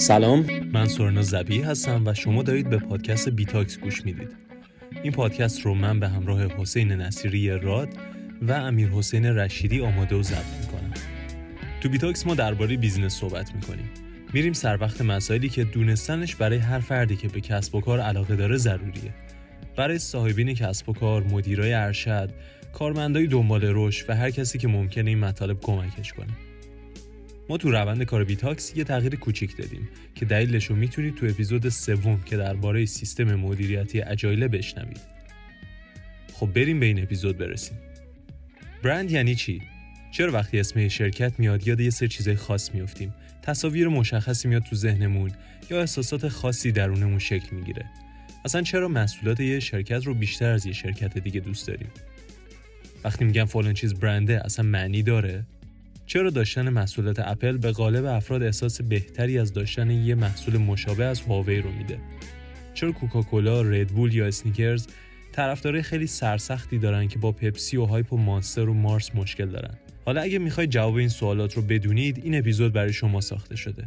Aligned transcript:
سلام. 0.00 0.46
من 0.72 0.86
سورنا 0.86 1.22
زبی 1.22 1.62
هستم 1.62 2.02
و 2.06 2.14
شما 2.14 2.42
دارید 2.42 2.70
به 2.70 2.78
پادکست 2.78 3.28
BizTalks 3.28 3.78
گوش 3.78 4.04
می‌دید. 4.04 4.36
این 5.02 5.12
پادکست 5.12 5.60
رو 5.60 5.74
من 5.74 6.00
به 6.00 6.08
همراه 6.08 6.46
حسین 6.46 6.92
نصیری 6.92 7.48
راد 7.48 7.88
و 8.42 8.52
امیر 8.52 8.88
حسین 8.88 9.26
رشیدی 9.26 9.80
آماده 9.80 10.16
و 10.16 10.22
ضبط 10.22 10.60
می‌کنم. 10.60 10.94
تو 11.80 11.88
BizTalks 11.88 12.26
ما 12.26 12.34
درباره 12.34 12.76
business 12.76 13.14
صحبت 13.14 13.54
می‌کنیم. 13.54 13.90
میریم 14.32 14.52
سر 14.52 14.78
وقت 14.80 15.00
مسائلی 15.00 15.48
که 15.48 15.64
دونستنش 15.64 16.36
برای 16.36 16.58
هر 16.58 16.80
فردی 16.80 17.16
که 17.16 17.28
به 17.28 17.40
کسب 17.40 17.74
و 17.74 17.80
کار 17.80 18.00
علاقه 18.00 18.36
داره 18.36 18.56
ضروریه. 18.56 19.14
برای 19.76 19.98
صاحبین 19.98 20.54
کسب 20.54 20.88
و 20.88 20.92
کار، 20.92 21.22
مدیرای 21.22 21.72
ارشد، 21.72 22.30
کارمندای 22.72 23.26
دنبال 23.26 23.60
رشد 23.64 24.10
و 24.10 24.16
هر 24.16 24.30
کسی 24.30 24.58
که 24.58 24.68
ممکنه 24.68 25.10
این 25.10 25.18
مطالب 25.18 25.60
کمکش 25.60 26.12
کنه. 26.12 26.49
ما 27.50 27.56
تو 27.56 27.70
روند 27.70 28.02
کار 28.02 28.24
بیتاکس 28.24 28.76
یه 28.76 28.84
تغییر 28.84 29.16
کوچیک 29.16 29.56
دادیم 29.56 29.88
که 30.14 30.24
دلیلش 30.24 30.64
رو 30.64 30.76
می‌تونید 30.76 31.14
تو 31.14 31.26
اپیزود 31.26 31.68
سوم 31.68 32.22
که 32.22 32.36
درباره 32.36 32.86
سیستم 32.86 33.34
مدیریتی 33.34 34.02
اجایله 34.02 34.48
بشنوید. 34.48 35.00
خب 36.32 36.46
بریم 36.46 36.80
به 36.80 36.86
این 36.86 37.02
اپیزود 37.02 37.38
برسیم. 37.38 37.78
برند 38.82 39.10
یعنی 39.10 39.34
چی؟ 39.34 39.62
چرا 40.12 40.32
وقتی 40.32 40.60
اسم 40.60 40.88
شرکت 40.88 41.32
میاد 41.38 41.68
یاد 41.68 41.80
یه 41.80 41.90
سری 41.90 42.08
چیزای 42.08 42.36
خاص 42.36 42.74
میافتیم؟ 42.74 43.14
تصاویر 43.42 43.88
مشخصی 43.88 44.48
میاد 44.48 44.62
تو 44.62 44.76
ذهنمون 44.76 45.30
یا 45.70 45.80
احساسات 45.80 46.28
خاصی 46.28 46.72
درونمون 46.72 47.18
شکل 47.18 47.56
می‌گیره؟ 47.56 47.84
اصلا 48.44 48.62
چرا 48.62 48.88
محصولات 48.88 49.40
یه 49.40 49.60
شرکت 49.60 50.06
رو 50.06 50.14
بیشتر 50.14 50.50
از 50.50 50.66
یه 50.66 50.72
شرکت 50.72 51.18
دیگه 51.18 51.40
دوست 51.40 51.68
داریم 51.68 51.90
وقتی 53.04 53.24
میگن 53.24 53.44
فلان 53.44 53.74
چیز 53.74 53.94
برنده 53.94 54.44
اصلا 54.44 54.64
معنی 54.64 55.02
داره 55.02 55.44
چرا 56.10 56.30
داشتن 56.30 56.68
محصولات 56.68 57.18
اپل 57.18 57.56
به 57.56 57.72
غالب 57.72 58.04
افراد 58.04 58.42
احساس 58.42 58.80
بهتری 58.82 59.38
از 59.38 59.52
داشتن 59.52 59.90
یه 59.90 60.14
محصول 60.14 60.56
مشابه 60.56 61.04
از 61.04 61.20
هواوی 61.20 61.60
رو 61.60 61.70
میده؟ 61.70 61.98
چرا 62.74 62.92
کوکاکولا 62.92 63.62
ردبول 63.62 64.14
یا 64.14 64.26
اسنیکرز 64.26 64.86
طرفدارای 65.32 65.82
خیلی 65.82 66.06
سرسختی 66.06 66.78
دارن 66.78 67.08
که 67.08 67.18
با 67.18 67.32
پپسی 67.32 67.76
و 67.76 67.84
هایپ 67.84 68.12
و 68.12 68.16
مانستر 68.16 68.68
و 68.68 68.74
مارس 68.74 69.14
مشکل 69.14 69.46
دارن؟ 69.46 69.74
حالا 70.04 70.20
اگه 70.20 70.38
می‌خواید 70.38 70.70
جواب 70.70 70.94
این 70.94 71.08
سوالات 71.08 71.54
رو 71.54 71.62
بدونید 71.62 72.20
این 72.24 72.38
اپیزود 72.38 72.72
برای 72.72 72.92
شما 72.92 73.20
ساخته 73.20 73.56
شده. 73.56 73.84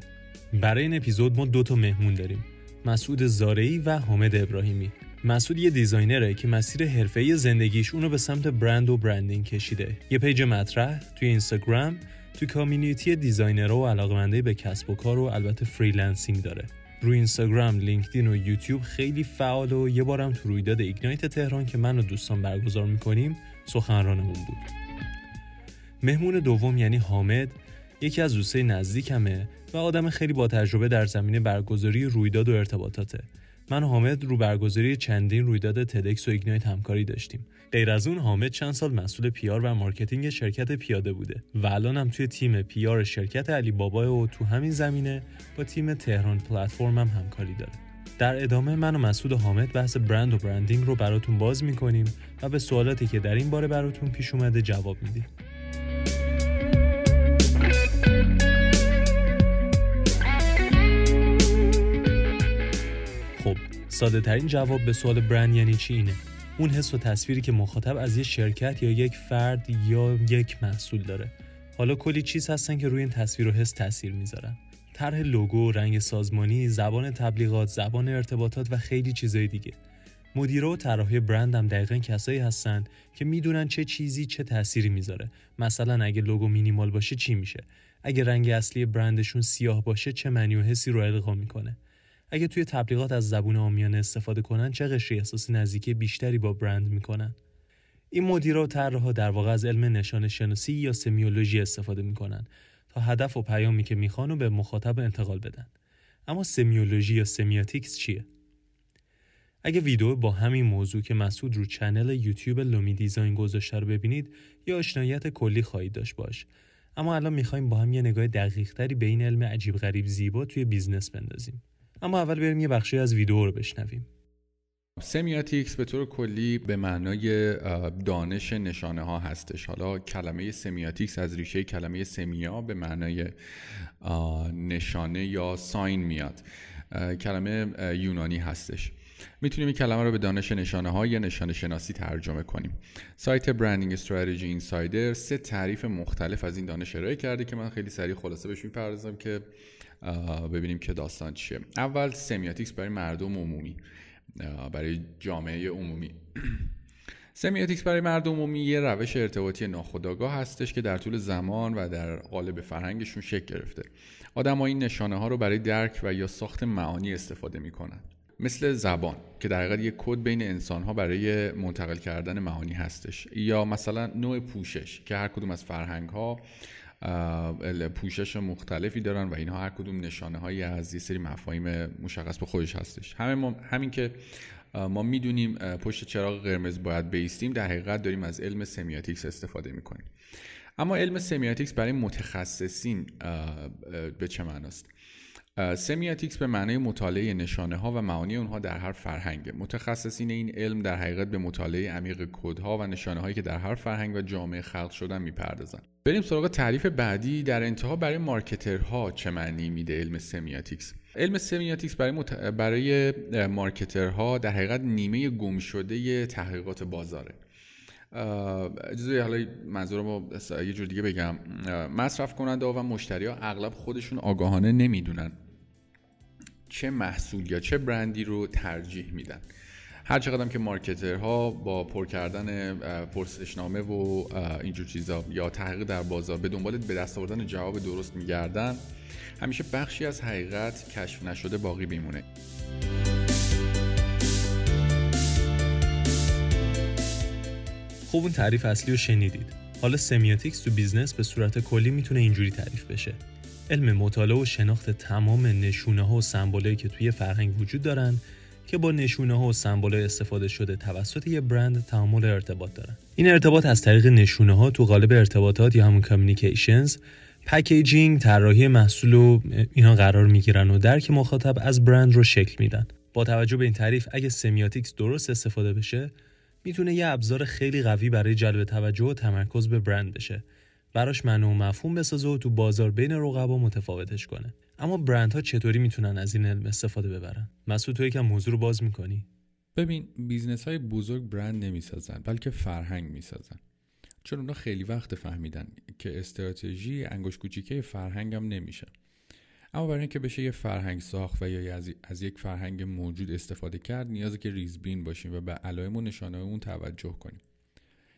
برای 0.54 0.84
این 0.84 0.96
اپیزود 0.96 1.38
ما 1.38 1.46
دو 1.46 1.64
تا 1.64 1.76
مهمون 1.76 2.14
داریم. 2.14 2.46
مسعود 2.86 3.24
زارعی 3.24 3.78
و 3.78 3.98
حامد 3.98 4.36
ابراهیمی. 4.36 4.92
مسعود 5.26 5.60
یه 5.60 5.70
designer 5.70 6.27
ه 6.27 6.34
که 6.34 6.48
مسیر 6.48 6.88
حرفه‌ای 6.88 7.36
زندگیش 7.36 7.94
اونو 7.94 8.10
به 8.10 8.18
سمت 8.18 8.48
برند 8.48 8.90
و 8.90 8.98
برندینگ 8.98 9.46
کشیده 9.46 9.98
یه 10.10 10.20
page 10.20 10.42
مطرح 10.42 11.00
توی 11.16 11.28
اینستاگرام 11.28 11.98
توی 12.34 12.48
community 12.48 13.16
designer 13.16 13.71
ها 13.71 13.78
و 13.78 13.88
علاقمنده 13.88 14.42
به 14.42 14.54
کسب 14.54 14.90
و 14.90 14.96
کار 14.96 15.20
و 15.20 15.24
البته 15.24 15.66
freelancing 15.66 16.42
داره 16.42 16.66
روی 17.02 17.18
اینستاگرام، 17.18 17.80
لینکدین 17.80 18.28
و 18.28 18.36
یوتیوب 18.36 18.82
خیلی 18.82 19.24
فعال 19.24 19.74
و 19.74 19.90
یه 19.90 20.04
بارم 20.04 20.32
تو 20.32 20.50
رویداد 20.50 20.82
Ignite 20.82 21.26
تهران 21.26 21.66
که 21.66 21.78
من 21.78 22.00
و 22.00 22.02
دوستان 22.02 22.42
برگزار 22.42 22.86
می‌کنیم 22.86 23.38
سخنرانمون 23.66 24.34
بود. 24.34 24.58
مهمون 26.04 26.40
دوم 26.40 26.78
یعنی 26.78 26.98
حامد 26.98 27.48
یکی 28.02 28.22
از 28.22 28.34
دوستای 28.34 28.64
نزدیکمه 28.64 29.48
و 29.74 29.78
آدم 29.78 30.10
خیلی 30.10 30.34
با 30.34 30.48
تجربه 30.48 30.88
در 30.88 31.06
زمینه 31.06 31.40
برگزاری 31.40 32.06
رویداد 32.06 32.50
و 32.50 32.52
ارتباطاته. 32.52 33.20
من 33.70 33.84
و 33.84 33.88
حامد 33.88 34.24
رو 34.24 34.38
برگزاری 34.38 34.96
چندین 34.96 35.46
رویداد 35.46 35.84
TEDx 35.84 36.28
و 36.28 36.32
Ignite 36.32 36.68
همکاری 36.68 37.06
داشتیم. 37.06 37.46
غیر 37.72 37.92
از 37.92 38.08
اون 38.08 38.18
حامد 38.18 38.52
چند 38.52 38.72
سال 38.72 38.94
مسئول 38.94 39.30
PR 39.30 39.62
و 39.62 39.74
marketing 39.74 40.30
شرکت 40.30 40.72
پیاده 40.72 41.14
بوده 41.14 41.44
و 41.56 41.68
الان 41.68 41.98
هم 41.98 42.10
توی 42.10 42.28
تیم 42.28 42.62
PR 42.62 43.04
شرکت 43.04 43.50
علی 43.50 43.72
بابا 43.72 44.16
و 44.16 44.28
تو 44.28 44.46
همین 44.46 44.72
زمینه 44.72 45.22
با 45.58 45.64
تیم 45.64 45.94
تهران 45.94 46.38
پلتفرم 46.38 46.98
هم 46.98 47.08
همکاری 47.08 47.54
داره. 47.54 47.72
در 48.20 48.44
ادامه 48.44 48.76
من 48.76 48.96
و 48.96 49.00
مسعود 49.00 49.32
و 49.32 49.38
حامد 49.38 49.72
بحث 49.72 49.98
برند 49.98 50.34
و 50.34 50.38
برندینگ 50.38 50.86
رو 50.86 50.96
براتون 50.96 51.38
باز 51.38 51.64
می‌کنیم 51.64 52.06
و 52.42 52.50
به 52.50 52.60
سوالاتی 52.60 53.08
که 53.08 53.20
در 53.20 53.36
این 53.36 53.50
باره 53.50 53.68
براتون 53.68 54.10
پیش 54.10 54.34
اومده 54.34 54.62
جواب 54.62 54.98
میدیم. 55.02 55.26
ساده 64.04 64.22
ترین 64.22 64.48
جواب 64.48 64.86
به 64.86 64.94
سوال 64.94 65.22
برند 65.22 65.56
یعنی 65.56 65.76
چی 65.76 65.94
اینه 65.94 66.14
اون 66.58 66.70
حس 66.70 66.94
و 66.94 66.98
تصویری 66.98 67.42
که 67.42 67.52
مخاطب 67.52 67.98
از 67.98 68.18
یه 68.18 68.24
شرکت 68.24 68.84
یا 68.84 68.92
یک 68.92 69.16
فرد 69.16 69.70
یا 69.88 70.20
یک 70.30 70.64
محصول 70.64 71.02
داره 71.02 71.32
حالا 71.78 71.96
کلی 71.96 72.22
چیز 72.22 72.50
هستن 72.50 72.78
که 72.78 72.88
روی 72.88 73.00
این 73.00 73.10
تصویر 73.10 73.48
و 73.48 73.52
حس 73.52 73.72
تاثیر 73.72 74.12
می‌ذارن 74.12 74.58
طرح 74.94 75.20
لوگو، 75.20 75.72
رنگ 75.72 76.00
سازمانی، 76.00 76.70
زبان 76.70 77.12
تبلیغات، 77.12 77.68
زبان 77.68 78.08
ارتباطات 78.08 78.68
و 78.72 78.78
خیلی 78.78 79.14
چیزای 79.14 79.48
دیگه. 79.48 79.72
مدیرا 80.36 80.72
و 80.72 80.78
طراحی 80.78 81.20
برند 81.20 81.56
هم 81.56 81.68
دقیقا 81.68 81.98
کسایی 81.98 82.40
هستن 82.40 82.84
که 83.14 83.26
می‌دونن 83.26 83.68
چه 83.68 83.86
چیزی 83.86 84.26
چه 84.26 84.44
تأثیری 84.44 84.90
می‌ذاره. 84.90 85.32
مثلا 85.60 86.04
اگه 86.04 86.22
لوگو 86.22 86.48
مینیمال 86.48 86.92
باشه 86.92 87.16
چی 87.16 87.36
میشه؟ 87.36 87.64
اگه 88.04 88.24
رنگ 88.24 88.50
اصلی 88.50 88.86
برندشون 88.86 89.42
سیاه 89.42 89.84
باشه 89.84 90.12
چه 90.14 90.30
معنی 90.30 90.56
و 90.56 90.62
حسی 90.62 90.92
رو 90.92 91.00
القا 91.00 91.34
می‌کنه؟ 91.34 91.78
اگه 92.32 92.48
توی 92.48 92.66
تبلیغات 92.66 93.12
از 93.12 93.30
زبون 93.30 93.56
عامیانه 93.56 93.98
استفاده 93.98 94.42
کنن 94.42 94.72
چه 94.72 94.88
قشری 94.88 95.18
احساس 95.18 95.50
نزدیکی 95.50 95.94
بیشتری 95.94 96.38
با 96.38 96.54
برند 96.54 96.88
می‌کنن؟ 96.88 97.36
این 98.10 98.24
مدیرا 98.24 98.64
و 98.64 98.68
طراحها 98.68 99.12
در 99.12 99.30
واقع 99.30 99.50
از 99.50 99.66
علم 99.66 99.84
نشان 99.84 100.28
شناسی 100.28 100.74
یا 100.74 100.94
semiology 100.94 101.60
استفاده 101.60 102.02
می‌کنن 102.02 102.48
تا 102.90 103.02
هدف 103.02 103.38
و 103.38 103.42
پیامی 103.42 103.84
که 103.84 103.96
می‌خوان 103.96 104.32
و 104.32 104.36
به 104.36 104.50
مخاطب 104.50 105.00
انتقال 105.00 105.40
بدن. 105.40 105.68
اما 106.28 106.44
semiology 106.44 107.16
یا 107.16 107.26
semiotics 107.26 107.98
چیه؟ 107.98 108.26
اگه 109.64 109.80
ویدیو 109.80 110.16
با 110.16 110.32
همین 110.32 110.66
موضوع 110.66 111.02
که 111.02 111.14
مسعود 111.14 111.58
رو 111.58 111.66
channel 111.66 112.10
یوتیوب 112.10 112.60
Lumi 112.60 112.94
Design 112.94 113.36
گذاشته 113.36 113.80
رو 113.80 113.88
ببینید 113.88 114.34
یه 114.68 114.78
آشنایی 114.78 115.28
کلی 115.28 115.62
خواهید 115.62 115.92
داشت 115.92 116.16
باش. 116.16 116.46
اما 116.98 117.16
الان 117.16 117.34
می‌خوایم 117.34 117.70
با 117.70 117.78
هم 117.78 117.94
یه 117.94 118.02
نگاه 118.02 118.28
دقیق 118.28 118.74
تری 118.74 118.96
به 118.96 119.06
این 119.06 119.22
علم 119.22 119.44
عجیب 119.44 119.76
غریب 119.76 120.06
زیبا 120.06 120.46
توی 120.46 120.66
business 120.66 121.12
بندازیم. 121.12 121.62
اما 122.04 122.20
اول 122.20 122.40
بریم 122.40 122.60
یه 122.60 122.68
بخشی 122.68 122.98
از 122.98 123.14
ویدیو 123.14 123.46
رو 123.46 123.52
بشنویم. 123.52 124.08
سمیاتیکس 125.02 125.76
به 125.76 125.86
طور 125.86 126.06
کلی 126.06 126.58
به 126.58 126.76
معنای 126.76 127.56
دانش 128.06 128.54
نشانه 128.54 129.02
ها 129.02 129.20
هستش. 129.20 129.66
حالا 129.66 130.00
کلمه 130.00 130.52
سمیاتیکس 130.52 131.20
از 131.20 131.36
ریشه 131.36 131.64
کلمه 131.64 132.04
سمیا 132.04 132.62
به 132.62 132.74
معنای 132.74 133.26
نشانه 134.54 135.26
یا 135.26 135.56
ساین 135.56 136.00
میاد. 136.00 136.44
کلمه 137.22 137.68
یونانی 137.98 138.38
هستش. 138.38 138.92
می‌تونیم 139.42 139.68
این 139.68 139.76
کلمه 139.76 140.04
رو 140.04 140.12
به 140.12 140.18
دانش 140.18 140.52
نشانه 140.52 140.90
ها 140.90 141.06
یا 141.06 141.20
نشانه 141.20 141.54
شناسی 141.54 141.94
ترجمه 141.94 142.44
کنیم. 142.44 142.78
سایت 143.16 143.50
برندینگ 143.50 143.94
استراتژی 143.94 144.46
اینسایدر 144.48 145.14
سه 145.14 145.38
تعریف 145.38 145.86
مختلف 145.86 146.44
از 146.44 146.58
این 146.58 146.66
دانش 146.66 146.96
ارائه 146.96 147.16
کرده 147.16 147.46
که 147.46 147.56
من 147.56 147.70
خیلی 147.70 147.90
سریع 147.90 148.16
خلاصه 148.16 148.48
بهش 148.50 148.66
می‌پردازم 148.66 149.16
که 149.16 149.40
ببینیم 150.54 150.80
که 150.80 150.94
داستان 150.94 151.34
چیه. 151.34 151.60
اول 151.78 152.12
سمیاتیکس 152.12 152.72
برای 152.72 152.90
مردم 152.90 153.38
عمومی 153.38 153.78
برای 154.72 155.02
جامعه 155.20 155.70
عمومی. 155.70 156.12
سمیاتیکس 157.34 157.84
برای 157.84 158.02
مردم 158.02 158.32
عمومی 158.32 158.60
یه 158.60 158.80
روش 158.80 159.18
ارتباطی 159.18 159.68
ناخودآگاه 159.68 160.34
هستش 160.34 160.74
که 160.74 160.82
در 160.82 160.98
طول 160.98 161.18
زمان 161.18 161.74
و 161.74 161.90
در 161.90 162.16
قالب 162.16 162.62
فرهنگشون 162.62 163.22
شکل 163.22 163.56
گرفته. 163.56 163.84
آدم 164.36 164.58
ها 164.58 164.66
این 164.66 164.84
نشانه 164.84 165.16
ها 165.16 165.28
رو 165.28 165.38
برای 165.38 165.60
درک 165.60 166.00
و 166.04 166.14
یا 166.14 166.28
ساخت 166.28 166.64
معانی 166.64 167.14
استفاده 167.14 167.60
می‌کنن. 167.60 168.00
مثل 168.40 168.74
زبان 168.74 169.16
که 169.40 169.48
در 169.48 169.60
حقیقت 169.60 169.80
یک 169.80 169.94
کد 169.98 170.24
بین 170.24 170.42
انسان 170.42 170.84
ها 170.84 170.94
برای 170.94 171.52
منتقل 171.52 171.96
کردن 171.98 172.40
معانی 172.40 172.74
هستش. 172.74 173.28
یا 173.36 173.66
مثلا 173.66 174.08
نوع 174.08 174.40
پوشش 174.40 175.02
که 175.06 175.16
هر 175.16 175.28
کدوم 175.28 175.52
از 175.52 175.64
فرهنگ 175.64 176.10
ها 176.10 176.40
پوشش 177.96 178.36
مختلفی 178.36 179.02
دارن 179.02 179.30
و 179.30 179.34
اینها 179.34 179.58
هر 179.58 179.70
کدوم 179.70 180.00
نشانه 180.00 180.38
هایی 180.38 180.64
از 180.64 180.94
یه 180.94 181.00
سری 181.00 181.18
مفاهیم 181.18 181.86
مشخص 181.86 182.38
به 182.38 182.46
خودش 182.46 182.76
هستش. 182.76 183.16
همین, 183.18 183.56
همین 183.70 183.92
که 183.92 184.12
ما 184.74 185.04
می‌دونیم 185.04 185.56
پشت 185.56 186.06
چراغ 186.06 186.44
قرمز 186.44 186.84
باید 186.84 187.10
بایستیم 187.10 187.54
در 187.54 187.66
حقیقت 187.66 188.02
داریم 188.02 188.24
از 188.24 188.40
علم 188.40 188.66
semiotics 188.66 189.26
استفاده 189.26 189.72
می‌کنیم. 189.72 190.06
اما 190.78 190.98
علم 190.98 191.20
semiotics 191.20 191.74
برای 191.74 191.92
متخصصین 191.92 193.06
به 194.20 194.28
چه 194.28 194.44
معناست؟ 194.44 194.86
semiotics 195.58 196.38
به 196.38 196.48
معنای 196.48 196.78
مطالعه 196.78 197.34
نشانه 197.34 197.76
ها 197.76 197.92
و 197.92 198.02
معانی 198.02 198.36
اونها 198.36 198.60
در 198.60 198.78
هر 198.78 198.92
فرهنگ 198.92 199.54
متخصصین 199.58 200.32
این 200.32 200.52
علم 200.56 200.82
در 200.82 200.96
حقیقت 200.96 201.28
به 201.28 201.38
مطالعه 201.38 201.92
عمیق 201.92 202.30
کدها 202.32 202.78
و 202.78 202.88
نشانه 202.88 203.20
هایی 203.22 203.36
که 203.36 203.42
در 203.42 203.58
هر 203.58 203.76
فرهنگ 203.76 204.16
و 204.16 204.22
جامعه 204.22 204.62
خلق 204.62 204.92
شدن 204.92 205.22
می‌پردازند 205.22 205.82
بریم 206.06 206.22
سراغ 206.22 206.48
تعریف 206.48 206.86
بعدی. 206.86 207.44
در 207.44 207.64
انتها 207.64 207.96
برای 207.96 208.18
marketer 208.18 209.01
ها 209.01 209.12
چه 209.12 209.30
معنی 209.30 209.70
میده 209.70 210.00
علم 210.00 210.18
semiotics؟ 210.18 210.94
علم 211.16 211.38
semiotics 211.38 211.96
برای, 211.96 212.12
مت... 212.12 212.34
برای 212.34 213.14
مارکترها 213.48 214.38
در 214.38 214.52
حقیقت 214.52 214.82
نیمه 214.82 215.30
گم 215.30 215.60
شده 215.60 216.26
تحقیقات 216.26 216.84
بازاره. 216.84 217.36
اجازه 218.92 219.22
حالا 219.22 219.46
منظورم 219.66 220.08
رو 220.08 220.30
یه 220.64 220.74
جور 220.74 220.88
دیگه 220.88 221.02
بگم. 221.02 221.36
مصرف 221.98 222.36
کننده 222.36 222.66
و 222.66 222.84
مشتری 222.84 223.26
ها 223.26 223.36
اغلب 223.42 223.74
خودشون 223.74 224.20
آگاهانه 224.20 224.72
نمی‌دونن. 224.72 225.32
چه 226.74 226.90
محصول 226.90 227.52
یا 227.52 227.60
چه 227.60 227.78
برندی 227.78 228.24
رو 228.24 228.48
ترجیح 228.48 229.12
میدن. 229.12 229.40
هر 230.06 230.20
چقدر 230.20 230.48
که 230.48 230.60
مارکترها 230.60 231.52
با 231.52 231.84
پر 231.84 232.06
کردن 232.06 232.76
پرسشنامه 233.06 233.82
و 233.82 234.28
اینجور 234.64 234.86
چیزا 234.86 235.26
یا 235.30 235.50
تحقیق 235.50 235.84
در 235.84 236.04
بازار 236.04 236.38
به 236.38 236.50
دنبال 236.50 236.78
به 236.78 236.96
دست 236.96 237.18
آوردن 237.18 237.46
جواب 237.46 237.80
درست 237.80 238.16
میگردن 238.16 238.76
همیشه 239.42 239.64
بخشی 239.74 240.06
از 240.06 240.22
حقیقت 240.22 240.90
کشف 240.90 241.24
نشده 241.24 241.58
باقی 241.58 241.86
میمونه. 241.86 242.24
خوب 248.12 248.24
اون 248.24 248.32
تعریف 248.32 248.66
اصلی 248.66 248.92
رو 248.92 248.98
شنیدید. 248.98 249.46
حالا 249.82 249.98
semiotics 249.98 250.60
تو 250.60 250.72
business 250.72 251.14
به 251.14 251.24
صورت 251.24 251.60
کلی 251.60 251.92
می‌تونه 251.92 252.20
اینجوری 252.20 252.52
تعریف 252.52 252.86
بشه. 252.86 253.14
علم 253.74 253.98
مطالعه 253.98 254.38
و 254.38 254.46
شناخت 254.46 254.90
تمام 254.90 255.48
نشونه 255.48 256.02
ها 256.02 256.16
و 256.16 256.22
سمبولایی 256.22 256.76
که 256.76 256.88
توی 256.88 257.12
فرهنگ 257.12 257.62
وجود 257.62 257.82
دارن 257.82 258.16
که 258.68 258.78
با 258.78 258.92
نشونه 258.92 259.38
ها 259.38 259.48
و 259.48 259.54
سمبل 259.54 259.96
استفاده 259.96 260.48
شده 260.48 260.76
توسط 260.76 261.28
یه 261.28 261.42
برند 261.42 261.86
تعامل 261.86 262.26
ارتباط 262.26 262.74
دارن. 262.74 262.98
این 263.16 263.28
ارتباط 263.28 263.66
از 263.66 263.82
طریق 263.82 264.06
نشونه 264.06 264.58
ها 264.58 264.72
تو 264.72 264.86
قالب 264.86 265.12
ارتباطات 265.12 265.76
یا 265.76 265.86
همون 265.86 266.02
communications 266.02 266.98
packaging 267.46 268.20
طراحی 268.20 268.68
محصول 268.68 269.14
و 269.14 269.40
اینا 269.74 269.96
قرار 269.96 270.28
می‌گیرن 270.28 270.70
و 270.70 270.78
درک 270.78 271.12
مخاطب 271.12 271.56
از 271.62 271.86
برند 271.86 272.14
رو 272.14 272.24
شکل 272.24 272.56
میدن. 272.60 272.88
با 273.14 273.24
توجه 273.24 273.58
به 273.58 273.64
این 273.64 273.74
تعریف 273.74 274.08
اگه 274.12 274.30
semiotics 274.30 274.96
درست 274.96 275.30
استفاده 275.30 275.74
بشه 275.74 276.12
می‌تونه 276.66 276.94
یه 276.94 277.08
ابزار 277.08 277.46
خیلی 277.46 277.84
قوی 277.84 278.10
برای 278.10 278.36
جلب 278.36 278.64
توجه 278.64 279.06
و 279.06 279.14
تمرکز 279.14 279.68
به 279.68 279.80
برند 279.80 280.14
بشه. 280.14 280.44
براش 280.94 281.26
معنی 281.26 281.46
و 281.46 281.54
مفهوم 281.54 281.96
بسازه 281.96 282.28
و 282.28 282.38
تو 282.38 282.50
بازار 282.50 282.92
بین 282.92 283.12
رقبا 283.12 283.58
متفاوتش 283.58 284.28
کنه. 284.28 284.54
اما 284.80 284.98
برندها 284.98 285.42
چطوری 285.42 285.80
می‌تونن 285.80 286.18
از 286.18 286.36
این 286.36 286.46
علم 286.46 286.66
استفاده 286.66 287.10
ببرن؟ 287.10 287.50
مسعود 287.68 287.98
تو 287.98 288.06
یکم 288.06 288.22
موضوع 288.22 288.52
رو 288.52 288.58
باز 288.58 288.84
می‌کنی؟ 288.84 289.26
ببین 289.78 290.08
business 290.18 290.64
های 290.64 290.78
بزرگ 290.78 291.24
برند 291.24 291.66
نمی‌سازن 291.66 292.22
بلکه 292.26 292.50
فرهنگ 292.50 293.12
می‌سازن. 293.12 293.60
چون 294.24 294.40
اونا 294.40 294.54
خیلی 294.54 294.84
وقت 294.84 295.16
فهمیدن 295.16 295.68
که 296.00 296.20
استراتژی 296.20 297.06
انگشت 297.06 297.38
کوچیکه 297.38 297.82
فرهنگ 297.82 298.36
هم 298.36 298.48
نمیشه. 298.48 298.88
اما 299.74 299.88
برای 299.88 300.00
اینکه 300.00 300.20
بشه 300.20 300.42
یه 300.42 300.52
فرهنگ 300.52 301.02
ساخت 301.02 301.42
و 301.42 301.50
یا 301.50 301.82
از 302.04 302.22
یک 302.22 302.40
فرهنگ 302.40 302.84
موجود 302.84 303.32
استفاده 303.32 303.78
کرد 303.78 304.08
نیازه 304.08 304.38
که 304.38 304.52
ریزبین 304.52 305.04
باشیم 305.04 305.34
و 305.34 305.42
به 305.42 305.52
علائم 305.52 305.96
و 305.96 306.02
نشانه 306.02 306.38
اون 306.38 306.60
توجه 306.60 307.16
کنیم. 307.20 307.42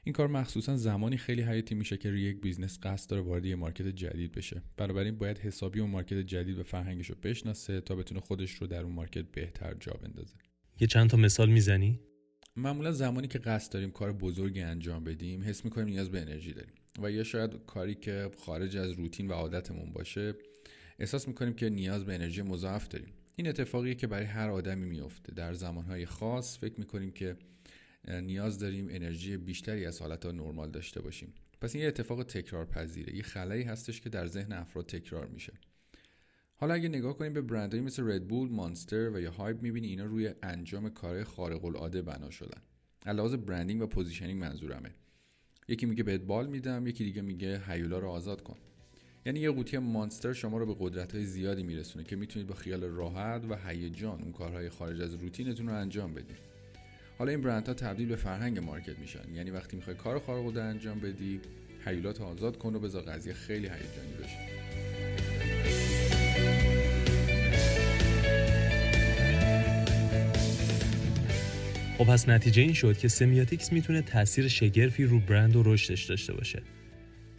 این 0.08 0.14
کار 0.14 0.28
مخصوصا 0.28 0.78
زمانی 0.78 1.18
خیلی 1.18 1.42
حیاتی 1.42 1.76
میشه 1.76 1.98
که 1.98 2.10
روی 2.10 2.22
یک 2.22 2.42
business 2.42 2.80
قصد 2.84 3.10
داره 3.10 3.22
وارد 3.22 3.46
یه 3.46 3.56
market 3.56 3.88
جدید 3.88 4.32
بشه. 4.32 4.62
بنابراین 4.78 5.18
باید 5.18 5.38
حسابی 5.38 5.80
اون 5.80 5.90
market 5.90 6.18
جدید 6.18 6.60
و 6.60 6.64
فرهنگش 6.64 7.10
رو 7.10 7.16
بشناسه 7.24 7.82
تا 7.82 7.96
بتونه 7.96 8.20
خودش 8.20 8.52
رو 8.52 8.68
در 8.68 8.84
اون 8.84 8.92
market 8.92 9.26
بهتر 9.32 9.74
جا 9.74 9.94
بندازه. 9.94 10.34
یه 10.80 10.88
چند 10.88 11.10
تا 11.10 11.18
مثال 11.18 11.50
می‌زنی؟ 11.50 12.00
معمولا 12.56 12.92
زمانی 12.92 13.28
که 13.28 13.40
قصد 13.40 13.74
داریم 13.74 13.92
کار 13.92 14.14
بزرگی 14.14 14.62
انجام 14.62 15.04
بدیم 15.04 15.44
حس 15.44 15.66
می‌کنیم 15.66 15.88
نیاز 15.88 16.12
به 16.12 16.22
انرژی 16.22 16.54
داریم. 16.54 16.74
و 17.02 17.12
یا 17.12 17.24
شاید 17.24 17.52
کاری 17.68 17.96
که 17.96 18.32
خارج 18.38 18.78
از 18.78 18.92
روتین 18.92 19.28
و 19.28 19.32
عادتمون 19.32 19.92
باشه 19.92 20.34
احساس 21.00 21.28
می‌کنیم 21.28 21.54
که 21.54 21.70
نیاز 21.70 22.06
به 22.06 22.16
انرژی 22.16 22.42
مضاعف 22.42 22.88
داریم. 22.88 23.10
این 23.36 23.48
اتفاقیه 23.48 23.96
که 23.96 24.08
برای 24.08 24.26
هر 24.26 24.50
آدمی 24.50 24.86
میفته 24.86 25.34
در 25.34 25.54
زمانهای 25.54 26.06
خاص 26.06 26.60
فکر 26.60 26.80
می‌کنیم 26.80 27.12
که 27.12 27.36
نیاز 28.08 28.60
داریم 28.60 28.88
انرژی 28.90 29.38
بیشتری 29.38 29.86
از 29.86 30.02
حالت 30.02 30.26
نرمال 30.26 30.72
داشته 30.72 31.02
باشیم 31.02 31.34
پس 31.62 31.76
این 31.76 31.82
یه 31.82 31.88
اتفاق 31.88 32.24
تکرار 32.24 32.66
پذیره 32.66 33.16
یه 33.16 33.24
خلایی 33.24 33.64
هستش 33.64 34.02
که 34.02 34.10
در 34.10 34.28
ذهن 34.28 34.52
افراد 34.52 34.86
تکرار 34.86 35.28
میشه 35.28 35.54
حالا 36.58 36.74
اگه 36.74 36.90
نگاه 36.90 37.18
کنیم 37.18 37.34
به 37.34 37.42
برندهایی 37.42 37.86
مثل 37.86 38.12
ردبول، 38.12 38.50
مانستر 38.50 39.10
و 39.10 39.20
یا 39.20 39.32
هایب 39.32 39.62
می‌بینی 39.62 39.88
اینا 39.88 40.06
روی 40.06 40.32
انجام 40.44 40.90
کار 40.90 41.24
خارق 41.24 41.66
العاده 41.66 42.02
بنا 42.02 42.30
شدن. 42.30 42.62
علاوه 43.06 43.38
برندینگ 43.38 43.82
و 43.82 43.88
positioning 43.88 44.42
منظورمه. 44.42 44.92
یکی 45.68 45.86
میگه 45.86 46.04
بهت 46.04 46.22
بال 46.22 46.48
میدم، 46.48 46.88
یکی 46.88 47.04
دیگه 47.04 47.22
میگه 47.22 47.62
هیولا 47.68 48.00
رو 48.00 48.08
آزاد 48.08 48.44
کن. 48.44 48.58
یعنی 49.26 49.40
یه 49.40 49.52
قوطی 49.52 49.78
Monster 49.78 50.34
شما 50.34 50.58
رو 50.58 50.66
به 50.66 50.76
قدرت 50.80 51.16
های 51.16 51.26
زیادی 51.26 51.64
میرسونه 51.64 52.06
که 52.06 52.16
می‌تونید 52.16 52.48
با 52.48 52.56
خیال 52.56 52.84
راحت 52.84 53.46
و 53.50 53.56
هیجان 53.56 54.22
اون 54.22 54.32
کارهای 54.32 54.70
خارج 54.70 55.02
از 55.02 55.14
روتینتون 55.14 55.68
رو 55.68 55.76
انجام 55.76 56.14
بدید. 56.14 56.55
حالا 57.18 57.32
این 57.32 57.42
برندها 57.42 57.74
تبدیل 57.74 58.08
به 58.08 58.16
فرهنگ 58.16 58.60
market 58.60 59.00
میشن 59.00 59.34
یعنی 59.36 59.52
وقتی 59.52 59.76
می‌خوای 59.78 59.96
کار 59.96 60.20
خارق 60.20 60.40
العاده 60.40 60.64
انجام 60.64 61.00
بدی 61.00 61.40
هیولات 61.86 62.22
آزاد 62.22 62.58
کن 62.58 62.76
و 62.76 62.80
بذار 62.80 63.02
قضیه 63.02 63.34
خیلی 63.34 63.68
هیجانی 63.68 64.14
بشه 64.24 64.38
خب 71.98 72.04
پس 72.04 72.30
نتیجه 72.30 72.62
این 72.62 72.74
شد 72.74 72.98
که 72.98 73.08
semiotics 73.08 73.74
می‌تونه 73.74 74.02
تاثیر 74.02 74.48
شگرفی 74.48 75.04
رو 75.04 75.20
برند 75.20 75.56
و 75.56 75.64
رشدش 75.64 76.04
داشته 76.04 76.34
باشه. 76.34 76.62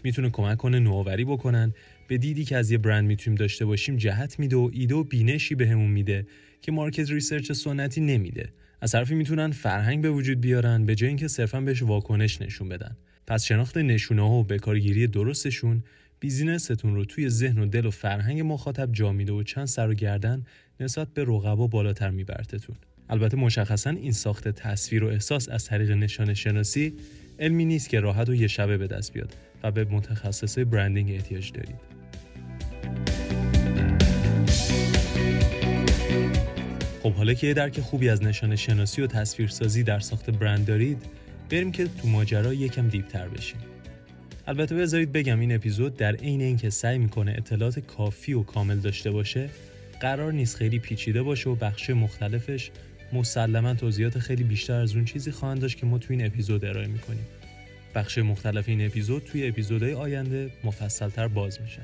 می‌تونه 0.04 0.30
کمک 0.30 0.58
کنه 0.58 0.78
نوآوری 0.78 1.24
بکنن 1.24 1.74
به 2.08 2.18
دیدی 2.18 2.44
که 2.44 2.56
از 2.56 2.70
یه 2.70 2.78
برند 2.78 3.04
می‌تونیم 3.04 3.38
داشته 3.38 3.64
باشیم 3.64 3.96
جهت 3.96 4.38
میده 4.38 4.56
و 4.56 4.70
ایده 4.72 4.94
و 4.94 5.04
بینشی 5.04 5.54
بهمون 5.54 5.90
میده 5.90 6.26
که 6.60 6.72
market 6.72 7.10
research 7.10 7.52
سنتی 7.52 8.00
نمیده. 8.00 8.52
از 8.80 8.92
طرفی 8.92 9.14
می‌تونن 9.14 9.50
فرهنگ 9.50 10.02
به 10.02 10.10
وجود 10.10 10.40
بیارن 10.40 10.86
به 10.86 10.94
جای 10.94 11.08
اینکه 11.08 11.28
صرفا 11.28 11.60
بهش 11.60 11.82
واکنش 11.82 12.42
نشون 12.42 12.68
بدن. 12.68 12.96
پس 13.26 13.44
شناخت 13.44 13.76
نشونه 13.76 14.22
ها 14.22 14.34
و 14.34 14.44
بکارگیری 14.44 15.06
درستشون 15.06 15.82
business 16.20 16.74
تون 16.74 16.94
رو 16.94 17.04
توی 17.04 17.28
ذهن 17.28 17.58
و 17.58 17.66
دل 17.66 17.86
و 17.86 17.90
فرهنگ 17.90 18.40
مخاطب 18.40 18.92
جا 18.92 19.12
میده 19.12 19.32
و 19.32 19.42
چند 19.42 19.66
سر 19.66 19.88
و 19.88 19.94
گردن 19.94 20.44
نسبت 20.80 21.08
به 21.14 21.22
رقبا 21.22 21.66
بالاتر 21.66 22.10
میبرتتون. 22.10 22.76
البته 23.10 23.36
مشخصا 23.36 23.90
این 23.90 24.12
ساخت 24.12 24.48
تصویر 24.48 25.04
و 25.04 25.08
احساس 25.08 25.48
از 25.48 25.64
طریق 25.64 25.90
نشان 25.90 26.34
شناسی 26.34 26.94
علمی 27.38 27.64
نیست 27.64 27.88
که 27.88 28.00
راحت 28.00 28.28
و 28.28 28.34
یه 28.34 28.46
شبه 28.46 28.78
به 28.78 28.86
دست 28.86 29.12
بیاد 29.12 29.36
و 29.62 29.70
به 29.70 29.84
متخصص 29.84 30.58
برندینگ 30.58 31.10
احتیاج 31.10 31.52
دارید. 31.52 31.95
خب 37.06 37.14
حالا 37.14 37.34
که 37.34 37.46
یه 37.46 37.54
درک 37.54 37.80
خوبی 37.80 38.08
از 38.08 38.22
نشان 38.22 38.56
شناسی 38.56 39.02
و 39.02 39.06
تصویرسازی 39.06 39.82
در 39.82 40.00
ساخت 40.00 40.30
برند 40.30 40.66
دارید 40.66 41.02
بریم 41.50 41.72
که 41.72 41.88
تو 42.02 42.08
ماجرا 42.08 42.54
یکم 42.54 42.88
دیپتر 42.88 43.28
بشیم. 43.28 43.58
البته 44.46 44.74
بذارید 44.74 45.12
بگم 45.12 45.40
این 45.40 45.54
اپیزود 45.54 45.96
در 45.96 46.14
عین 46.16 46.40
اینکه 46.40 46.70
سعی 46.70 46.98
می‌کنه 46.98 47.34
اطلاعات 47.38 47.78
کافی 47.78 48.32
و 48.32 48.42
کامل 48.42 48.78
داشته 48.78 49.10
باشه 49.10 49.48
قرار 50.00 50.32
نیست 50.32 50.56
خیلی 50.56 50.78
پیچیده 50.78 51.22
باشه 51.22 51.50
و 51.50 51.54
بخش 51.54 51.90
مختلفش 51.90 52.70
مسلما 53.12 53.74
توضیحات 53.74 54.18
خیلی 54.18 54.44
بیشتر 54.44 54.80
از 54.80 54.94
اون 54.94 55.04
چیزی 55.04 55.30
خواهند 55.30 55.60
داشت 55.60 55.78
که 55.78 55.86
ما 55.86 55.98
توی 55.98 56.16
این 56.16 56.26
اپیزود 56.26 56.64
ارائه 56.64 56.86
می‌کنیم. 56.86 57.26
بخش 57.94 58.18
مختلف 58.18 58.68
این 58.68 58.86
اپیزود 58.86 59.24
توی 59.24 59.48
اپیزودهای 59.48 59.94
آینده 59.94 60.50
مفصلتر 60.64 61.28
باز 61.28 61.60
میشن 61.60 61.82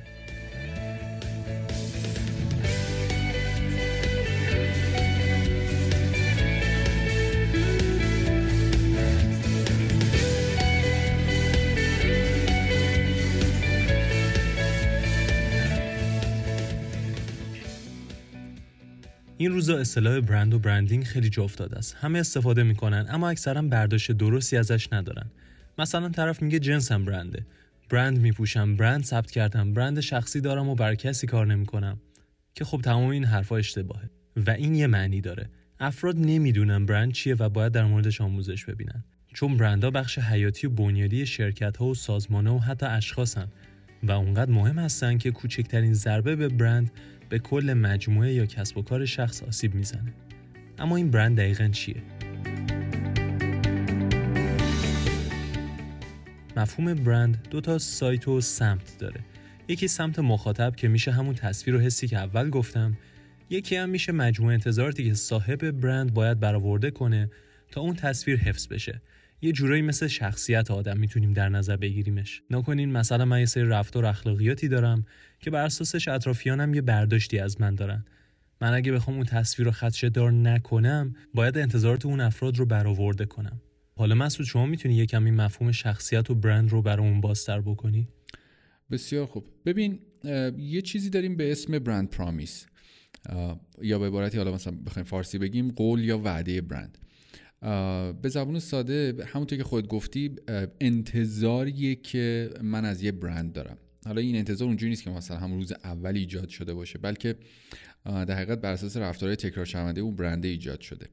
این 19.43 19.53
روزا 19.53 19.79
اصطلاح 19.79 20.21
برند 20.21 20.55
و 20.55 20.59
برندینگ 20.59 21.05
خیلی 21.05 21.31
جا 21.31 21.45
افتاده 21.45 21.79
است. 21.79 21.97
همه 22.01 22.19
استفاده 22.19 22.63
می‌کنن 22.63 23.07
اما 23.09 23.29
اکثرا 23.29 23.63
برداشت 23.63 24.13
درستی 24.13 24.57
ازش 24.57 24.93
ندارن. 24.93 25.31
مثلا 25.79 26.09
طرف 26.09 26.43
میگه 26.43 26.59
جنسم 26.59 27.05
برنده. 27.05 27.47
برند 27.91 28.19
میپوشم 28.19 28.77
برند 28.77 29.05
ثبت 29.05 29.31
کردم 29.31 29.73
برند 29.73 30.01
شخصی 30.01 30.41
دارم 30.41 30.69
و 30.69 30.75
بر 30.75 30.95
کسی 30.95 31.27
کار 31.27 31.47
نمی‌کنم. 31.47 32.01
که 32.55 32.65
خب 32.65 32.81
تمام 32.85 33.09
این 33.09 33.25
حرفا 33.25 33.57
اشتباهه. 33.57 34.11
و 34.47 34.51
این 34.51 34.75
یه 34.75 34.87
معنی 34.87 35.21
داره. 35.21 35.51
افراد 35.81 36.17
نمی‌دونن 36.19 36.87
برند 36.87 37.13
چیه 37.13 37.35
و 37.35 37.49
باید 37.49 37.73
در 37.73 37.85
موردش 37.85 38.21
آموزش 38.21 38.65
ببینن. 38.65 39.05
چون 39.35 39.57
برندها 39.57 39.91
بخش 39.91 40.19
حیاتی 40.19 40.67
و 40.67 40.71
بنیادی 40.71 41.27
شرکت 41.27 41.77
ها 41.77 41.87
و 41.87 41.95
سازمان 41.95 42.47
ها 42.47 42.55
و 42.55 42.61
حتی 42.61 42.87
اشخاصن. 42.87 43.49
و 44.03 44.13
اونقدر 44.13 44.51
مهم 44.51 44.79
هستن 44.79 45.19
که 45.19 45.31
کوچکترین 45.31 45.95
ضربه 45.95 46.37
به 46.37 46.49
برند 46.49 46.91
به 47.33 47.39
کل 47.39 47.73
مجموعه 47.73 48.33
یا 48.33 48.47
کسب 48.47 48.79
و 48.79 48.83
کار 48.83 49.07
شخص 49.07 49.43
آسیب 49.43 49.75
می‌زنه. 49.75 50.13
اما 50.79 50.97
این 50.97 51.11
برند 51.11 51.37
دقیقا 51.37 51.69
چیه؟ 51.69 52.03
مفهوم 56.57 56.95
برند 56.95 57.49
دو 57.51 57.61
تا 57.61 57.79
سایت 57.79 58.29
و 58.29 58.41
سمت 58.41 58.99
داره. 58.99 59.21
یکی 59.69 59.89
سمت 59.89 60.19
مخاطب 60.19 60.77
که 60.77 60.89
میشه 60.89 61.13
همون 61.13 61.35
تصویر 61.35 61.77
و 61.77 61.81
حسی 61.81 62.09
که 62.09 62.19
اول 62.19 62.51
گفتم. 62.51 62.97
یکی 63.51 63.77
هم 63.77 63.89
میشه 63.89 64.13
مجموعه 64.13 64.55
انتظاراتی 64.55 65.05
که 65.05 65.15
صاحب 65.15 65.71
برند 65.71 66.15
باید 66.15 66.41
برآورده 66.41 66.91
کنه 66.91 67.31
تا 67.71 67.81
اون 67.81 67.95
تصویر 67.95 68.39
حفظ 68.39 68.69
بشه. 68.69 69.03
یه 69.45 69.53
جورایی 69.53 69.83
مثل 69.83 70.07
شخصیت 70.07 70.71
آدم 70.71 70.99
می‌تونیم 70.99 71.33
در 71.33 71.49
نظر 71.49 71.77
بگیریمش. 71.77 72.43
نکنین 72.51 72.93
مثلا 72.93 73.25
من 73.25 73.39
یه 73.39 73.47
سری 73.47 73.65
رفتار 73.65 74.07
اخلاقیاتی 74.07 74.69
دارم 74.69 75.05
که 75.41 75.51
بر 75.51 75.65
اساسش 75.65 76.09
اطرافیانم 76.09 76.75
یه 76.75 76.81
برداشتی 76.81 77.39
از 77.39 77.61
من 77.61 77.75
دارن. 77.75 78.05
من 78.61 78.75
اگه 78.75 78.93
بخوام 78.93 79.17
اون 79.17 79.27
تصویر 79.27 79.67
رو 79.67 79.73
خدشه 79.73 80.09
دار 80.09 80.33
نکنم 80.33 81.15
باید 81.35 81.59
انتظارات 81.59 82.07
اون 82.07 82.21
افراد 82.21 82.57
رو 82.57 82.67
برآورده 82.67 83.25
کنم. 83.25 83.61
حالا 83.97 84.15
مسعود 84.15 84.49
شما 84.49 84.67
می‌تونی 84.67 84.95
یه 84.95 85.07
کمی 85.07 85.31
مفهوم 85.31 85.73
شخصیت 85.73 86.31
و 86.31 86.35
برند 86.35 86.71
رو 86.71 86.83
برامون 86.83 87.21
بازتر 87.21 87.61
بکنی؟ 87.61 88.09
بسیار 88.91 89.27
خوب. 89.27 89.45
ببین 89.67 89.99
یه 90.59 90.83
چیزی 90.83 91.11
داریم 91.11 91.37
به 91.37 91.53
اسم 91.53 91.79
برند 91.79 92.11
پرامیس. 92.11 92.67
یا 93.83 93.99
به 93.99 94.07
عبارتی 94.07 94.39
حالا 94.39 94.55
مثلا 94.55 94.77
بخوایم 94.87 95.07
فارسی 95.07 95.39
بگیم 95.39 95.71
قول 95.71 96.05
یا 96.05 96.19
وعده 96.19 96.61
برند. 96.61 96.99
به 98.23 98.29
زبون 98.29 98.59
ساده 98.59 99.27
همونطور 99.27 99.59
که 99.59 99.65
خود 99.65 99.89
گفتی 99.89 100.37
انتظاریه 100.81 101.95
که 101.95 102.51
من 102.63 102.85
از 102.85 103.03
یه 103.03 103.13
برند 103.13 103.53
دارم. 103.53 103.79
حالا 104.07 104.21
این 104.21 104.37
انتظار 104.37 104.69
اونجوری 104.69 104.91
نیست 104.91 105.03
که 105.03 105.11
مثلا 105.11 105.37
هم 105.37 105.55
روز 105.55 105.73
اول 105.73 106.17
ایجاد 106.17 106.49
شده 106.49 106.75
باشه 106.75 106.99
بلکه 106.99 107.37
در 108.05 108.35
حقیقت 108.35 108.61
بر 108.61 108.73
اساس 108.73 108.97
رفتارهای 108.97 109.37
تکرار 109.37 109.67
شونده 109.67 110.01
اون 110.01 110.17
برنده 110.17 110.49
ایجاد 110.49 110.81
شده. 110.81 111.07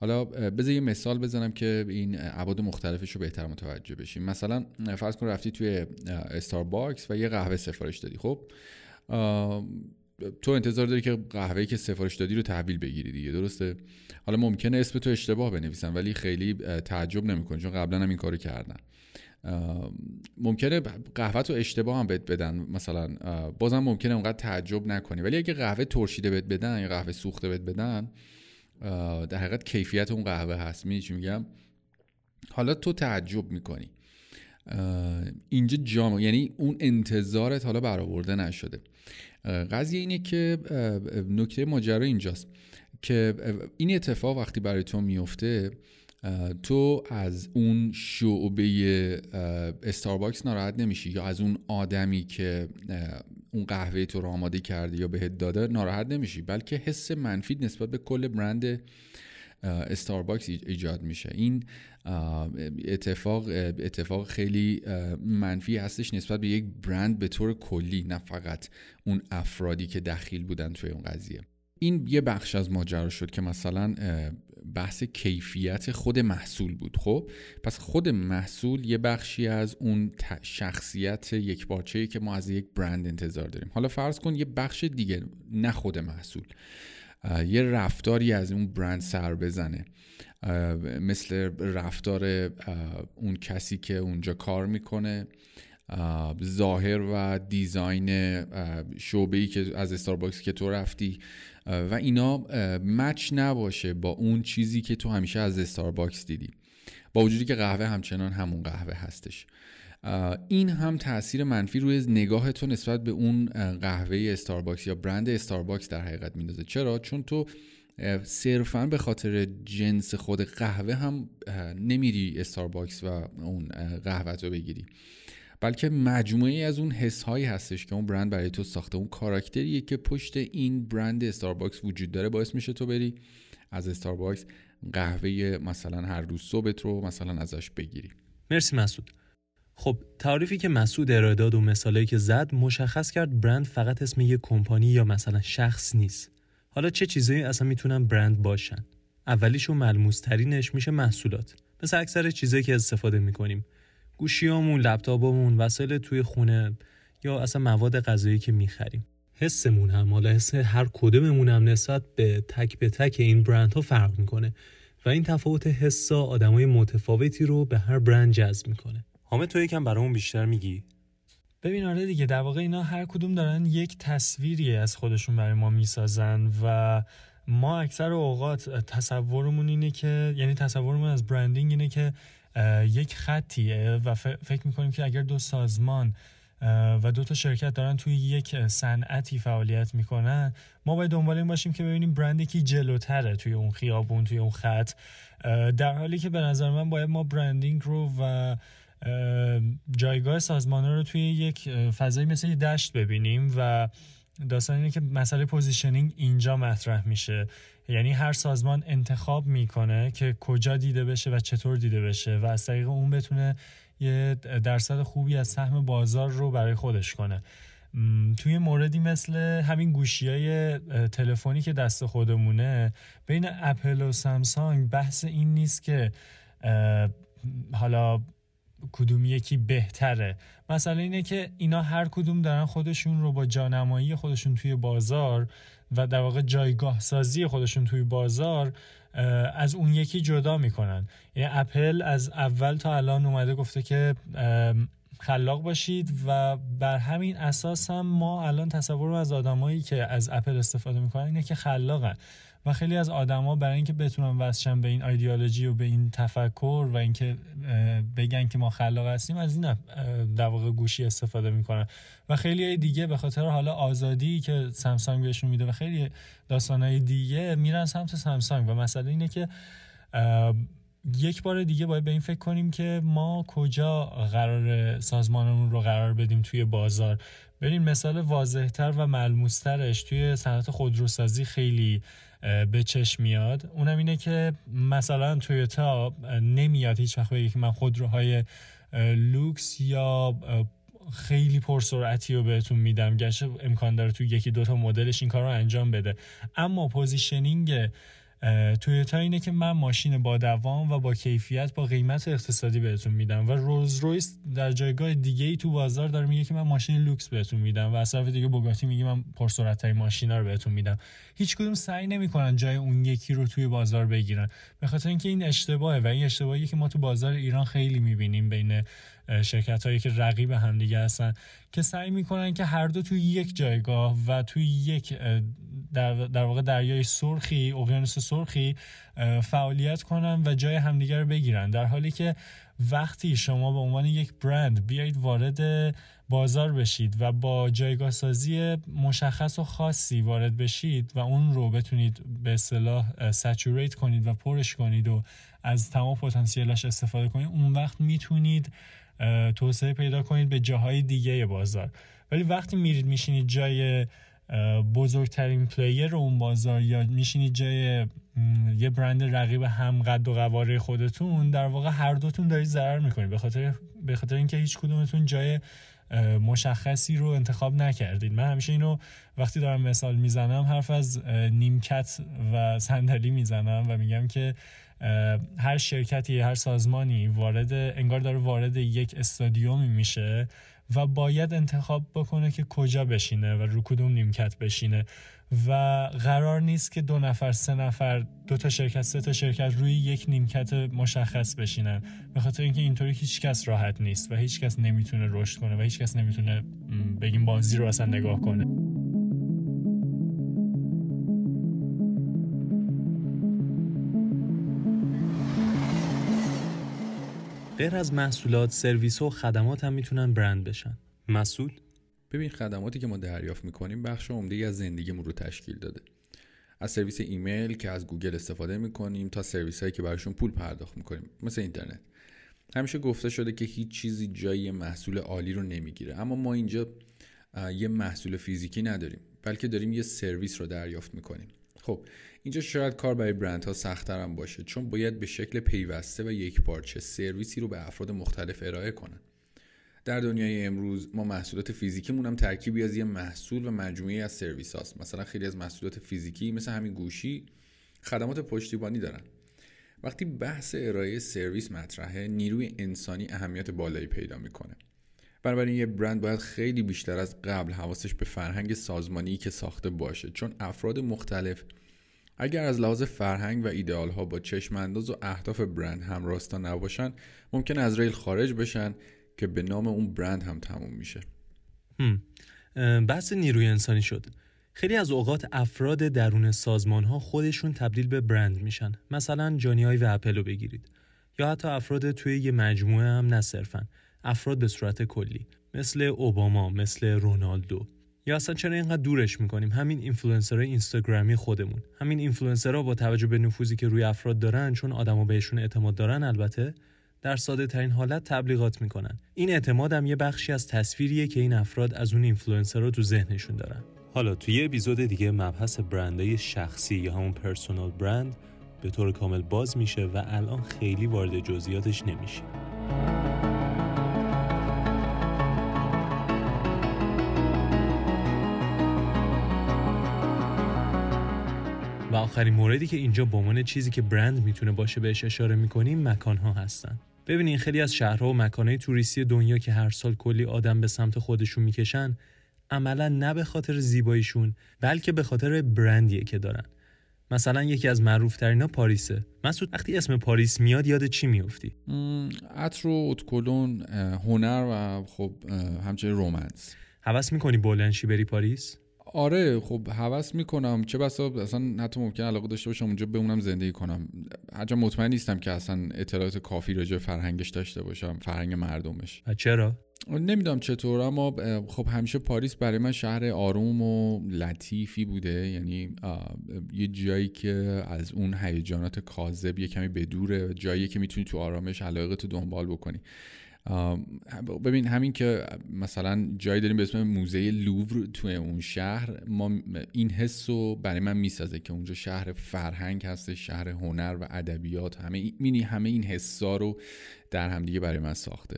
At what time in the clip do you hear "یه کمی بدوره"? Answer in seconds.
569.58-570.54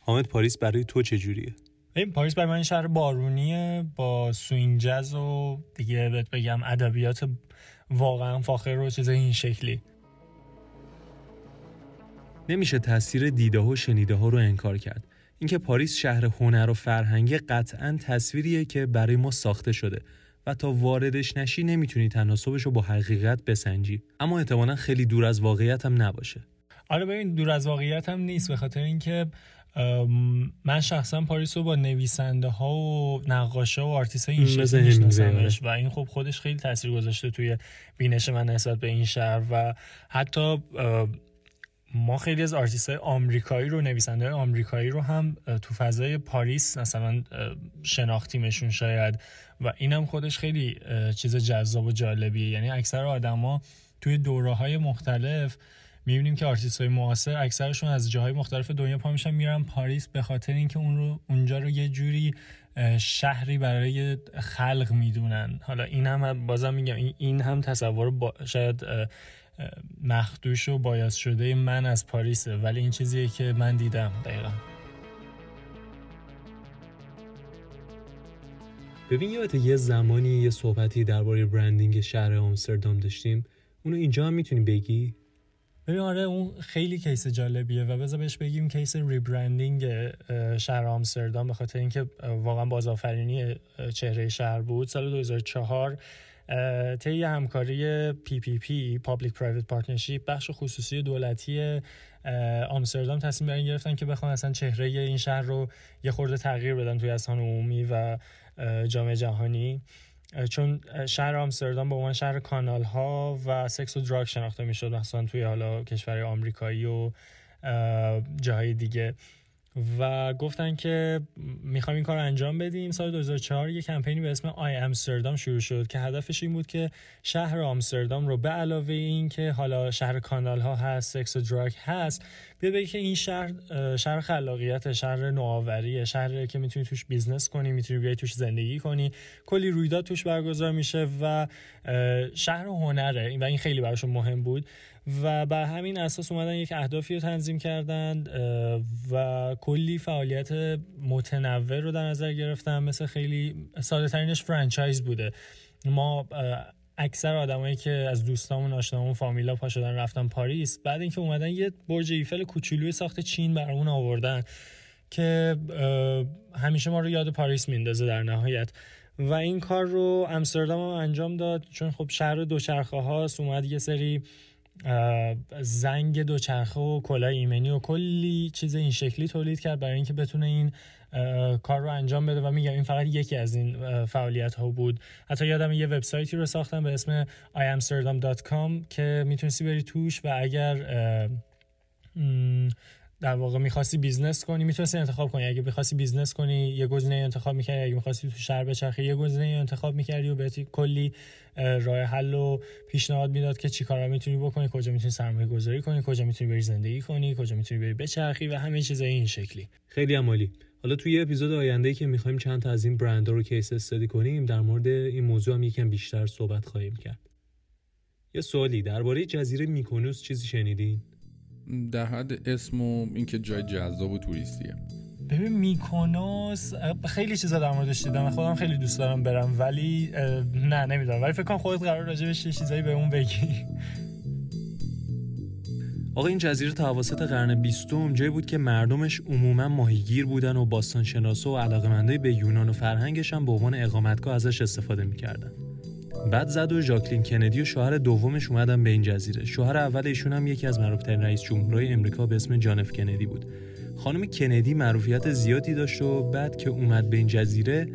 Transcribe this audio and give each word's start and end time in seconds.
حامد 0.00 0.28
پاریس 0.28 0.58
برای 0.58 0.84
تو 0.84 1.02
چجوریه 1.02 1.54
این 1.96 2.12
پاریس 2.12 2.34
برای 2.34 2.50
من 2.50 2.62
شهر 2.62 2.86
بارونیه 2.86 3.86
با 3.96 4.32
swing 4.32 4.80
jazz 4.80 5.14
و 5.14 5.58
دیگه 5.74 6.08
بهت 6.08 6.30
بگم 6.30 6.62
ادبیات 6.62 7.28
واقعا 7.90 8.40
فاخر 8.40 8.78
و 8.78 8.90
چیز 8.90 9.08
این 9.08 9.32
شکلی. 9.32 9.80
نمیشه 12.48 12.78
تاثیر 12.78 13.30
دیده 13.30 13.58
و 13.58 13.76
شنیده 13.76 14.14
ها 14.14 14.28
رو 14.28 14.38
انکار 14.38 14.78
کرد. 14.78 15.06
اینکه 15.38 15.58
پاریس 15.58 15.96
شهر 15.96 16.24
هنر 16.24 16.70
و 16.70 16.74
فرهنگه 16.74 17.38
قطعا 17.38 17.98
تصویریه 18.00 18.64
که 18.64 18.86
برای 18.86 19.16
ما 19.16 19.30
ساخته 19.30 19.72
شده 19.72 19.98
و 20.46 20.54
تا 20.54 20.72
واردش 20.72 21.36
نشی 21.36 21.64
نمی‌تونی 21.64 22.08
تناسبش 22.08 22.62
رو 22.62 22.70
با 22.70 22.80
حقیقت 22.80 23.44
بسنجی. 23.44 24.02
اما 24.20 24.38
احتمالا 24.38 24.76
خیلی 24.76 25.06
دور 25.06 25.24
از 25.24 25.40
واقعیت 25.40 25.86
هم 25.86 26.02
نباشه. 26.02 26.40
آره 26.90 27.04
ببین 27.04 27.34
دور 27.34 27.50
از 27.50 27.66
واقعیت 27.66 28.08
هم 28.08 28.20
نیست 28.20 28.48
به 28.48 28.56
خاطر 28.56 28.80
اینکه 28.80 29.26
من 30.64 30.80
شخصا 30.80 31.20
پاریس 31.20 31.56
رو 31.56 31.62
با 31.62 31.76
نویسنده 31.76 32.48
ها 32.48 32.74
و 32.74 33.22
نقاشا 33.26 33.82
و 33.82 33.84
آرتیست 33.84 34.28
این 34.28 34.46
شکل 34.46 34.80
میشناسمش. 34.80 35.62
و 35.62 35.66
این 35.66 35.88
خب 35.88 36.04
خودش 36.10 36.40
خیلی 36.40 36.56
تاثیر 36.56 36.90
گذاشته 36.90 37.30
توی 37.30 37.56
بینش 37.96 38.28
من 38.28 38.50
نسبت 38.50 38.78
به 38.78 38.86
این 38.86 39.04
شهر 39.04 39.42
و 39.50 39.74
حتی 40.08 40.62
ما 41.94 42.18
خیلی 42.18 42.42
از 42.42 42.54
آرتیست 42.54 42.88
های 42.88 42.98
آمریکایی 42.98 43.68
رو 43.68 43.80
نویسنده 43.80 44.30
آمریکایی 44.30 44.90
رو 44.90 45.00
هم 45.00 45.36
تو 45.62 45.74
فضای 45.74 46.18
پاریس 46.18 46.78
مثلا 46.78 47.22
شناختیمشون 47.82 48.70
شاید. 48.70 49.20
و 49.60 49.72
اینم 49.76 50.06
خودش 50.06 50.38
خیلی 50.38 50.78
چیز 51.16 51.36
جذاب 51.36 51.84
و 51.84 51.92
جالبیه. 51.92 52.50
یعنی 52.50 52.70
اکثر 52.70 53.04
آدما 53.04 53.62
توی 54.00 54.18
دوره 54.18 54.54
های 54.54 54.76
مختلف 54.76 55.56
می‌بینیم 56.06 56.34
که 56.34 56.46
آرتیست 56.46 56.80
های 56.80 56.88
معاصر 56.88 57.36
اکثرشون 57.36 57.88
از 57.88 58.10
جاهای 58.10 58.32
مختلف 58.32 58.70
دنیا 58.70 58.98
پا 58.98 59.12
میشن 59.12 59.30
میرن 59.30 59.64
پاریس 59.64 60.08
به 60.08 60.22
خاطر 60.22 60.52
اینکه 60.52 60.78
اون 60.78 60.96
رو 60.96 61.20
اونجا 61.28 61.58
رو 61.58 61.70
یه 61.70 61.88
جوری 61.88 62.34
شهری 62.98 63.58
برای 63.58 64.16
خلق 64.40 64.92
می‌دونن. 64.92 65.60
حالا 65.62 65.84
این 65.84 66.06
هم 66.06 66.46
بازم 66.46 66.74
میگم 66.74 66.96
این 67.18 67.40
هم 67.40 67.60
تصور 67.60 68.10
با 68.10 68.34
شاید 68.44 68.84
مخدوش 70.02 70.68
و 70.68 70.78
bias 70.78 71.14
شده 71.14 71.54
من 71.54 71.86
از 71.86 72.06
پاریسه. 72.06 72.56
ولی 72.56 72.80
این 72.80 72.90
چیزیه 72.90 73.28
که 73.28 73.52
من 73.52 73.76
دیدم 73.76 74.12
دقیقا. 74.24 74.50
ببین 79.10 79.30
یادت 79.30 79.54
یه 79.54 79.76
زمانی 79.76 80.42
یه 80.42 80.50
صحبتی 80.50 81.04
درباره 81.04 81.46
branding 81.46 82.00
شهر 82.00 82.34
آمستردام 82.34 83.00
داشتیم. 83.00 83.44
اونو 83.82 83.96
اینجا 83.96 84.26
هم 84.26 84.32
می‌تونی 84.32 84.60
بگی؟ 84.60 85.14
ببین 85.86 86.00
آره 86.00 86.20
اون 86.20 86.60
خیلی 86.60 86.98
case 86.98 87.26
جالبیه 87.26 87.84
و 87.84 87.98
بذار 87.98 88.20
بهش 88.20 88.36
بگیم 88.36 88.68
case 88.68 88.96
rebranding 88.96 89.86
شهر 90.58 90.84
آمستردام. 90.86 91.46
به 91.46 91.54
خاطر 91.54 91.78
اینکه 91.78 92.06
واقعا 92.22 92.64
بازآفرینی 92.64 93.54
چهره 93.94 94.28
شهر 94.28 94.62
بود. 94.62 94.88
سال 94.88 95.10
2004 95.10 95.98
طی 97.00 97.22
همکاری 97.22 98.10
PPP 98.12 98.98
Public 99.08 99.30
Private 99.30 99.64
Partnership 99.72 100.20
بخش 100.28 100.50
خصوصی 100.52 101.02
دولتی 101.02 101.80
آمستردام 102.68 103.18
تصمیم 103.18 103.48
بر 103.48 103.60
گرفتن 103.60 103.94
که 103.94 104.06
بخوان 104.06 104.32
اصلا 104.32 104.52
چهره 104.52 104.86
این 104.86 105.16
شهر 105.16 105.42
رو 105.42 105.68
یه 106.02 106.10
خورده 106.10 106.36
تغییر 106.36 106.74
بدن 106.74 106.98
توی 106.98 107.10
اصحان 107.10 107.38
عمومی 107.38 107.84
و 107.90 108.18
جامعه 108.88 109.16
جهانی. 109.16 109.82
چون 110.50 110.80
شهر 111.06 111.36
آمستردام 111.36 111.88
به 111.88 111.94
عنوان 111.94 112.12
شهر 112.12 112.40
کانال 112.40 112.82
ها 112.82 113.38
و 113.46 113.68
سکس 113.68 113.96
و 113.96 114.00
دراگ 114.00 114.26
شناخته 114.26 114.64
می‌شد 114.64 114.94
مثلا 114.94 115.24
توی 115.24 115.42
حالا 115.42 115.84
کشور 115.84 116.22
آمریکایی 116.22 116.84
و 116.84 117.10
جاهای 118.40 118.74
دیگه. 118.74 119.14
و 119.98 120.34
گفتن 120.34 120.76
که 120.76 121.20
می‌خوایم 121.64 121.94
این 121.94 122.04
کار 122.04 122.18
انجام 122.18 122.58
بدیم. 122.58 122.90
سال 122.90 123.10
2004 123.10 123.70
یه 123.70 123.82
کمپینی 123.82 124.20
به 124.20 124.30
اسم 124.30 124.48
آی 124.48 124.76
امستردام 124.76 125.36
شروع 125.36 125.60
شد 125.60 125.86
که 125.86 125.98
هدفش 125.98 126.42
این 126.42 126.52
بود 126.52 126.66
که 126.66 126.90
شهر 127.22 127.60
آمستردام 127.60 128.28
رو 128.28 128.36
به 128.36 128.48
علاوه 128.48 128.92
این 128.92 129.28
که 129.28 129.52
حالا 129.52 129.90
شهر 129.90 130.20
کانال 130.20 130.60
ها 130.60 130.76
هست 130.76 131.12
سکس 131.12 131.36
و 131.36 131.40
دراگ 131.40 131.72
هست 131.84 132.24
بیا 132.64 132.72
بگی 132.72 132.86
که 132.86 132.98
این 132.98 133.14
شهر 133.14 133.52
شهر 133.96 134.20
خلاقیت 134.20 134.92
شهر 134.92 135.30
نوآوری 135.30 136.06
شهر 136.06 136.46
که 136.46 136.58
می‌تونی 136.58 136.86
توش 136.86 137.04
business 137.04 137.48
کنی 137.48 137.72
می‌تونی 137.72 138.00
بیای 138.00 138.16
توش 138.16 138.34
زندگی 138.34 138.78
کنی 138.78 139.12
کلی 139.46 139.70
رویداد 139.70 140.04
توش 140.04 140.24
برگزار 140.24 140.72
میشه 140.72 141.08
و 141.22 141.46
شهر 142.34 142.66
هنره 142.66 143.38
و 143.38 143.44
این 143.44 143.58
خیلی 143.58 143.80
براشون 143.80 144.10
مهم 144.10 144.42
بود 144.42 144.66
و 145.22 145.46
بر 145.46 145.64
همین 145.64 145.98
اساس 145.98 146.32
اومدن 146.32 146.54
یک 146.54 146.72
اهدافی 146.72 147.14
رو 147.14 147.20
تنظیم 147.20 147.58
کردند 147.58 148.28
و 149.12 149.56
کلی 149.60 149.98
فعالیت 149.98 150.52
متنوع 151.02 151.80
رو 151.80 151.92
در 151.92 152.02
نظر 152.02 152.32
گرفتن 152.32 152.78
مثل 152.78 153.06
خیلی 153.06 153.54
ساده 153.80 154.08
ترینش 154.08 154.42
franchise 154.42 155.02
بوده. 155.02 155.32
ما 155.84 156.26
اکثر 156.98 157.36
آدمایی 157.36 157.76
که 157.76 157.90
از 157.90 158.24
دوستامون 158.24 158.72
آشنامون 158.72 159.12
فامیلا 159.12 159.54
پا 159.54 159.68
شدن 159.68 159.94
رفتن 159.94 160.28
پاریس 160.28 160.78
بعد 160.78 161.00
اینکه 161.00 161.20
اومدن 161.20 161.48
یه 161.48 161.72
برج 161.88 162.12
ایفل 162.12 162.44
کوچولوی 162.44 162.92
ساخت 162.92 163.20
چین 163.20 163.54
برامون 163.54 163.88
آوردن 163.88 164.42
که 165.10 165.56
همیشه 166.54 166.90
ما 166.90 167.00
رو 167.00 167.08
یاد 167.08 167.30
پاریس 167.30 167.68
میندازه 167.68 168.06
در 168.06 168.22
نهایت. 168.22 168.72
و 169.18 169.32
این 169.32 169.60
کار 169.60 169.84
رو 169.84 170.26
امستردام 170.30 170.80
هم 170.80 171.00
انجام 171.00 171.36
داد 171.36 171.66
چون 171.70 171.90
خب 171.90 172.06
شهر 172.10 172.44
دوچرخه 172.44 172.96
هاست 172.96 173.40
اومد 173.40 173.64
یه 173.64 173.78
سری 173.78 174.22
زنگ 175.60 176.22
دوچرخه 176.22 176.80
و 176.80 177.00
کلاه 177.00 177.30
ایمنی 177.30 177.70
و 177.70 177.78
کلی 177.78 178.50
چیز 178.54 178.74
این 178.74 178.90
شکلی 178.90 179.28
تولید 179.28 179.60
کرد 179.60 179.80
برای 179.80 179.94
اینکه 179.94 180.12
بتونه 180.12 180.46
این 180.46 180.72
کار 181.62 181.80
رو 181.80 181.88
انجام 181.88 182.26
بده 182.26 182.40
و 182.40 182.50
میگم 182.50 182.72
این 182.72 182.82
فقط 182.82 183.06
یکی 183.06 183.36
از 183.36 183.54
این 183.54 184.04
فعالیت 184.06 184.54
ها 184.54 184.68
بود. 184.68 185.00
حتی 185.30 185.46
یادم 185.46 185.72
یه 185.72 185.86
وبسایتی 185.86 186.36
رو 186.36 186.46
ساختم 186.46 186.82
به 186.82 186.92
اسم 186.92 187.26
iamsterdam.com 187.54 188.88
که 188.90 189.24
می‌تونستی 189.26 189.64
بری 189.64 189.82
توش 189.82 190.20
و 190.24 190.38
اگر 190.42 190.74
در 193.20 193.34
واقع 193.34 193.58
می‌خواستی 193.58 193.98
business 193.98 194.44
کنی 194.44 194.64
می‌تونستی 194.64 194.98
انتخاب 194.98 195.30
کنی. 195.30 195.44
اگه 195.44 195.62
می‌خواستی 195.62 195.96
business 195.96 196.34
کنی 196.34 196.68
یه 196.68 196.86
گزینه 196.86 197.14
انتخاب 197.14 197.56
می‌کردی. 197.56 197.80
اگه 197.80 197.94
می‌خواستی 197.94 198.28
تو 198.28 198.38
شهر 198.38 198.64
بچرخی 198.64 199.04
یه 199.04 199.14
گزینه 199.14 199.44
انتخاب 199.44 199.94
می‌کردی 199.94 200.28
و 200.28 200.34
بهت 200.34 200.60
کلی 200.60 201.12
راه 201.56 201.98
حل 201.98 202.34
و 202.34 202.60
پیشنهاد 202.90 203.30
می‌داد 203.30 203.58
که 203.58 203.68
چیکارا 203.68 204.08
می‌تونی 204.08 204.36
بکنی 204.36 204.68
کجا 204.72 204.92
می‌تونی 204.92 205.10
سرمایه 205.10 205.46
گذاری 205.46 205.82
کنی 205.82 206.02
کجا 206.06 206.24
می‌تونی 206.24 206.50
بری 206.50 206.60
زندگی 206.60 207.00
کنی 207.00 207.34
کجا 207.38 207.56
می‌تونی 207.56 207.80
بری 207.80 207.94
بچرخی 207.94 208.46
و 208.46 208.58
همه 208.58 208.82
چیزای 208.82 209.08
این 209.08 209.26
شکلی. 209.26 209.68
خیلی 209.86 210.14
عالی. 210.14 210.52
حالا 210.84 210.96
توی 210.96 211.20
اپیزود 211.20 211.52
آینده 211.52 211.94
که 211.94 212.06
می‌خوایم 212.06 212.38
چند 212.38 212.62
تا 212.62 212.70
از 212.70 212.84
این 212.84 212.96
برندها 212.96 213.34
رو 213.34 213.42
case 213.42 213.72
study 213.72 214.06
کنیم 214.06 214.46
در 214.46 214.60
مورد 214.60 214.86
این 214.86 215.24
موضوع 215.24 215.54
هم 215.54 215.62
یکم 215.62 215.90
بیشتر 215.90 216.26
صحبت 216.26 216.64
خواهیم 216.64 216.96
کرد. 216.96 217.18
یه 218.34 218.40
سوالی 218.40 218.82
درباره 218.82 219.26
جزیره 219.26 219.66
میکونوس 219.66 220.22
چیزی 220.22 220.46
شنیدین؟ 220.46 221.00
در 221.92 222.06
حد 222.06 222.48
اسم 222.48 222.80
و 222.80 223.06
اینکه 223.14 223.38
جای 223.38 223.62
جذاب 223.62 224.10
و 224.10 224.18
توریستیه. 224.18 224.74
ببین 225.30 225.52
میکونوس 225.52 226.72
خیلی 227.04 227.36
چیزا 227.36 227.58
در 227.58 227.72
موردش 227.72 228.02
دیدم 228.02 228.30
خودم 228.30 228.54
خیلی 228.54 228.78
دوست 228.78 228.98
دارم 228.98 229.22
برم 229.22 229.56
ولی 229.58 230.10
نه 230.54 230.86
نمی‌دونم. 230.86 231.22
ولی 231.22 231.32
فکر 231.32 231.42
کنم 231.42 231.58
خودت 231.58 231.82
قرار 231.82 232.04
راجع 232.04 232.26
بهش 232.26 232.42
چیزایی 232.42 232.82
به 232.82 232.92
اون 232.92 233.10
بگی. 233.10 233.66
آقا 236.16 236.28
این 236.28 236.38
جزیره 236.38 236.72
تا 236.72 236.90
اواسط 236.90 237.22
قرن 237.22 237.54
بیستم 237.54 238.12
جایی 238.12 238.30
بود 238.30 238.46
که 238.46 238.58
مردمش 238.58 239.20
عموما 239.26 239.68
ماهیگیر 239.68 240.26
بودن 240.26 240.56
و 240.56 240.64
باستانشناسا 240.64 241.52
و 241.52 241.58
علاقمندای 241.58 242.18
به 242.18 242.34
یونان 242.34 242.68
و 242.68 242.72
فرهنگش 242.72 243.32
هم 243.32 243.44
به 243.44 243.52
عنوان 243.52 243.74
اقامتگاه 243.74 244.34
ازش 244.34 244.62
استفاده 244.62 245.04
می‌کردن. 245.04 245.52
بعد 246.32 246.48
زد 246.48 246.72
و 246.72 246.80
ژاکلین 246.80 247.22
کندی 247.22 247.60
و 247.60 247.64
شوهر 247.64 247.98
دومش 247.98 248.50
اومدن 248.50 248.84
به 248.84 248.90
این 248.90 249.02
جزیره. 249.02 249.44
شوهر 249.44 249.76
اول 249.76 250.06
ایشون 250.06 250.32
هم 250.32 250.46
یکی 250.46 250.66
از 250.66 250.78
معروفترین 250.78 251.22
رئیس 251.22 251.42
جمهورهای 251.42 251.92
امریکا 251.92 252.26
به 252.26 252.36
اسم 252.36 252.56
جان 252.56 252.78
اف 252.78 252.92
کندی 252.92 253.26
بود. 253.26 253.44
خانم 253.96 254.26
کندی 254.26 254.74
معروفیت 254.74 255.32
زیادی 255.32 255.74
داشت 255.74 256.02
و 256.02 256.30
بعد 256.30 256.56
که 256.56 256.70
اومد 256.70 257.10
به 257.10 257.16
این 257.16 257.26
جزیره 257.26 257.88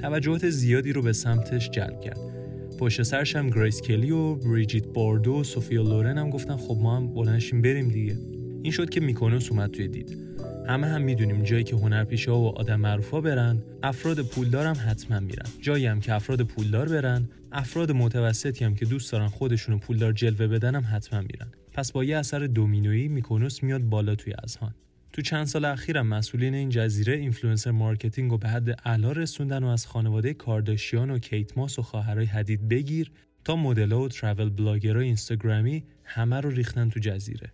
توجهات 0.00 0.50
زیادی 0.50 0.92
رو 0.92 1.02
به 1.02 1.12
سمتش 1.12 1.70
جلب 1.70 2.00
کرد. 2.00 2.33
پشت 2.76 3.02
سرش 3.02 3.36
هم 3.36 3.50
گریس 3.50 3.82
کلی 3.82 4.10
و 4.10 4.34
بریجیت 4.34 4.86
باردو 4.86 5.40
و 5.40 5.44
سوفیا 5.44 5.82
لورن 5.82 6.18
هم 6.18 6.30
گفتن 6.30 6.56
خب 6.56 6.78
ما 6.82 6.96
هم 6.96 7.14
بلند 7.14 7.38
شیم 7.38 7.62
بریم 7.62 7.88
دیگه. 7.88 8.16
این 8.62 8.72
شد 8.72 8.90
که 8.90 9.00
میکونوس 9.00 9.50
اومد 9.50 9.70
توی 9.70 9.88
دید. 9.88 10.18
همه 10.66 10.86
هم 10.86 11.02
می‌دونیم 11.02 11.42
جایی 11.42 11.64
که 11.64 11.76
هنرپیشه 11.76 12.30
و 12.30 12.52
آدم 12.56 12.80
معروفا 12.80 13.20
برن 13.20 13.62
افراد 13.82 14.20
پولدار 14.20 14.66
هم 14.66 14.76
حتما 14.90 15.20
میرن. 15.20 15.46
جایی 15.60 15.86
هم 15.86 16.00
که 16.00 16.14
افراد 16.14 16.42
پولدار 16.42 16.88
برن 16.88 17.28
افراد 17.52 17.92
متوسطی 17.92 18.64
هم 18.64 18.74
که 18.74 18.84
دوست 18.84 19.12
دارن 19.12 19.28
خودشونو 19.28 19.78
پولدار 19.78 20.12
جلوه 20.12 20.46
بدن 20.46 20.74
هم 20.74 20.84
حتما 20.96 21.20
میرن. 21.20 21.46
پس 21.72 21.92
با 21.92 22.04
یه 22.04 22.16
اثر 22.16 22.46
دومینویی 22.46 23.08
میکونوس 23.08 23.62
میاد 23.62 23.82
بالا 23.82 24.14
توی 24.14 24.32
اذهان. 24.44 24.74
تو 25.14 25.22
چند 25.22 25.46
سال 25.46 25.64
اخیرم 25.64 26.06
مسئولین 26.06 26.54
این 26.54 26.68
جزیره 26.68 27.16
influencer 27.16 27.70
marketing 27.70 28.32
و 28.32 28.38
به 28.38 28.48
حد 28.48 28.80
اعلا 28.84 29.12
رسوندن 29.12 29.64
و 29.64 29.66
از 29.66 29.86
خانواده 29.86 30.34
کارداشیان 30.34 31.10
و 31.10 31.18
کیت 31.18 31.58
ماس 31.58 31.78
و 31.78 31.82
خواهرای 31.82 32.26
حدید 32.26 32.68
بگیر 32.68 33.12
تا 33.44 33.56
مدل‌ها 33.56 34.00
و 34.00 34.08
travel 34.08 34.48
blogger 34.48 34.99
ای 34.99 35.06
اینستاگرامی 35.06 35.84
همه 36.04 36.40
رو 36.40 36.50
ریختن 36.50 36.90
تو 36.90 37.00
جزیره. 37.00 37.52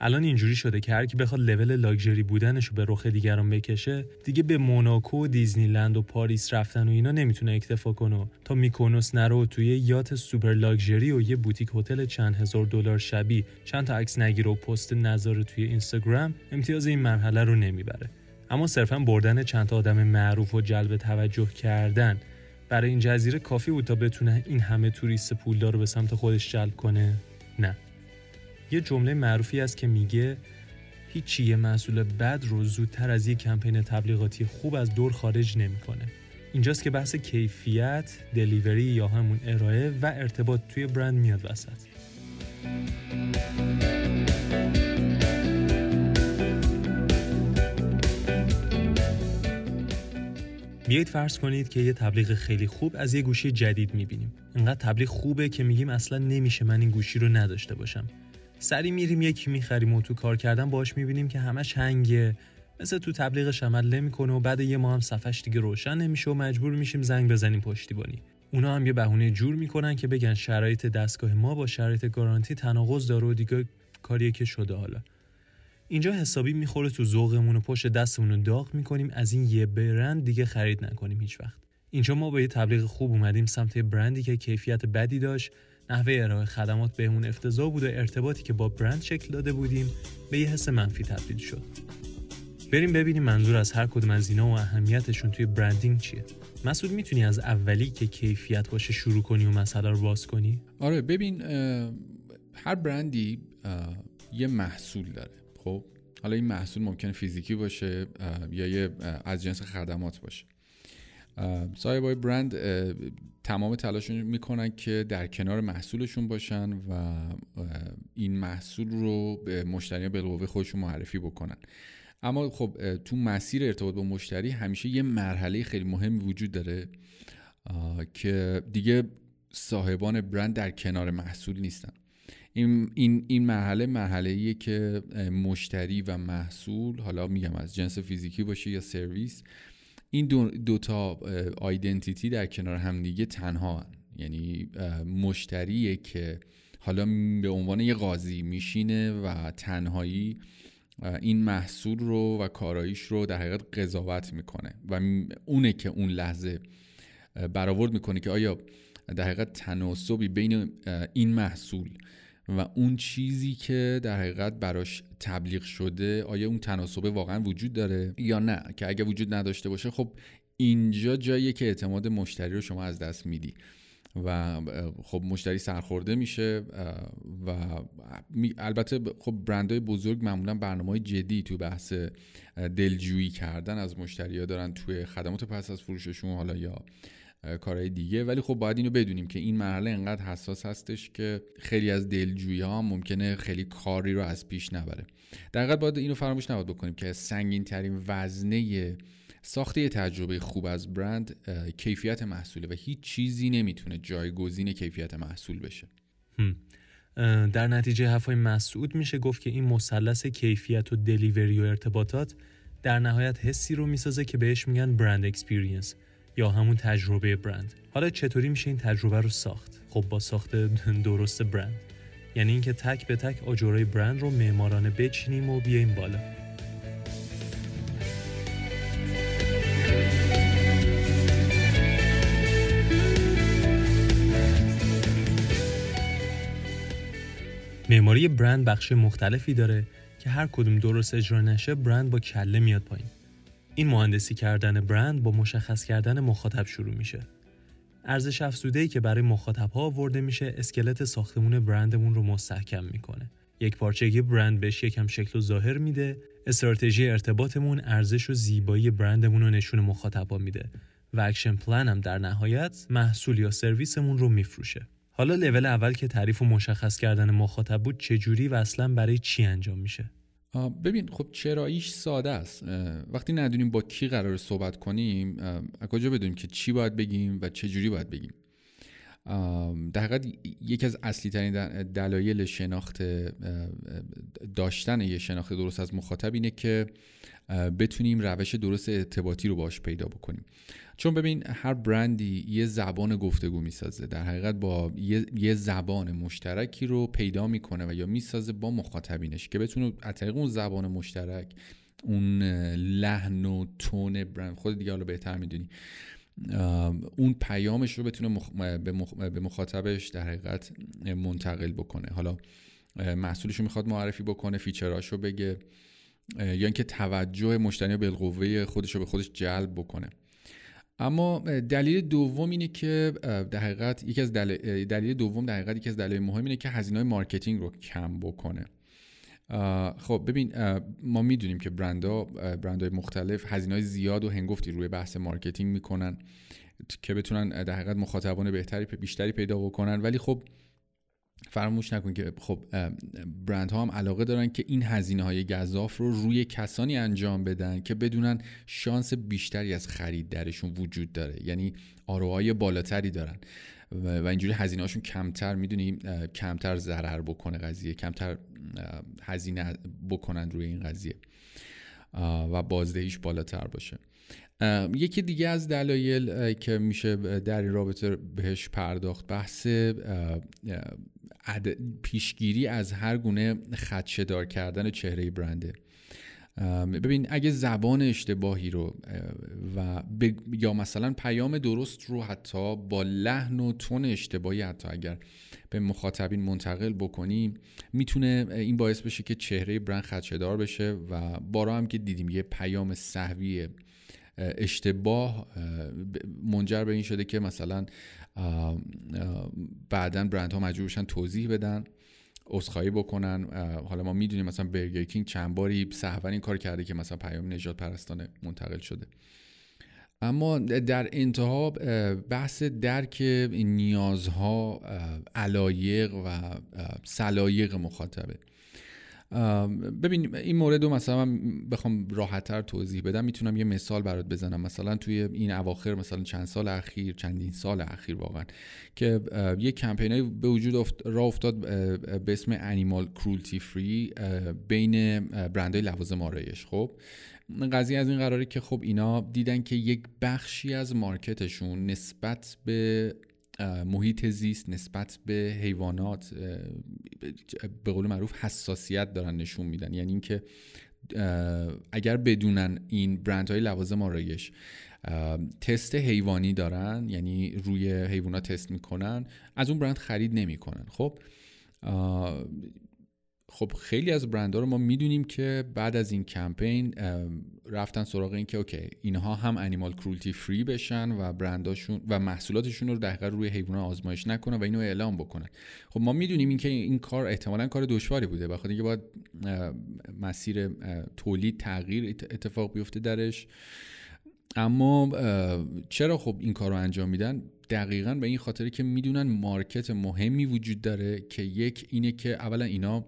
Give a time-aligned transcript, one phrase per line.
[0.00, 4.04] الان اینجوری شده که هر کی بخواد level luxury بودنش رو به رخ دیگران بکشه
[4.24, 8.26] دیگه به موناکو و دیزنیلند و پاریس رفتن و اینا نمی‌تونه اکتفا کنه.
[8.44, 13.44] تا میکونوس نره توی yacht super luxury و یه boutique hotel چند هزار دلار شبی
[13.64, 18.10] چند تا عکس نگیره و پست نذاره توی اینستاگرام امتیاز این مرحله رو نمی‌بره.
[18.50, 22.16] اما صرفا بردن چند تا آدم معروف و جلب توجه کردن.
[22.68, 26.52] برای این جزیره کافی بود تا بتونه این همه توریست پولدار رو به سمت خودش
[26.52, 27.14] جلب کنه؟
[27.58, 27.76] نه.
[28.70, 30.36] یه جمله معروفی است که میگه
[31.12, 36.06] هیچی یه محصول بد رو زودتر از یه کمپین تبلیغاتی خوب از دور خارج نمی‌کنه.
[36.52, 41.68] اینجاست که بحث کیفیت، دلیوری یا همون ارائه و ارتباط توی برند میاد وسط.
[50.88, 54.32] بیایید فرض کنید که یه تبلیغ خیلی خوب از یه گوشی جدید می‌بینیم.
[54.56, 58.04] اینقدر تبلیغ خوبه که میگیم اصلا نمیشه من این گوشی رو نداشته باشم.
[58.58, 62.36] سری میریم یکی می‌خریم و تو کار کردن باش می‌بینیم که همش هنگه
[62.80, 66.34] مثل تو تبلیغش عمل نمی‌کنه و بعد یه ما هم صفحش دیگه روشن نمیشه و
[66.34, 68.22] مجبور میشیم زنگ بزنیم پشتیبانی.
[68.52, 73.06] اونا هم یه بهونه جور می‌کنن که بگن شرایط دستگاه ما با شرایط گارانتی تناقض
[73.06, 73.64] داره و دیگه
[74.02, 75.00] کاریه که شده حالا.
[75.88, 80.24] اینجا حسابی می‌خوره تو ذوقمون و پشت دستمون رو داغ می‌کنیم از این یه برند
[80.24, 81.58] دیگه خرید نکنیم هیچ وقت.
[81.90, 85.52] اینجا ما با یه تبلیغ خوب اومدیم سمت برندی که کیفیت بدی داشت.
[85.90, 89.90] نحوه ارائه خدمات بهمون افتضاح بود و ارتباطی که با برند شکل داده بودیم
[90.30, 91.62] به یه حس منفی تبدیل شد.
[92.72, 96.24] بریم ببینیم منظور از هر کدوم از اینا و اهمیتشون توی برندینگ چیه.
[96.64, 101.02] مسعود می‌تونی از اولی که کیفیت باشه شروع کنی و مسئله رو باز کنی؟ آره
[101.02, 101.42] ببین
[102.54, 103.40] هر برندی
[104.32, 105.30] یه محصول داره
[105.64, 105.84] خب؟
[106.22, 108.06] حالا این محصول ممکنه فیزیکی باشه
[108.50, 108.90] یا یه
[109.24, 110.44] از جنس خدمات باشه.
[111.74, 112.54] صاحبای برند
[113.46, 117.14] تمام تلاششون می‌کنن که در کنار محصولشون باشن و
[118.14, 121.56] این محصول رو به مشتری بالقوه خودشون معرفی بکنن.
[122.22, 126.88] اما خب تو مسیر ارتباط با مشتری همیشه یه مرحله خیلی مهمی وجود داره
[128.14, 129.02] که دیگه
[129.52, 131.92] صاحبان برند در کنار محصول نیستن.
[132.52, 138.44] این, این, این مرحله مرحله ایه که مشتری و محصول حالا میگم از جنس فیزیکی
[138.44, 139.42] باشه یا سرویس
[140.10, 141.20] این دو, دو تا
[141.60, 143.86] آیدنتیتی در کنار همدیگه تنها هن.
[144.16, 144.70] یعنی
[145.04, 146.40] مشتریه که
[146.78, 147.06] حالا
[147.42, 150.38] به عنوان یه قاضی میشینه و تنهایی
[151.20, 155.00] این محصول رو و کاراییش رو در حقیقت قضاوت می‌کنه و
[155.44, 156.60] اونه که اون لحظه
[157.52, 158.58] برآورد می‌کنه که آیا
[159.16, 160.72] در حقیقت تناسبی بین
[161.12, 161.90] این محصول
[162.48, 168.12] و اون چیزی که در حقیقت براش تبلیغ شده آیا اون تناسبه واقعا وجود داره؟
[168.18, 170.12] یا نه؟ که اگه وجود نداشته باشه خب
[170.56, 173.54] اینجا جاییه که اعتماد مشتری رو شما از دست میدی.
[174.24, 174.60] و
[175.02, 176.64] خب مشتری سرخورده میشه
[177.46, 177.56] و
[178.58, 181.92] البته خب برندهای بزرگ معمولا برنامه های جدی تو بحث
[182.56, 186.84] دلجویی کردن از مشتری ها دارن توی خدمات پس از فروششون حالا یا
[187.60, 188.24] کارهای دیگه.
[188.24, 192.60] ولی خب باید اینو بدونیم که این مرحله انقدر حساس هستش که خیلی از دلجویی
[192.60, 195.06] ها ممکنه خیلی کاری رو از پیش نبره.
[195.52, 198.96] در حقیقت باید اینو فراموش نباید بکنیم که سنگین ترین وزنه
[199.42, 201.36] ساخته تجربه خوب از برند
[201.76, 205.88] کیفیت محصوله و هیچ چیزی نمی‌تونه جایگزین کیفیت محصول بشه.
[207.52, 212.34] در نتیجه حرفای مسعود میشه گفت که این مثلث کیفیت و دلیوری و ارتباطات
[212.82, 215.94] در نهایت حسی رو می‌سازه که بهش میگن brand experience
[216.36, 220.56] یا همون تجربه برند حالا چطوری میشه این تجربه رو ساخت؟ خب با ساخت
[221.02, 221.74] درست برند
[222.34, 226.18] یعنی اینکه تک به تک آجرای برند رو معمارانه بچینیم و بیایم بالا.
[237.90, 239.84] معماری برند بخش مختلفی داره
[240.18, 243.15] که هر کدوم درست اجرا نشه برند با کله میاد پایین.
[243.78, 247.20] این مهندسی کردن برند با مشخص کردن مخاطب شروع میشه.
[248.04, 253.30] ارزش افزوده که برای مخاطب ها آورده میشه اسکلت ساختمون برندمون رو مستحکم می‌کنه.
[253.60, 256.16] یک پارچگی برند بهش یکم شکل و ظاهر میده.
[256.46, 260.70] استراتژی ارتباطمون ارزش و زیبایی برندمون رو نشون مخاطبا میده
[261.14, 264.86] و action plan هم در نهایت محصول یا سرویسمون رو میفروشه.
[265.10, 269.44] حالا لول اول که تعریف و مشخص کردن مخاطب بود چجوری و اصلا برای چی
[269.44, 270.10] انجام میشه؟
[270.84, 272.64] ببین خب چراییش ساده است.
[273.12, 275.38] وقتی ندونیم با کی قرار صحبت کنیم
[275.80, 278.32] از کجا بدونیم که چی باید بگیم و چه جوری باید بگیم؟
[279.92, 280.26] در حقیقت
[280.60, 283.02] یکی از اصلی ترین دلایل شناخت
[284.56, 286.86] داشتن یه شناخت درست از مخاطب اینه که
[287.78, 290.44] بتونیم روش درست ارتباطی رو باش پیدا بکنیم.
[290.96, 294.06] چون ببین هر برندی یه زبان گفتگو می‌سازه.
[294.06, 294.92] در حقیقت با
[295.36, 300.36] یه, زبان مشترکی رو پیدا می‌کنه و یا می‌سازه با مخاطبینش که بتونه از طریق
[300.36, 301.54] اون زبان مشترک
[302.04, 302.42] اون
[302.74, 305.68] لحن و tone برند خود دیگه حالا بهتر می‌دونی
[307.16, 308.38] اون پیامش رو بتونه
[309.30, 310.72] به مخاطبش در حقیقت
[311.04, 312.08] منتقل بکنه.
[312.14, 312.36] حالا
[312.96, 315.58] محصولش رو می‌خواد معرفی بکنه feature اش رو بگه
[316.38, 320.10] یا اینکه توجه مشتری بالقوه خودش رو به خودش جلب بکنه.
[320.98, 325.96] اما دلیل دوم اینه که در حقیقت یکی از دلیل, دوم در حقیقت یکی از
[325.96, 328.64] دلایل مهم اینه که هزینه marketing رو کم بکنه.
[329.98, 330.52] خب ببین
[331.02, 332.24] ما می‌دونیم که برندها
[332.62, 336.18] برندهای مختلف هزینه زیاد و هنگفتی روی بحث marketing می‌کنن
[337.02, 340.02] که بتونن در حقیقت مخاطبان بهتری بیشتری پیدا بکنن.
[340.02, 340.42] ولی خب
[341.50, 342.58] فراموش نکن که خب
[343.46, 347.80] برند ها هم علاقه دارن که این هزینه های گزاف رو روی کسانی انجام بدن
[347.80, 351.46] که بدونن شانس بیشتری از خرید درشون وجود داره.
[351.46, 351.72] یعنی
[352.06, 353.36] ROI های بالاتری دارن.
[353.92, 355.98] و اینجوری هزینه هاشون کمتر می‌دونیم
[356.34, 358.38] کمتر ضرر بکنه قضیه کمتر
[359.22, 359.72] هزینه
[360.10, 361.14] بکنن روی این قضیه
[362.52, 363.98] و بازدهیش بالاتر باشه.
[364.94, 369.66] یکی دیگه از دلایل که میشه در این رابطه بهش پرداخت بحث
[372.02, 375.72] پیشگیری از هر گونه خدشدار کردن چهره برنده.
[376.92, 378.96] ببین اگه زبان اشتباهی رو
[379.76, 380.02] و
[380.52, 385.18] یا مثلا پیام درست رو حتی با لحن و تون اشتباهی حتی اگر
[385.70, 387.54] به مخاطبین منتقل بکنیم
[387.92, 390.96] می‌تونه این باعث بشه که چهره برند خدشدار بشه.
[391.10, 393.68] و بارا هم که دیدیم یه پیام صحوی
[394.38, 395.48] اشتباه
[396.42, 397.86] منجر به این شده که مثلا
[399.90, 401.84] بعدا برند ها مجبور بشن توضیح بدن
[402.46, 403.44] عذرخواهی بکنن.
[403.88, 407.52] حالا ما می‌دونیم مثلا برگر کینگ چند باری صحبا این کار کرده که مثلا پیام
[407.52, 409.06] نجات پرستانه منتقل شده.
[410.22, 411.70] اما در انتها
[412.30, 413.22] بحث درک
[413.52, 414.80] نیازها
[415.34, 416.54] علایق و
[417.04, 418.38] سلایق مخاطبه.
[420.02, 421.38] ببین این مورد رو مثلا
[421.70, 423.24] بخوام راحتتر توضیح بدم.
[423.24, 424.60] می‌تونم یه مثال برات بزنم.
[424.60, 428.44] مثلا توی این اواخر مثلا چند سال اخیر چندین سال اخیر واقعا
[428.96, 429.20] که
[429.58, 431.60] یه کمپینای به وجود راه افتاد
[432.24, 434.12] به اسم انیمال کرولتی فری
[434.68, 436.66] بین برندهای لوازم آرایش.
[436.66, 436.90] خب
[437.72, 443.14] قضیه از این قراره که خب اینا دیدن که یک بخشی از مارکتشون نسبت به
[443.86, 446.34] محیط زیست نسبت به حیوانات
[447.84, 449.94] به قول معروف حساسیت دارن نشون میدن.
[449.94, 450.42] یعنی اینکه
[451.92, 454.52] اگر بدونن این برند های لوازم آرایش
[455.60, 459.24] تست حیوانی دارن یعنی روی حیوانات تست می‌کنن
[459.56, 460.86] از اون برند خرید نمی‌کنن.
[460.88, 461.18] خب
[463.48, 466.94] خب خیلی از برندها رو ما می‌دونیم که بعد از این کمپین
[467.66, 472.88] رفتن سراغ این که اوکی اینها هم انیمال کرولتی فری بشن و برنداشون و محصولاتشون
[472.88, 475.46] رو دقیقا روی حیوانات آزمایش نکنن و اینو اعلام بکنن.
[475.88, 479.00] خب ما می‌دونیم این که این کار احتمالا کار دشواری بوده بخاطر اینکه باید
[480.20, 480.68] مسیر
[481.16, 483.46] تولید تغییر اتفاق بیفته درش.
[484.56, 485.10] اما
[485.88, 490.46] چرا خب این کار رو انجام میدن؟ دقیقا به این خاطر که می‌دونن مارکت مهمی
[490.46, 493.04] وجود داره که یک اینه که اولا اینا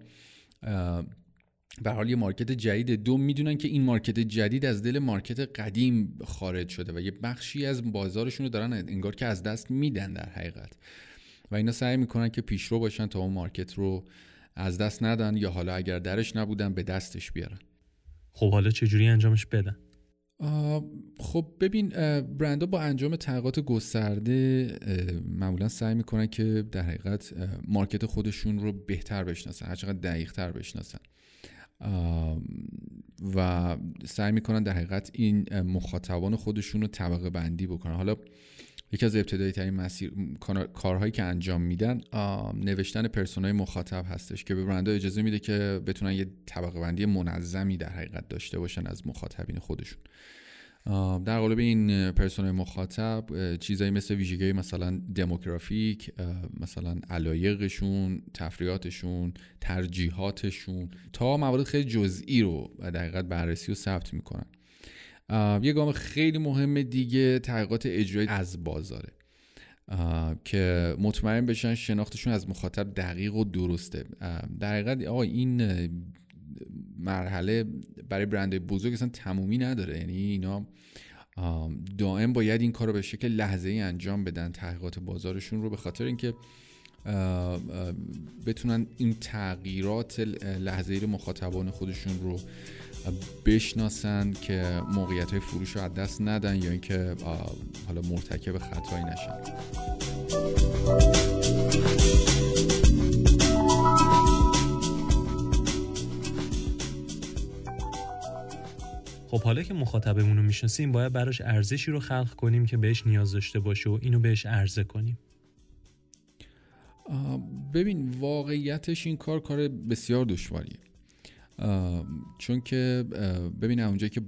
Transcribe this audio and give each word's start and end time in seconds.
به 1.83 1.91
حال 1.91 2.09
یه 2.09 2.15
market 2.15 2.51
جدید 2.51 3.03
دو 3.03 3.17
می‌دونن 3.17 3.57
که 3.57 3.67
این 3.67 3.83
market 3.83 4.19
جدید 4.19 4.65
از 4.65 4.83
دل 4.83 4.99
market 4.99 5.59
قدیم 5.59 6.19
خارج 6.25 6.69
شده 6.69 6.93
و 6.93 6.99
یه 6.99 7.11
بخشی 7.11 7.65
از 7.65 7.91
بازارشون 7.91 8.45
رو 8.45 8.49
دارن 8.49 8.73
انگار 8.73 9.15
که 9.15 9.25
از 9.25 9.43
دست 9.43 9.71
میدن 9.71 10.13
در 10.13 10.29
حقیقت. 10.29 10.73
و 11.51 11.55
اینا 11.55 11.71
سعی 11.71 11.97
می‌کنن 11.97 12.29
که 12.29 12.41
پیشرو 12.41 12.79
باشن 12.79 13.07
تا 13.07 13.19
اون 13.19 13.33
market 13.33 13.73
رو 13.73 14.05
از 14.55 14.77
دست 14.77 15.03
ندن 15.03 15.37
یا 15.37 15.51
حالا 15.51 15.75
اگر 15.75 15.99
درش 15.99 16.35
نبودن 16.35 16.73
به 16.73 16.83
دستش 16.83 17.31
بیارن. 17.31 17.59
خب 18.33 18.51
حالا 18.51 18.69
چجوری 18.69 19.07
انجامش 19.07 19.45
بدن؟ 19.45 19.77
خب 21.19 21.45
ببین 21.59 21.89
برندها 22.21 22.65
با 22.65 22.81
انجام 22.81 23.15
تحقیقات 23.15 23.59
گسترده 23.59 24.69
معمولا 25.25 25.67
سعی 25.67 25.95
می‌کنن 25.95 26.27
که 26.27 26.65
در 26.71 26.81
حقیقت 26.81 27.33
مارکت 27.67 28.05
خودشون 28.05 28.59
رو 28.59 28.71
بهتر 28.71 29.23
بشناسن 29.23 29.65
هرچقدر 29.65 29.99
دقیق 29.99 30.31
تر 30.31 30.51
بشناسن. 30.51 30.99
و 33.35 33.77
سعی 34.05 34.31
می‌کنن 34.31 34.63
در 34.63 34.73
حقیقت 34.73 35.09
این 35.13 35.59
مخاطبان 35.61 36.35
خودشون 36.35 36.81
رو 36.81 36.87
طبقه 36.87 37.29
بندی 37.29 37.67
بکنن. 37.67 37.95
حالا 37.95 38.15
یکی 38.91 39.05
از 39.05 39.15
ابتدایی 39.15 39.51
ترین 39.51 39.73
مسیر 39.73 40.13
کارهایی 40.73 41.11
که 41.11 41.23
انجام 41.23 41.61
میدن 41.61 42.01
نوشتن 42.53 43.07
پرسونای 43.07 43.51
مخاطب 43.51 44.05
هستش 44.09 44.43
که 44.43 44.55
به 44.55 44.65
برندها 44.65 44.93
اجازه 44.93 45.21
میده 45.21 45.39
که 45.39 45.81
بتونن 45.85 46.13
یه 46.13 46.27
طبقه 46.45 46.79
بندی 46.79 47.05
منظمی 47.05 47.77
در 47.77 47.89
حقیقت 47.89 48.27
داشته 48.27 48.59
باشن 48.59 48.87
از 48.87 49.07
مخاطبین 49.07 49.59
خودشون. 49.59 49.99
در 51.25 51.39
قالب 51.39 51.59
این 51.59 52.11
پرسون 52.11 52.51
مخاطب 52.51 53.55
چیزایی 53.59 53.91
مثل 53.91 54.15
ویژگی 54.15 54.53
مثلا 54.53 55.01
دموگرافیک 55.15 56.11
مثلا 56.59 56.95
علایقشون 57.09 58.21
تفریاتشون 58.33 59.33
ترجیحاتشون 59.61 60.89
تا 61.13 61.37
موارد 61.37 61.63
خیلی 61.63 61.83
جزئی 61.83 62.41
رو 62.41 62.71
در 62.79 63.01
حقیقت 63.01 63.25
بررسی 63.25 63.71
و 63.71 63.75
ثبت 63.75 64.13
می‌کنن. 64.13 64.45
یه 65.61 65.73
گام 65.73 65.91
خیلی 65.91 66.37
مهم 66.37 66.81
دیگه 66.81 67.39
تحقیقات 67.39 67.85
اجرایی 67.85 68.27
از 68.27 68.63
بازاره. 68.63 69.13
که 70.45 70.95
مطمئن 70.99 71.45
بشن 71.45 71.75
شناختشون 71.75 72.33
از 72.33 72.49
مخاطب 72.49 72.93
دقیق 72.95 73.35
و 73.35 73.43
درسته. 73.43 74.05
در 74.59 74.73
حقیقت 74.73 75.07
آقا 75.07 75.21
این 75.21 75.61
مرحله 76.99 77.65
برای 78.09 78.25
برند 78.25 78.55
بزرگ 78.55 78.93
اصلا 78.93 79.09
تمومی 79.13 79.57
نداره. 79.57 79.97
یعنی 79.97 80.17
اینا 80.17 80.65
دائم 81.97 82.33
باید 82.33 82.61
این 82.61 82.71
کار 82.71 82.87
رو 82.87 82.93
به 82.93 83.01
شکل 83.01 83.27
لحظه 83.27 83.69
ای 83.69 83.79
انجام 83.81 84.23
بدن 84.23 84.51
تحقیقات 84.51 84.99
بازارشون 84.99 85.61
رو 85.61 85.69
به 85.69 85.77
خاطر 85.77 86.03
اینکه 86.03 86.33
بتونن 88.45 88.87
این 88.97 89.15
تغییرات 89.21 90.19
لحظه 90.59 90.93
ای 90.93 91.05
مخاطبان 91.05 91.69
خودشون 91.71 92.19
رو 92.19 92.39
بشناسن 93.45 94.33
که 94.33 94.81
موقعیت 94.93 95.31
های 95.31 95.39
فروش 95.39 95.75
رو 95.75 95.81
از 95.81 95.93
دست 95.93 96.21
ندن 96.21 96.63
یا 96.63 96.71
اینکه 96.71 97.15
حالا 97.87 98.01
مرتکب 98.01 98.57
خطایی 98.57 99.03
نشن. 99.03 99.39
خب 109.27 109.41
حالا 109.41 109.63
که 109.63 109.73
مخاطبمون 109.73 110.37
رو 110.37 110.43
می‌شناسیم 110.43 110.91
باید 110.91 111.13
براش 111.13 111.41
ارزشی 111.41 111.91
رو 111.91 111.99
خلق 111.99 112.33
کنیم 112.33 112.65
که 112.65 112.77
بهش 112.77 113.07
نیاز 113.07 113.31
داشته 113.31 113.59
باشه 113.59 113.89
و 113.89 113.99
اینو 114.01 114.19
بهش 114.19 114.45
عرضه 114.45 114.83
کنیم. 114.83 115.19
ببین 117.73 118.11
واقعیتش 118.19 119.07
این 119.07 119.17
کار 119.17 119.39
کار 119.39 119.67
بسیار 119.67 120.25
دشواریه. 120.25 120.88
چون 122.37 122.61
که 122.61 123.05
ببین 123.61 123.79
اونجا 123.79 124.07
که 124.07 124.21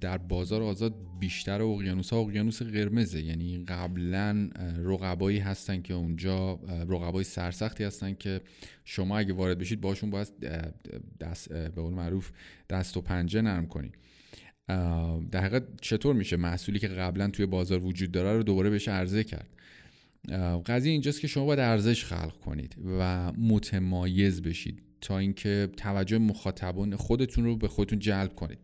در 0.00 0.18
بازار 0.18 0.62
آزاد 0.62 0.94
بیشتر 1.20 1.62
اقیانوس 1.62 2.12
ها 2.12 2.18
اقیانوس 2.18 2.62
قرمزه. 2.62 3.22
یعنی 3.22 3.64
قبلا 3.64 4.50
رقبایی 4.84 5.38
هستن 5.38 5.82
که 5.82 5.94
اونجا 5.94 6.60
رقبای 6.88 7.24
سرسختی 7.24 7.84
هستن 7.84 8.14
که 8.14 8.40
شما 8.84 9.18
اگه 9.18 9.32
وارد 9.32 9.58
بشید 9.58 9.80
باشون 9.80 10.10
باید 10.10 10.28
دست 11.20 11.52
به 11.52 11.82
قول 11.82 11.94
معروف 11.94 12.30
دست 12.70 12.96
و 12.96 13.00
پنجه 13.00 13.42
نرم 13.42 13.66
کنید 13.66 13.94
در 15.30 15.40
حقیقت 15.40 15.62
چطور 15.80 16.14
میشه 16.14 16.36
محصولی 16.36 16.78
که 16.78 16.88
قبلا 16.88 17.28
توی 17.30 17.46
بازار 17.46 17.84
وجود 17.84 18.12
داره 18.12 18.36
رو 18.36 18.42
دوباره 18.42 18.70
بهش 18.70 18.88
عرضه 18.88 19.24
کرد؟ 19.24 19.48
قضیه 20.66 20.92
اینجاست 20.92 21.20
که 21.20 21.26
شما 21.26 21.44
باید 21.44 21.58
ارزش 21.58 22.04
خلق 22.04 22.36
کنید 22.40 22.76
و 22.98 23.32
متمایز 23.32 24.42
بشید. 24.42 24.82
تا 25.00 25.18
اینکه 25.18 25.68
توجه 25.76 26.18
مخاطبان 26.18 26.96
خودتون 26.96 27.44
رو 27.44 27.56
به 27.56 27.68
خودتون 27.68 27.98
جلب 27.98 28.34
کنید. 28.34 28.58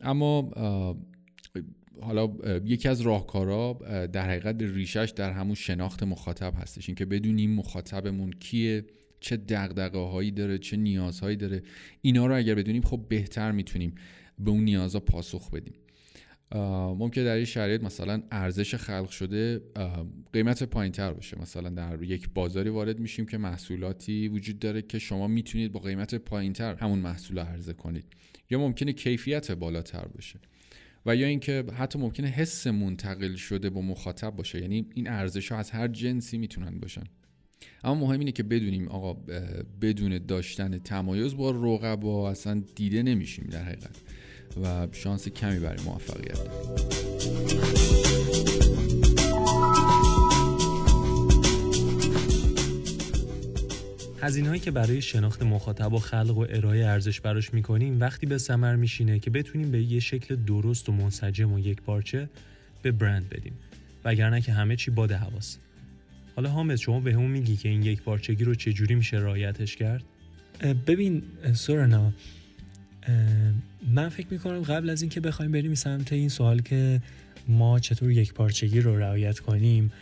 اما 0.00 0.50
حالا 2.02 2.32
یکی 2.64 2.88
از 2.88 3.00
راهکارا 3.00 3.72
در 4.12 4.30
حقیقت 4.30 4.56
ریشش 4.62 5.12
در 5.16 5.32
همون 5.32 5.54
شناخت 5.54 6.02
مخاطب 6.02 6.54
هستش. 6.56 6.88
اینکه 6.88 7.04
بدونیم 7.04 7.54
مخاطبمون 7.54 8.30
کیه 8.30 8.84
چه 9.20 9.36
دقدقه 9.36 9.98
هایی 9.98 10.30
داره 10.30 10.58
چه 10.58 10.76
نیازهایی 10.76 11.36
داره. 11.36 11.62
اینا 12.00 12.26
رو 12.26 12.36
اگر 12.36 12.54
بدونیم 12.54 12.82
خب 12.82 13.06
بهتر 13.08 13.52
می‌تونیم 13.52 13.94
به 14.38 14.50
اون 14.50 14.64
نیازها 14.64 15.00
پاسخ 15.00 15.50
بدیم. 15.50 15.74
ممکن 16.98 17.24
در 17.24 17.34
این 17.34 17.44
شرایط 17.44 17.82
مثلا 17.82 18.22
ارزش 18.30 18.74
خلق 18.74 19.10
شده 19.10 19.60
قیمت 20.32 20.62
پایین 20.62 20.92
تر 20.92 21.12
باشه. 21.12 21.40
مثلا 21.40 21.68
در 21.68 22.02
یک 22.02 22.28
بازاری 22.34 22.70
وارد 22.70 22.98
میشیم 22.98 23.26
که 23.26 23.38
محصولاتی 23.38 24.28
وجود 24.28 24.58
داره 24.58 24.82
که 24.82 24.98
شما 24.98 25.26
می‌تونید 25.26 25.72
با 25.72 25.80
قیمت 25.80 26.14
پایین 26.14 26.52
تر 26.52 26.74
همون 26.74 26.98
محصول 26.98 27.38
رو 27.38 27.44
عرضه 27.44 27.72
کنید. 27.72 28.04
یا 28.50 28.58
ممکنه 28.58 28.92
کیفیت 28.92 29.52
بالاتر 29.52 30.04
باشه. 30.04 30.38
و 31.06 31.16
یا 31.16 31.26
اینکه 31.26 31.64
حتی 31.78 31.98
ممکنه 31.98 32.28
حس 32.28 32.66
منتقل 32.66 33.34
شده 33.34 33.70
با 33.70 33.80
مخاطب 33.80 34.30
باشه. 34.30 34.60
یعنی 34.60 34.86
این 34.94 35.08
ارزش 35.08 35.52
ها 35.52 35.58
از 35.58 35.70
هر 35.70 35.88
جنسی 35.88 36.38
می‌تونن 36.38 36.78
باشن. 36.78 37.04
اما 37.84 37.94
مهم 37.94 38.18
اینه 38.18 38.32
که 38.32 38.42
بدونیم 38.42 38.88
آقا 38.88 39.14
بدون 39.80 40.18
داشتن 40.26 40.78
تمایز 40.78 41.34
با 41.36 41.50
رقبا 41.50 42.30
اصلا 42.30 42.62
دیده 42.74 43.02
نمیشیم 43.02 43.48
در 43.50 43.62
حقیقت. 43.62 43.96
و 44.64 44.88
شانس 44.92 45.28
کمی 45.28 45.58
برای 45.58 45.84
موفقیت 45.84 46.38
هزینه 54.20 54.48
هایی 54.48 54.60
که 54.60 54.70
برای 54.70 55.02
شناخت 55.02 55.42
مخاطب 55.42 55.92
و 55.92 55.98
خلق 55.98 56.38
و 56.38 56.46
ارائه 56.50 56.86
ارزش 56.86 57.20
براش 57.20 57.54
می‌کنیم 57.54 58.00
وقتی 58.00 58.26
به 58.26 58.38
ثمر 58.38 58.76
میشینه 58.76 59.18
که 59.18 59.30
بتونیم 59.30 59.70
به 59.70 59.82
یه 59.82 60.00
شکل 60.00 60.36
درست 60.36 60.88
و 60.88 60.92
منسجم 60.92 61.52
و 61.52 61.58
یک 61.58 61.82
پارچه 61.82 62.28
به 62.82 62.92
برند 62.92 63.28
بدیم. 63.28 63.52
وگرنه 64.04 64.40
که 64.40 64.52
همه 64.52 64.76
چی 64.76 64.90
باد 64.90 65.12
حواس 65.12 65.58
حالا 66.36 66.50
حامد 66.50 66.76
شما 66.76 67.00
به 67.00 67.12
همون 67.12 67.30
میگی 67.30 67.56
که 67.56 67.68
این 67.68 67.82
یک 67.82 68.02
پارچگی 68.02 68.44
رو 68.44 68.54
چجوری 68.54 68.94
میشه 68.94 69.16
رایتش 69.16 69.76
کرد؟ 69.76 70.02
ببین 70.86 71.22
سورنا 71.54 72.12
من 73.88 74.08
فکر 74.08 74.26
می‌کنم 74.30 74.62
قبل 74.62 74.90
از 74.90 75.02
اینکه 75.02 75.20
بخوایم 75.20 75.52
بریم 75.52 75.74
سمت 75.74 76.12
این 76.12 76.28
سوال 76.28 76.60
که 76.60 77.00
ما 77.48 77.80
چطور 77.80 78.10
یک 78.10 78.34
پارچگی 78.34 78.80
رو 78.80 78.98
رعایت 78.98 79.38
کنیم 79.38 79.92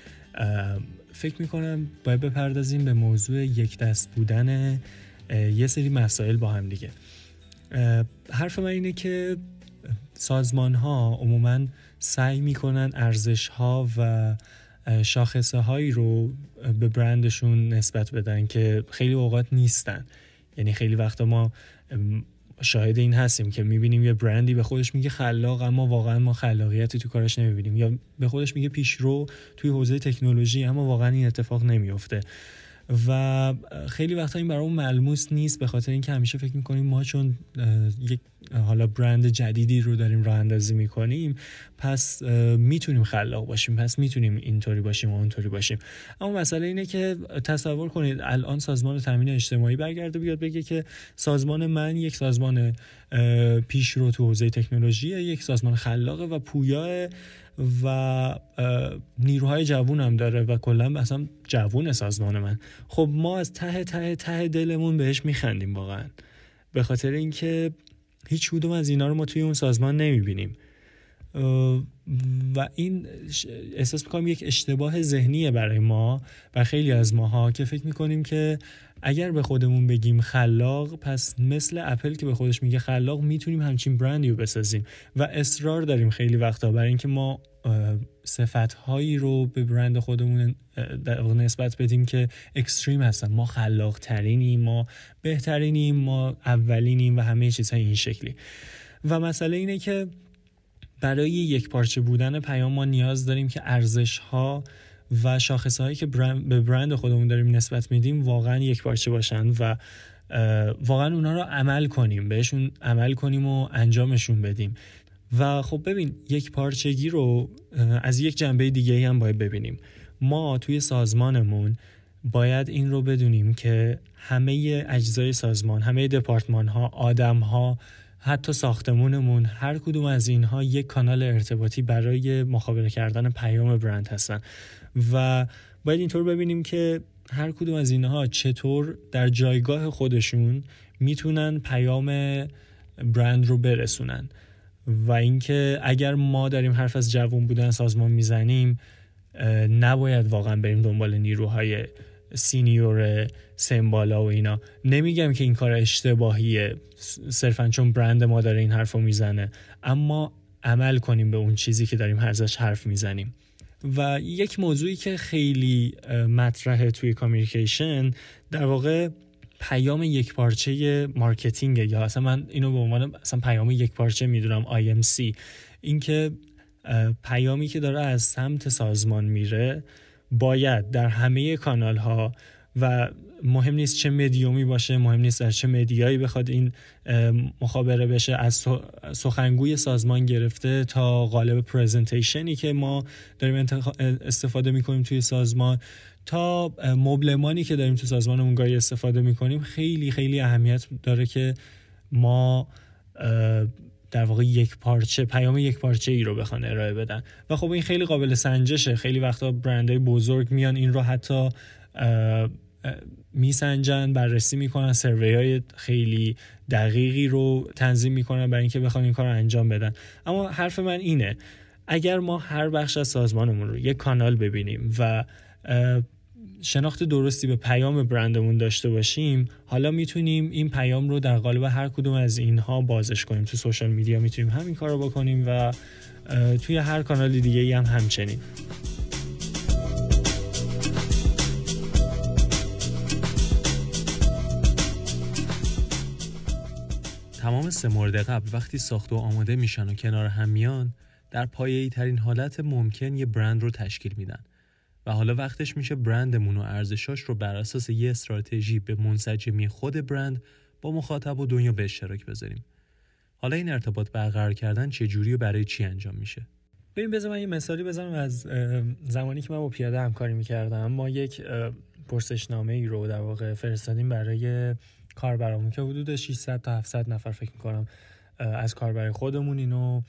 فکر 1.13 1.43
می‌کنم 1.43 1.87
باید 2.05 2.21
بپردازیم 2.21 2.85
به 2.85 2.93
موضوع 2.93 3.45
یک 3.45 3.79
دست 3.79 4.11
بودن 4.15 4.81
یه 5.31 5.67
سری 5.67 5.89
مسائل 5.89 6.37
با 6.37 6.53
هم 6.53 6.69
دیگه. 6.69 6.91
حرف 8.31 8.59
من 8.59 8.67
اینه 8.67 8.93
که 8.93 9.37
سازمان 10.15 10.75
ها 10.75 11.19
عموما 11.21 11.67
سعی 11.99 12.41
می‌کنن 12.41 12.91
ارزش 12.95 13.49
ها 13.49 13.89
و 13.97 14.37
شاخصه 15.03 15.59
هایی 15.59 15.91
رو 15.91 16.33
به 16.81 16.89
برندشون 16.89 17.69
نسبت 17.69 18.15
بدن 18.15 18.47
که 18.47 18.85
خیلی 18.91 19.13
اوقات 19.13 19.47
نیستن. 19.53 20.07
یعنی 20.57 20.73
خیلی 20.73 20.95
وقتا 20.95 21.25
ما 21.25 21.53
شاهد 22.63 22.99
این 22.99 23.15
هستیم 23.15 23.51
که 23.51 23.63
می‌بینیم 23.63 24.05
یه 24.05 24.13
برندی 24.13 24.55
به 24.55 24.63
خودش 24.63 24.95
میگه 24.95 25.11
خلاق 25.11 25.63
اما 25.63 25.87
واقعا 25.87 26.19
ما 26.19 26.33
خلاقیتی 26.33 26.99
تو 26.99 27.09
کارش 27.09 27.39
نمی‌بینیم. 27.39 27.77
یا 27.77 27.93
به 28.19 28.29
خودش 28.29 28.57
میگه 28.57 28.69
پیشرو 28.69 29.27
توی 29.57 29.71
حوزه 29.71 29.99
تکنولوژی 29.99 30.65
اما 30.65 30.85
واقعا 30.85 31.09
این 31.09 31.27
اتفاق 31.27 31.65
نمیافته. 31.65 32.21
و 33.09 33.55
خیلی 33.89 34.15
وقتا 34.15 34.39
این 34.39 34.49
برای 34.49 34.69
ملموس 34.69 35.33
نیست 35.33 35.59
به 35.59 35.67
خاطر 35.67 35.93
اینکه 35.93 36.13
همیشه 36.13 36.39
فکر 36.39 36.57
می‌کنیم 36.57 36.87
ما 36.87 37.05
چون 37.05 37.39
یک 38.01 38.21
حالا 38.67 38.87
برند 38.87 39.27
جدیدی 39.27 39.81
رو 39.81 39.97
داریم 39.97 40.23
راه 40.23 40.35
اندازی 40.35 40.75
می‌کنیم 40.75 41.35
پس 41.79 42.23
می‌تونیم 42.59 43.05
خلاق 43.05 43.47
باشیم 43.47 43.77
پس 43.77 43.99
می‌تونیم 43.99 44.37
اینطوری 44.37 44.81
باشیم 44.81 45.11
و 45.11 45.17
اونطوری 45.17 45.49
باشیم. 45.49 45.79
اما 46.21 46.33
مسئله 46.33 46.67
اینه 46.67 46.87
که 46.87 47.17
تصور 47.45 47.89
کنید 47.89 48.21
الان 48.23 48.59
سازمان 48.59 48.99
تامین 48.99 49.29
اجتماعی 49.29 49.77
برگرده 49.77 50.19
بیاد 50.19 50.39
بگه 50.39 50.63
که 50.63 50.85
سازمان 51.17 51.67
من 51.67 51.97
یک 51.97 52.17
سازمان 52.17 52.77
پیشرو 53.69 54.11
تو 54.11 54.27
حوزه 54.27 54.51
تکنولوژی 54.51 55.09
یک 55.09 55.43
سازمان 55.43 55.75
خلاقه 55.75 56.25
و 56.25 56.39
پویا 56.39 57.09
و 57.83 58.35
نیروهای 59.19 59.65
جوون 59.65 60.01
هم 60.01 60.17
داره 60.17 60.43
و 60.43 60.57
کلا 60.59 61.01
اصلا 61.01 61.27
جوون 61.49 61.93
سازمان 61.93 62.39
من. 62.39 62.59
خب 62.89 63.09
ما 63.13 63.39
از 63.39 63.53
ته 63.53 63.85
ته 63.85 64.17
ته 64.17 64.49
دلمون 64.49 64.97
بهش 64.97 65.25
میخندیم 65.25 65.75
واقعا. 65.75 66.05
به 66.73 66.83
خاطر 66.83 67.11
اینکه 67.11 67.71
هیچ 68.29 68.51
کدوم 68.51 68.71
از 68.71 68.89
اینا 68.89 69.09
رو 69.09 69.15
ما 69.15 69.25
توی 69.25 69.43
اون 69.43 69.55
سازمان 69.55 69.97
نمی‌بینیم. 69.97 70.53
و 72.57 72.69
این 72.75 73.07
احساس 73.77 74.05
می‌کنم 74.05 74.29
یک 74.29 74.45
اشتباه 74.47 75.03
ذهنیه 75.03 75.51
برای 75.51 75.79
ما 75.79 76.23
و 76.55 76.65
خیلی 76.65 76.93
از 76.93 77.15
ماها 77.15 77.53
که 77.53 77.65
فکر 77.65 77.87
می‌کنیم 77.87 78.23
که 78.23 78.59
اگر 79.03 79.31
به 79.31 79.43
خودمون 79.43 79.87
بگیم 79.87 80.21
خلاق 80.21 80.97
پس 80.97 81.41
مثل 81.41 81.83
اپل 81.87 82.15
که 82.15 82.27
به 82.27 82.35
خودش 82.35 82.63
میگه 82.63 82.79
خلاق 82.79 83.21
می‌تونیم 83.21 83.63
همچین 83.63 83.97
برندی 83.97 84.31
رو 84.31 84.37
بسازیم. 84.37 84.85
و 85.17 85.23
اصرار 85.23 85.83
داریم 85.83 86.11
خیلی 86.11 86.37
وقتا 86.37 86.73
برای 86.73 86.89
اینکه 86.89 87.09
ما 87.09 87.41
صفت 88.25 88.73
هایی 88.73 89.17
رو 89.17 89.47
به 89.47 89.65
برند 89.65 89.99
خودمون 89.99 90.55
نسبت 91.37 91.77
بدیم 91.83 92.05
که 92.05 92.29
اکستریم 92.55 93.03
هستن. 93.03 93.33
ما 93.33 93.45
خلاق 93.45 93.99
ترینیم 93.99 94.61
ما 94.61 94.87
بهترینیم 95.23 95.97
ما 95.97 96.37
اولینیم 96.47 97.17
و 97.17 97.21
همه 97.21 97.51
چیزهای 97.51 97.83
این 97.83 97.95
شکلی. 97.95 98.35
و 99.05 99.21
مسئله 99.21 99.57
اینه 99.57 99.79
که 99.79 100.07
برای 101.01 101.31
یک 101.31 101.69
پارچه 101.69 102.01
بودن 102.01 102.41
پیام 102.41 102.73
ما 102.73 102.85
نیاز 102.85 103.27
داریم 103.27 103.49
که 103.49 103.61
ارزش 103.65 104.19
ها 104.19 104.65
و 105.25 105.39
شاخص 105.39 105.81
هایی 105.81 105.97
که 105.97 106.07
به 106.07 106.61
برند 106.61 106.95
خودمون 106.95 107.27
داریم 107.27 107.57
نسبت 107.57 107.91
میدیم 107.91 108.23
واقعا 108.23 108.59
یک 108.59 108.83
پارچه 108.83 109.11
باشن 109.11 109.49
و 109.49 109.77
واقعا 110.87 111.15
اونا 111.15 111.35
رو 111.35 111.41
عمل 111.41 111.87
کنیم 111.87 112.29
بهشون 112.29 112.71
عمل 112.83 113.15
کنیم 113.15 113.47
و 113.47 113.69
انجامشون 113.73 114.43
بدیم. 114.43 114.75
و 115.39 115.63
خب 115.63 115.83
ببین 115.87 116.15
یک 116.29 116.53
پارچگی 116.53 117.09
رو 117.09 117.51
از 118.03 118.21
یک 118.21 118.37
جنبه 118.37 118.71
دیگه 118.71 119.09
هم 119.09 119.19
باید 119.19 119.39
ببینیم. 119.39 119.77
ما 120.21 120.59
توی 120.59 120.81
سازمانمون 120.81 121.77
باید 122.25 122.69
این 122.69 122.91
رو 122.91 123.03
بدونیم 123.03 123.55
که 123.55 123.99
همه 124.15 124.85
اجزای 124.89 125.33
سازمان 125.33 125.83
همه 125.83 126.09
دپارتمان 126.09 126.69
ها 126.69 126.87
آدم 126.89 127.37
ها 127.39 127.79
حتی 128.19 128.53
ساختمونمون 128.53 129.45
هر 129.45 129.79
کدوم 129.79 130.05
از 130.05 130.29
اینها 130.29 130.63
یک 130.63 130.87
کانال 130.87 131.23
ارتباطی 131.23 131.83
برای 131.83 132.43
مخابره 132.43 132.91
کردن 132.91 133.31
پیام 133.31 133.77
برند 133.77 134.09
هستن. 134.09 134.41
و 135.13 135.47
باید 135.85 136.01
اینطور 136.01 136.25
ببینیم 136.25 136.63
که 136.63 137.01
هر 137.33 137.53
کدوم 137.53 137.75
از 137.75 137.91
اینها 137.91 138.27
چطور 138.27 138.99
در 139.13 139.29
جایگاه 139.29 139.91
خودشون 139.91 140.65
می‌تونن 141.01 141.59
پیام 141.59 142.07
برند 143.05 143.47
رو 143.47 143.59
برسونن. 143.59 144.29
و 145.07 145.13
اینکه 145.13 145.79
اگر 145.83 146.15
ما 146.15 146.49
داریم 146.49 146.73
حرف 146.73 146.97
از 146.97 147.13
جوان 147.13 147.47
بودن 147.47 147.71
سازمان 147.71 148.11
می‌زنیم 148.11 148.79
نباید 149.71 150.29
واقعا 150.29 150.57
بریم 150.57 150.83
دنبال 150.83 151.19
نیروهای 151.19 151.85
سینیور 152.35 153.27
سمبالا 153.57 154.25
و 154.25 154.27
اینا. 154.27 154.61
نمیگم 154.85 155.33
که 155.33 155.45
این 155.45 155.55
کار 155.55 155.73
اشتباهیه. 155.73 156.75
صرفا 157.29 157.69
چون 157.69 157.93
برند 157.93 158.25
ما 158.25 158.41
داره 158.41 158.61
این 158.61 158.73
حرف 158.73 158.93
رو 158.93 159.01
می‌زنه. 159.01 159.51
اما 159.83 160.33
عمل 160.63 160.99
کنیم 160.99 161.31
به 161.31 161.37
اون 161.37 161.55
چیزی 161.55 161.87
که 161.87 161.97
داریم 161.97 162.19
ازش 162.19 162.57
حرف 162.57 162.87
می‌زنیم. 162.87 163.35
و 163.97 164.21
یک 164.23 164.61
موضوعی 164.61 164.97
که 164.97 165.17
خیلی 165.17 165.95
مطرحه 166.29 166.91
توی 166.91 167.15
کامیکیشن 167.15 168.11
در 168.51 168.65
واقع 168.65 169.09
پیام 169.61 170.03
یک 170.03 170.35
پارچه 170.35 171.07
marketing 171.15 171.79
یا 171.79 172.03
اصلا 172.03 172.23
من 172.23 172.47
اینو 172.51 172.73
به 172.73 172.79
عنوان 172.79 173.15
اصلا 173.23 173.41
پیام 173.41 173.71
یک 173.71 173.93
پارچه 173.93 174.27
می‌دونم 174.27 174.65
IMC 174.65 175.35
اینکه 175.81 176.31
پیامی 177.25 177.67
که 177.67 177.81
داره 177.81 178.01
از 178.01 178.23
سمت 178.23 178.69
سازمان 178.69 179.25
میره 179.25 179.85
باید 180.31 180.91
در 180.91 181.09
همه 181.09 181.57
کانال 181.57 181.97
ها 181.97 182.33
و 182.77 183.11
مهم 183.43 183.75
نیست 183.75 183.97
چه 183.97 184.11
مدیومی 184.11 184.65
باشه 184.65 184.99
مهم 184.99 185.21
نیست 185.21 185.41
در 185.41 185.51
چه 185.51 185.69
media 185.69 186.04
یی 186.04 186.19
بخواد 186.19 186.51
این 186.51 186.73
مخابره 187.61 188.07
بشه. 188.07 188.35
از 188.35 188.67
سخنگوی 189.13 189.77
سازمان 189.77 190.27
گرفته 190.27 190.85
تا 190.85 191.27
قالب 191.27 191.61
presentation 191.61 192.49
ی 192.49 192.57
که 192.57 192.73
ما 192.73 193.05
داریم 193.39 193.67
استفاده 194.01 194.71
می‌کنیم 194.71 195.03
توی 195.03 195.21
سازمان. 195.21 195.79
تا 196.27 196.75
مبلمانی 196.97 197.65
که 197.65 197.77
داریم 197.77 197.95
تو 197.95 198.07
سازمانمون 198.07 198.55
گاهی 198.55 198.77
استفاده 198.77 199.21
می‌کنیم 199.21 199.61
خیلی 199.61 200.11
خیلی 200.11 200.41
اهمیت 200.41 200.87
داره 201.03 201.27
که 201.27 201.55
ما 202.13 202.69
در 204.11 204.25
واقع 204.25 204.45
یک 204.45 204.79
پارچه 204.79 205.25
پیام 205.25 205.59
یک 205.59 205.79
پارچه 205.79 206.13
ای 206.13 206.23
رو 206.23 206.35
بخوان 206.35 206.65
ارائه 206.65 206.95
بدن. 206.95 207.23
و 207.51 207.57
خب 207.57 207.71
این 207.71 207.83
خیلی 207.83 208.05
قابل 208.05 208.35
سنجشه. 208.35 208.97
خیلی 208.97 209.19
وقتا 209.19 209.53
برندهای 209.53 209.99
بزرگ 209.99 210.51
میان 210.51 210.77
این 210.77 210.93
رو 210.93 211.01
حتی 211.01 211.49
میسنجن 213.33 214.13
بررسی 214.13 214.57
می‌کنن 214.57 214.93
سروی 214.93 215.35
های 215.35 215.63
خیلی 215.77 216.37
دقیقی 216.71 217.29
رو 217.29 217.71
تنظیم 217.77 218.13
می‌کنن 218.13 218.51
برای 218.51 218.63
اینکه 218.63 218.81
بخوان 218.81 219.05
این 219.05 219.13
کار 219.13 219.27
رو 219.27 219.33
انجام 219.33 219.69
بدن. 219.69 219.93
اما 220.27 220.49
حرف 220.49 220.79
من 220.79 221.01
اینه 221.01 221.37
اگر 221.87 222.19
ما 222.19 222.39
هر 222.39 222.69
بخش 222.69 222.97
از 222.97 223.09
سازمانمون 223.09 223.69
رو 223.69 223.79
یک 223.79 223.97
کانال 223.97 224.37
ببینیم 224.37 224.95
و 224.99 225.25
شناخت 226.63 227.03
درستی 227.03 227.47
به 227.47 227.57
پیام 227.57 228.03
برندمون 228.03 228.59
داشته 228.59 228.91
باشیم 228.91 229.49
حالا 229.67 229.91
می‌تونیم 229.91 230.51
این 230.51 230.71
پیام 230.71 231.09
رو 231.09 231.21
در 231.21 231.39
قالب 231.39 231.63
هر 231.63 231.89
کدوم 231.89 232.13
از 232.13 232.39
اینها 232.39 232.81
بازش 232.81 233.25
کنیم. 233.25 233.45
تو 233.45 233.57
سوشال 233.57 233.91
میدیا 233.91 234.21
می‌تونیم 234.21 234.51
همین 234.51 234.75
کار 234.75 234.89
رو 234.89 234.99
بکنیم 234.99 235.45
و 235.47 235.73
توی 236.63 236.77
هر 236.77 237.03
کانال 237.03 237.41
دیگه 237.41 237.77
هم 237.77 237.85
همچنین. 237.85 238.39
سه 247.71 247.89
مورد 247.89 248.17
قبل 248.17 248.49
وقتی 248.53 248.79
ساخته 248.79 249.17
و 249.17 249.19
آماده 249.19 249.57
میشن 249.57 249.89
و 249.89 249.95
کنار 249.95 250.27
هم 250.27 250.49
میان 250.49 250.95
در 251.31 251.47
پایه‌ای 251.47 251.89
ترین 251.89 252.19
حالت 252.19 252.61
ممکن 252.61 253.17
یه 253.17 253.27
برند 253.27 253.63
رو 253.63 253.71
تشکیل 253.71 254.15
میدن 254.17 254.45
و 255.07 255.13
حالا 255.13 255.35
وقتش 255.35 255.77
میشه 255.77 255.95
برندمون 255.95 256.57
و 256.57 256.61
ارزشاش 256.61 257.21
رو 257.21 257.35
بر 257.35 257.57
اساس 257.57 257.91
یه 257.91 258.11
استراتژی 258.11 258.79
به 258.79 258.95
منسجمی 258.95 259.69
خود 259.69 260.07
برند 260.07 260.43
با 260.83 260.91
مخاطب 260.91 261.39
و 261.39 261.47
دنیا 261.47 261.73
به 261.73 261.85
اشتراک 261.85 262.27
بذاریم. 262.27 262.65
حالا 263.37 263.57
این 263.57 263.69
ارتباط 263.69 264.11
برقرار 264.11 264.55
کردن 264.55 264.91
چه 264.91 265.07
جوری 265.07 265.35
و 265.35 265.39
برای 265.39 265.65
چی 265.65 265.85
انجام 265.85 266.15
میشه؟ 266.15 266.47
ببین 266.97 267.11
بذار 267.11 267.31
من 267.31 267.41
یه 267.41 267.47
مثالی 267.47 267.85
بزنم 267.85 268.13
از 268.13 268.47
زمانی 269.09 269.41
که 269.41 269.53
من 269.53 269.59
با 269.59 269.69
پیاده 269.69 270.01
همکاری 270.01 270.33
می‌کردم 270.33 270.87
ما 270.87 271.09
یک 271.09 271.43
پرسشنامه 272.09 272.73
ای 272.73 272.87
رو 272.87 273.07
در 273.07 273.21
واقع 273.21 273.55
فرستادیم 273.55 274.09
برای 274.09 274.75
کاربرامون 275.21 275.71
که 275.71 275.83
حدود 275.83 276.17
600 276.17 276.61
تا 276.61 276.77
700 276.77 277.11
نفر 277.11 277.31
فکر 277.31 277.51
می‌کنم 277.53 277.87
از 278.39 278.75
کاربر 278.75 279.11
خودمون 279.11 279.59
اینو 279.59 280.03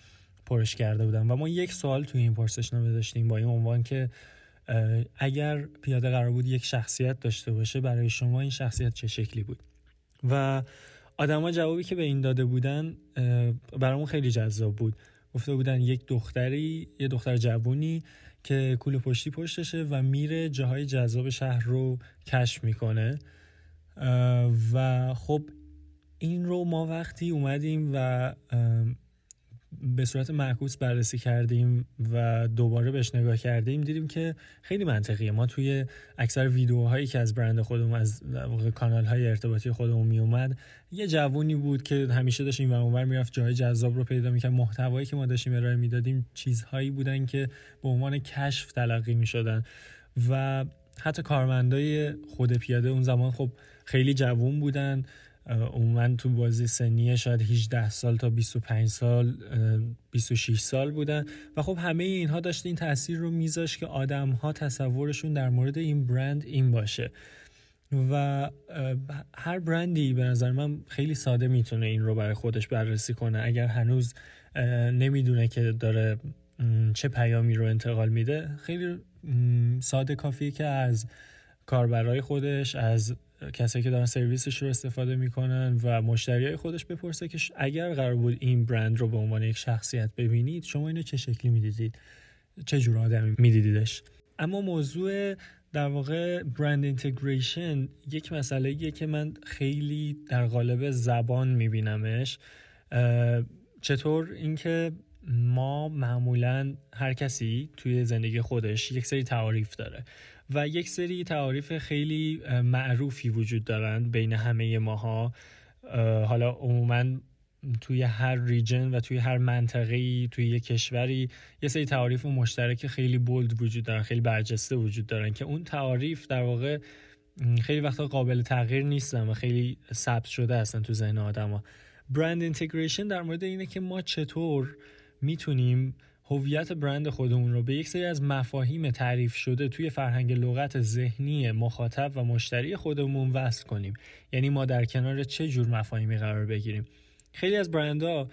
پرش 0.45 0.75
کرده 0.75 1.05
بودن. 1.05 1.27
و 1.27 1.35
ما 1.35 1.49
یک 1.49 1.73
سوال 1.73 2.03
توی 2.03 2.21
این 2.21 2.33
پرسشنامه 2.33 2.91
داشتیم 2.91 3.27
با 3.27 3.37
این 3.37 3.47
عنوان 3.47 3.83
که 3.83 4.09
اگر 5.17 5.61
پیاده 5.61 6.09
قرار 6.09 6.31
بود 6.31 6.47
یک 6.47 6.65
شخصیت 6.65 7.19
داشته 7.19 7.51
باشه 7.51 7.81
برای 7.81 8.09
شما 8.09 8.41
این 8.41 8.49
شخصیت 8.49 8.93
چه 8.93 9.07
شکلی 9.07 9.43
بود؟ 9.43 9.63
و 10.29 10.63
آدما 11.17 11.51
جوابی 11.51 11.83
که 11.83 11.95
به 11.95 12.03
این 12.03 12.21
داده 12.21 12.45
بودن 12.45 12.95
برامون 13.79 14.05
خیلی 14.05 14.31
جذاب 14.31 14.75
بود. 14.75 14.95
گفته 15.33 15.55
بودن 15.55 15.81
یک 15.81 16.07
دختری 16.07 16.87
یه 16.99 17.07
دختر 17.07 17.37
جوونی 17.37 18.03
که 18.43 18.77
کوله 18.79 18.97
پشتی 18.97 19.29
پشتشه 19.29 19.87
و 19.89 20.01
میره 20.01 20.49
جاهای 20.49 20.85
جذاب 20.85 21.29
شهر 21.29 21.63
رو 21.63 21.99
کشف 22.27 22.63
می‌کنه. 22.63 23.19
و 24.73 25.13
خب 25.13 25.41
این 26.17 26.45
رو 26.45 26.63
ما 26.63 26.87
وقتی 26.87 27.29
اومدیم 27.29 27.91
و 27.93 28.33
به 29.81 30.05
صورت 30.05 30.29
معکوس 30.29 30.77
بررسی 30.77 31.17
کردیم 31.17 31.85
و 32.13 32.47
دوباره 32.47 32.91
بهش 32.91 33.15
نگاه 33.15 33.37
کردیم 33.37 33.81
دیدیم 33.81 34.07
که 34.07 34.35
خیلی 34.61 34.83
منطقیه. 34.83 35.31
ما 35.31 35.45
توی 35.45 35.85
اکثر 36.17 36.47
ویدیوهایی 36.47 37.07
که 37.07 37.19
از 37.19 37.35
برند 37.35 37.61
خودمون 37.61 37.99
از 37.99 38.23
کانال 38.75 39.05
های 39.05 39.27
ارتباطی 39.27 39.71
خودمون 39.71 40.07
می 40.07 40.19
اومد 40.19 40.57
یه 40.91 41.07
جوونی 41.07 41.55
بود 41.55 41.83
که 41.83 42.07
همیشه 42.11 42.43
داشت 42.43 42.59
این 42.59 42.73
اونور 42.73 43.05
می‌رفت 43.05 43.33
جای 43.33 43.53
جذاب 43.53 43.95
رو 43.95 44.03
پیدا 44.03 44.31
می‌کرد. 44.31 44.51
محتوایی 44.51 45.05
که 45.05 45.15
ما 45.15 45.25
داشتیم 45.25 45.55
ارائه 45.55 45.75
می‌دادیم 45.75 46.25
چیزهایی 46.33 46.91
بودن 46.91 47.25
که 47.25 47.49
به 47.83 47.89
عنوان 47.89 48.19
کشف 48.19 48.71
تلقی 48.71 49.13
می‌شدن. 49.13 49.63
و 50.29 50.65
حتی 50.99 51.21
کارمندای 51.21 52.13
خود 52.13 52.57
پیاده 52.57 52.89
اون 52.89 53.03
زمان 53.03 53.31
خب 53.31 53.51
خیلی 53.85 54.13
جوون 54.13 54.59
بودن. 54.59 55.03
عموما 55.45 56.15
تو 56.15 56.29
بازی 56.29 56.67
سنی 56.67 57.17
شاید 57.17 57.41
18 57.41 57.89
سال 57.89 58.17
تا 58.17 58.29
25 58.29 58.87
سال 58.87 59.37
26 60.11 60.59
سال 60.59 60.91
بودن. 60.91 61.25
و 61.57 61.61
خب 61.61 61.77
همه 61.81 62.03
اینها 62.03 62.39
داشت 62.39 62.65
این 62.65 62.75
تاثیر 62.75 63.17
رو 63.17 63.31
میذاشت 63.31 63.79
که 63.79 63.85
آدم 63.85 64.29
ها 64.29 64.53
تصورشون 64.53 65.33
در 65.33 65.49
مورد 65.49 65.77
این 65.77 66.05
برند 66.05 66.45
این 66.45 66.71
باشه. 66.71 67.11
و 68.11 68.49
هر 69.37 69.59
برندی 69.59 70.13
به 70.13 70.23
نظر 70.23 70.51
من 70.51 70.81
خیلی 70.87 71.15
ساده 71.15 71.47
می‌تونه 71.47 71.85
این 71.85 72.01
رو 72.01 72.15
برای 72.15 72.33
خودش 72.33 72.67
بررسی 72.67 73.13
کنه. 73.13 73.41
اگر 73.43 73.67
هنوز 73.67 74.13
نمی‌دونه 74.93 75.47
که 75.47 75.71
داره 75.71 76.17
چه 76.93 77.07
پیامی 77.07 77.53
رو 77.55 77.65
انتقال 77.65 78.09
میده 78.09 78.49
خیلی 78.63 78.97
ساده 79.79 80.15
کافیه 80.15 80.51
که 80.51 80.65
از 80.65 81.05
کاربرای 81.65 82.21
خودش 82.21 82.75
از 82.75 83.15
کسایی 83.53 83.83
که 83.83 83.89
دارن 83.89 84.05
سرویسش 84.05 84.61
رو 84.61 84.67
استفاده 84.67 85.15
می‌کنن 85.15 85.79
و 85.83 86.01
مشتری 86.01 86.55
خودش 86.55 86.85
بپرسه 86.85 87.27
که 87.27 87.37
اگر 87.55 87.93
قرار 87.93 88.15
بود 88.15 88.37
این 88.39 88.65
برند 88.65 88.99
رو 88.99 89.07
به 89.07 89.17
عنوان 89.17 89.43
یک 89.43 89.57
شخصیت 89.57 90.09
ببینید 90.17 90.63
شما 90.63 90.87
اینو 90.87 91.01
چه 91.01 91.17
شکلی 91.17 91.51
می‌دیدید؟ 91.51 91.95
چه 92.65 92.79
جور 92.79 92.97
آدمی 92.97 93.35
میدیدیدش؟ 93.37 94.03
اما 94.39 94.61
موضوع 94.61 95.35
در 95.73 95.87
واقع 95.87 96.43
برند 96.43 96.83
اینتگریشن 96.83 97.87
یک 98.11 98.33
مسئله 98.33 98.91
که 98.91 99.05
من 99.05 99.33
خیلی 99.45 100.17
در 100.29 100.45
قالب 100.45 100.91
زبان 100.91 101.47
میبینمش. 101.47 102.39
چطور 103.81 104.31
اینکه 104.31 104.91
ما 105.27 105.89
معمولا 105.89 106.75
هر 106.93 107.13
کسی 107.13 107.69
توی 107.77 108.05
زندگی 108.05 108.41
خودش 108.41 108.91
یک 108.91 109.05
سری 109.05 109.23
تعاریف 109.23 109.75
داره. 109.75 110.05
و 110.53 110.67
یک 110.67 110.89
سری 110.89 111.23
تعاریف 111.23 111.77
خیلی 111.77 112.41
معروفی 112.63 113.29
وجود 113.29 113.63
دارند 113.63 114.11
بین 114.11 114.33
همه 114.33 114.79
ماها. 114.79 115.33
حالا 116.27 116.51
عموما 116.51 117.19
توی 117.81 118.03
هر 118.03 118.35
ریجن 118.35 118.95
و 118.95 118.99
توی 118.99 119.17
هر 119.17 119.37
منطقه 119.37 120.27
توی 120.27 120.47
یک 120.47 120.63
کشوری 120.65 121.29
یه 121.61 121.69
سری 121.69 121.85
تعاریف 121.85 122.25
مشترک 122.25 122.87
خیلی 122.87 123.17
بولد 123.17 123.61
وجود 123.61 123.83
دارن 123.83 124.01
خیلی 124.01 124.21
برجسته 124.21 124.75
وجود 124.75 125.05
دارن 125.05 125.33
که 125.33 125.45
اون 125.45 125.63
تعاریف 125.63 126.27
در 126.27 126.41
واقع 126.41 126.79
خیلی 127.61 127.79
وقتا 127.79 128.07
قابل 128.07 128.41
تغییر 128.41 128.83
نیستن 128.83 129.27
و 129.27 129.33
خیلی 129.33 129.77
ثبت 129.93 130.25
شده 130.25 130.57
هستن 130.57 130.81
تو 130.81 130.93
ذهن 130.93 131.17
آدما. 131.17 131.63
برند 132.09 132.41
اینتگریشن 132.41 133.07
در 133.07 133.21
مورد 133.21 133.43
اینه 133.43 133.65
که 133.65 133.79
ما 133.79 134.01
چطور 134.01 134.75
می‌تونیم 135.21 135.95
هویت 136.25 136.71
برند 136.71 137.09
خودمون 137.09 137.53
رو 137.53 137.63
به 137.63 137.75
یک 137.75 137.87
سری 137.87 138.05
از 138.05 138.21
مفاهیم 138.21 138.91
تعریف 138.91 139.35
شده 139.35 139.67
توی 139.67 139.89
فرهنگ 139.89 140.33
لغت 140.33 140.81
ذهنی 140.81 141.51
مخاطب 141.51 142.11
و 142.15 142.23
مشتری 142.23 142.75
خودمون 142.75 143.31
وصل 143.31 143.65
کنیم. 143.65 143.93
یعنی 144.33 144.49
ما 144.49 144.65
در 144.65 144.85
کنار 144.85 145.23
چه 145.23 145.47
جور 145.47 145.67
مفاهیمی 145.67 146.17
قرار 146.17 146.45
بگیریم؟ 146.45 146.85
خیلی 147.33 147.55
از 147.55 147.71
برندها 147.71 148.27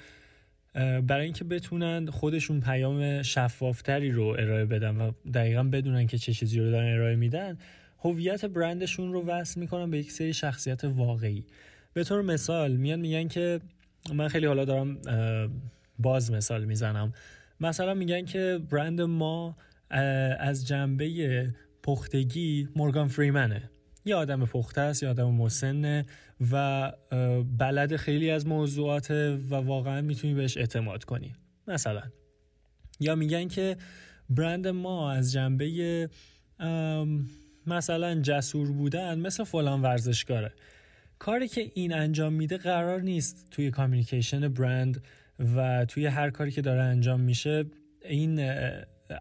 برای 1.07 1.25
اینکه 1.25 1.45
بتونن 1.45 2.07
خودشون 2.07 2.61
پیام 2.61 3.23
شفافتری 3.23 4.11
رو 4.11 4.25
ارائه 4.27 4.65
بدن 4.65 4.97
و 4.97 5.13
دقیقا 5.35 5.63
بدونن 5.63 6.07
که 6.07 6.19
چه 6.19 6.33
چیزی 6.33 6.61
رو 6.61 6.71
دارن 6.71 6.95
ارائه 6.95 7.17
میدن 7.17 7.59
هویت 7.99 8.45
برندشون 8.45 9.13
رو 9.13 9.27
وصل 9.27 9.61
می‌کنن 9.61 9.91
به 9.91 9.99
یک 9.99 10.13
سری 10.13 10.35
شخصیت 10.35 10.85
واقعی. 10.85 11.45
به 11.95 12.05
طور 12.05 12.23
مثال 12.23 12.77
میان 12.77 13.01
میگن 13.01 13.29
که 13.29 13.61
من 14.15 14.29
خیلی 14.29 14.47
حالا 14.47 14.65
دارم 14.65 14.99
باز 15.99 16.33
مثال 16.33 16.65
می‌زنم. 16.65 17.13
مثلا 17.61 17.95
میگن 17.95 18.25
که 18.25 18.61
برند 18.71 19.01
ما 19.01 19.57
از 20.39 20.67
جنبه 20.67 21.55
پختگی 21.83 22.69
مورگان 22.77 23.09
فریمنه. 23.09 23.71
یه 24.05 24.15
آدم 24.15 24.47
پخته 24.47 24.81
است 24.81 25.03
یه 25.03 25.09
آدم 25.09 25.31
مسنه 25.31 26.07
و 26.53 26.93
بلد 27.59 27.97
خیلی 27.97 28.31
از 28.31 28.47
موضوعات 28.47 29.11
و 29.11 29.55
واقعا 29.55 30.01
می‌تونی 30.01 30.35
بهش 30.35 30.57
اعتماد 30.57 31.05
کنی. 31.05 31.35
مثلا. 31.67 32.03
یا 33.01 33.15
میگن 33.15 33.49
که 33.49 33.77
برند 34.31 34.69
ما 34.69 35.13
از 35.13 35.33
جنبه 35.33 36.09
مثلا 37.67 38.21
جسور 38.21 38.73
بودن 38.73 39.19
مثل 39.19 39.45
فلان 39.45 39.83
ورزشکاره. 39.83 40.53
کاری 41.19 41.49
که 41.49 41.71
این 41.75 41.95
انجام 41.95 42.33
میده 42.33 42.57
قرار 42.57 43.01
نیست 43.01 43.47
توی 43.51 43.71
کامیونیکیشن 43.71 44.49
برند 44.49 45.05
و 45.57 45.85
توی 45.85 46.07
هر 46.07 46.31
کاری 46.31 46.51
که 46.51 46.63
داره 46.63 46.83
انجام 46.83 47.21
میشه 47.21 47.65
این 48.05 48.51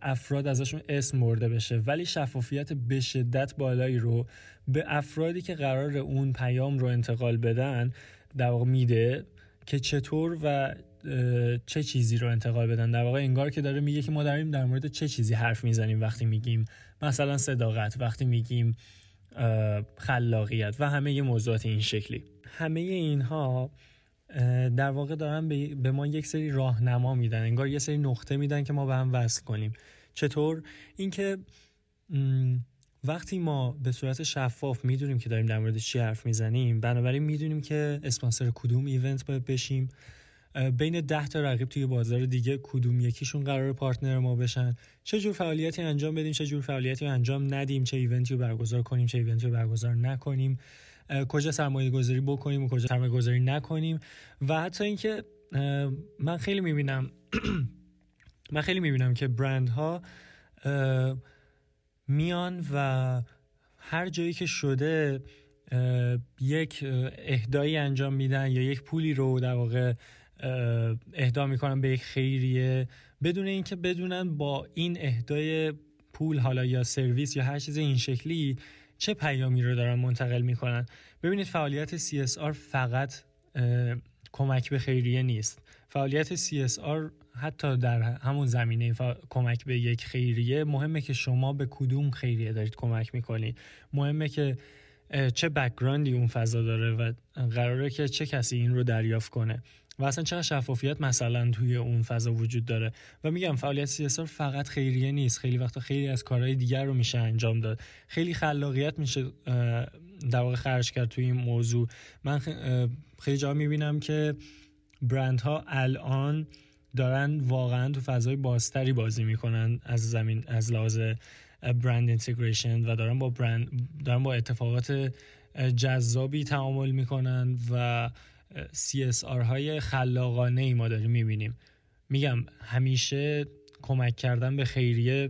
افراد 0.02 0.48
ازشون 0.48 0.82
اسم 0.90 1.20
برده 1.20 1.50
بشه. 1.50 1.78
ولی 1.78 2.06
شفافیت 2.06 2.74
به 2.74 3.00
شدت 3.00 3.56
بالایی 3.58 3.98
رو 3.98 4.28
به 4.68 4.84
افرادی 4.88 5.42
که 5.42 5.56
قرار 5.56 5.98
اون 5.98 6.34
پیام 6.34 6.80
رو 6.80 6.88
انتقال 6.88 7.38
بدن 7.38 7.92
در 8.38 8.50
واقع 8.50 8.66
میده 8.66 9.26
که 9.66 9.80
چطور 9.80 10.38
و 10.44 10.76
چه 11.66 11.84
چیزی 11.84 12.18
رو 12.18 12.28
انتقال 12.28 12.68
بدن. 12.68 12.92
در 12.92 13.04
واقع 13.04 13.20
انگار 13.20 13.50
که 13.50 13.62
داره 13.62 13.80
میگه 13.80 14.02
که 14.02 14.12
ما 14.12 14.24
داریم 14.24 14.52
در 14.52 14.66
مورد 14.66 14.88
چه 14.88 15.08
چیزی 15.08 15.34
حرف 15.34 15.64
می‌زنیم 15.64 16.02
وقتی 16.02 16.26
میگیم؟ 16.26 16.66
مثلا 17.02 17.38
صداقت 17.38 17.96
وقتی 18.00 18.26
میگیم 18.26 18.76
خلاقیت 19.98 20.76
و 20.80 20.90
همه 20.90 21.14
یه 21.14 21.22
موضوعات 21.22 21.66
این 21.66 21.80
شکلی. 21.80 22.24
همه 22.58 22.80
اینها 22.80 23.72
در 24.78 24.90
واقع 24.90 25.16
دارن 25.16 25.48
به 25.82 25.92
ما 25.92 26.08
یک 26.08 26.28
سری 26.28 26.52
راهنما 26.52 27.16
میدن 27.16 27.42
انگار 27.42 27.68
یه 27.68 27.80
سری 27.80 27.98
نقطه 27.98 28.38
میدن 28.38 28.64
که 28.64 28.74
ما 28.74 28.86
به 28.86 28.96
هم 28.96 29.14
وصل 29.14 29.44
کنیم. 29.44 29.74
چطور؟ 30.14 30.64
اینکه 30.96 31.38
وقتی 33.04 33.40
ما 33.40 33.72
به 33.84 33.92
صورت 33.92 34.24
شفاف 34.24 34.86
می‌دونیم 34.86 35.20
که 35.20 35.30
داریم 35.30 35.46
در 35.46 35.60
مورد 35.60 35.78
چی 35.78 36.00
حرف 36.00 36.26
می‌زنیم 36.26 36.80
بنابراین 36.80 37.24
می‌دونیم 37.24 37.62
که 37.62 38.00
اسپانسر 38.04 38.52
کدوم 38.56 38.86
ایونت 38.86 39.26
باید 39.26 39.46
بشیم. 39.46 39.90
بین 40.78 41.02
ده 41.02 41.28
تا 41.28 41.42
رقیب 41.42 41.70
توی 41.70 41.86
بازار 41.86 42.26
دیگه 42.26 42.60
کدوم 42.64 43.00
یکیشون 43.00 43.44
قرار 43.44 43.74
پارتنر 43.74 44.20
ما 44.20 44.36
بشن؟ 44.36 44.76
چه 45.04 45.20
جور 45.20 45.34
فعالیتی 45.34 45.82
انجام 45.82 46.16
بدیم 46.16 46.32
چه 46.32 46.46
جور 46.46 46.62
فعالیتی 46.62 47.06
انجام 47.06 47.54
ندیم 47.54 47.84
چه 47.84 47.98
ایونتی 47.98 48.34
رو 48.34 48.40
برگزار 48.40 48.82
کنیم 48.82 49.06
چه 49.06 49.18
ایونتی 49.18 49.46
رو 49.46 49.54
برگزار 49.54 49.96
نکنیم؟ 49.96 50.58
کجا 51.30 51.52
سرمایه 51.52 51.90
گذاری 51.90 52.22
بکنیم 52.22 52.64
و 52.64 52.70
کجا 52.70 52.88
سرمایه 52.88 53.12
گذاری 53.12 53.40
نکنیم. 53.40 54.00
و 54.48 54.62
حتی 54.62 54.84
اینکه 54.84 55.24
من 56.20 56.38
خیلی 56.40 56.62
می‌بینم 56.62 57.12
من 58.52 58.62
خیلی 58.62 58.80
می‌بینم 58.80 59.14
که 59.14 59.28
برند 59.28 59.70
ها 59.70 60.02
میان 62.08 62.66
و 62.74 63.22
هر 63.78 64.10
جایی 64.10 64.34
که 64.34 64.46
شده 64.46 65.22
یک 66.42 66.86
اهدایی 67.18 67.78
انجام 67.78 68.14
میدن 68.14 68.52
یا 68.52 68.62
یک 68.62 68.82
پولی 68.82 69.14
رو 69.14 69.40
در 69.40 69.54
واقع 69.54 69.94
اهدا 71.14 71.48
می‌کنن 71.48 71.82
به 71.82 71.90
یک 71.90 72.04
خیریه 72.04 72.88
بدون 73.24 73.48
اینکه 73.48 73.76
بدونن 73.76 74.38
با 74.38 74.68
این 74.74 74.98
اهدای 75.02 75.74
پول 76.14 76.40
حالا 76.40 76.66
یا 76.66 76.84
سرویس 76.84 77.36
یا 77.36 77.44
هر 77.44 77.60
چیز 77.60 77.78
این 77.78 77.98
شکلی 77.98 78.58
چه 78.98 79.14
پیامی 79.14 79.64
رو 79.64 79.76
دارن 79.76 80.00
منتقل 80.00 80.42
می‌کنن؟ 80.42 80.86
ببینید 81.24 81.48
فعالیت 81.48 81.98
CSR 81.98 82.52
فقط 82.52 83.14
کمک 84.32 84.70
به 84.70 84.80
خیریه 84.80 85.24
نیست. 85.24 85.62
فعالیت 85.90 86.36
CSR 86.36 87.12
حتی 87.36 87.78
در 87.78 88.02
همون 88.02 88.48
زمینه 88.48 88.94
کمک 89.30 89.66
به 89.66 89.80
یک 89.80 90.06
خیریه 90.06 90.64
مهمه 90.64 91.02
که 91.02 91.14
شما 91.14 91.54
به 91.54 91.68
کدوم 91.70 92.12
خیریه 92.12 92.54
دارید 92.54 92.76
کمک 92.76 93.16
می‌کنید. 93.16 93.58
مهمه 93.94 94.30
که 94.30 94.58
چه 95.34 95.50
بکگراندی 95.50 96.14
اون 96.14 96.28
فضا 96.28 96.62
داره 96.62 96.92
و 96.92 97.14
قراره 97.50 97.90
که 97.90 98.08
چه 98.08 98.26
کسی 98.26 98.58
این 98.58 98.76
رو 98.76 98.84
دریافت 98.84 99.32
کنه. 99.32 99.64
و 100.00 100.06
اصلا 100.06 100.24
چقدر 100.24 100.42
شفافیت 100.42 101.02
مثلا 101.02 101.52
توی 101.52 101.76
اون 101.76 102.02
فضا 102.02 102.34
وجود 102.34 102.66
داره. 102.66 102.92
و 103.24 103.32
میگم 103.32 103.56
فعالیت 103.56 103.86
سیاسار 103.86 104.26
فقط 104.26 104.68
خیریه 104.68 105.12
نیست. 105.12 105.40
خیلی 105.40 105.58
وقتا 105.58 105.80
خیلی 105.80 106.08
از 106.08 106.24
کارهای 106.24 106.56
دیگر 106.56 106.84
رو 106.84 106.94
میشه 106.94 107.18
انجام 107.18 107.60
داد. 107.60 107.82
خیلی 108.08 108.34
خلاقیت 108.34 109.00
میشه 109.00 109.26
در 110.32 110.40
واقع 110.40 110.56
خرج 110.56 110.92
کرد 110.92 111.10
توی 111.10 111.24
این 111.24 111.36
موضوع. 111.36 111.88
من 112.24 112.40
خیلی 113.20 113.38
جا 113.38 113.54
می‌بینم 113.54 114.00
که 114.00 114.36
برندها 115.02 115.64
الان 115.68 116.48
دارن 116.96 117.40
واقعا 117.40 117.92
تو 117.92 118.02
فضای 118.02 118.36
بازتری 118.36 118.94
بازی 118.94 119.24
می‌کنن 119.24 119.80
از 119.84 120.10
زمین 120.10 120.44
از 120.48 120.72
لحاظ 120.72 121.00
برند 121.62 122.10
اینتگریشن 122.10 122.86
و 122.86 122.96
دارن 122.96 123.20
با 123.20 123.30
برند 123.30 123.90
دارن 124.06 124.24
با 124.24 124.34
اتفاقات 124.34 125.14
جذابی 125.76 126.44
تعامل 126.44 126.92
می‌کنن 126.92 127.58
و 127.72 128.10
CSR 128.56 129.42
های 129.44 129.80
خلاقانه 129.80 130.62
ای 130.62 130.74
ما 130.74 130.88
داریم 130.88 131.12
می‌بینیم. 131.12 131.58
میگم 132.10 132.46
همیشه 132.62 133.46
کمک 133.82 134.16
کردن 134.16 134.56
به 134.56 134.66
خیریه 134.66 135.30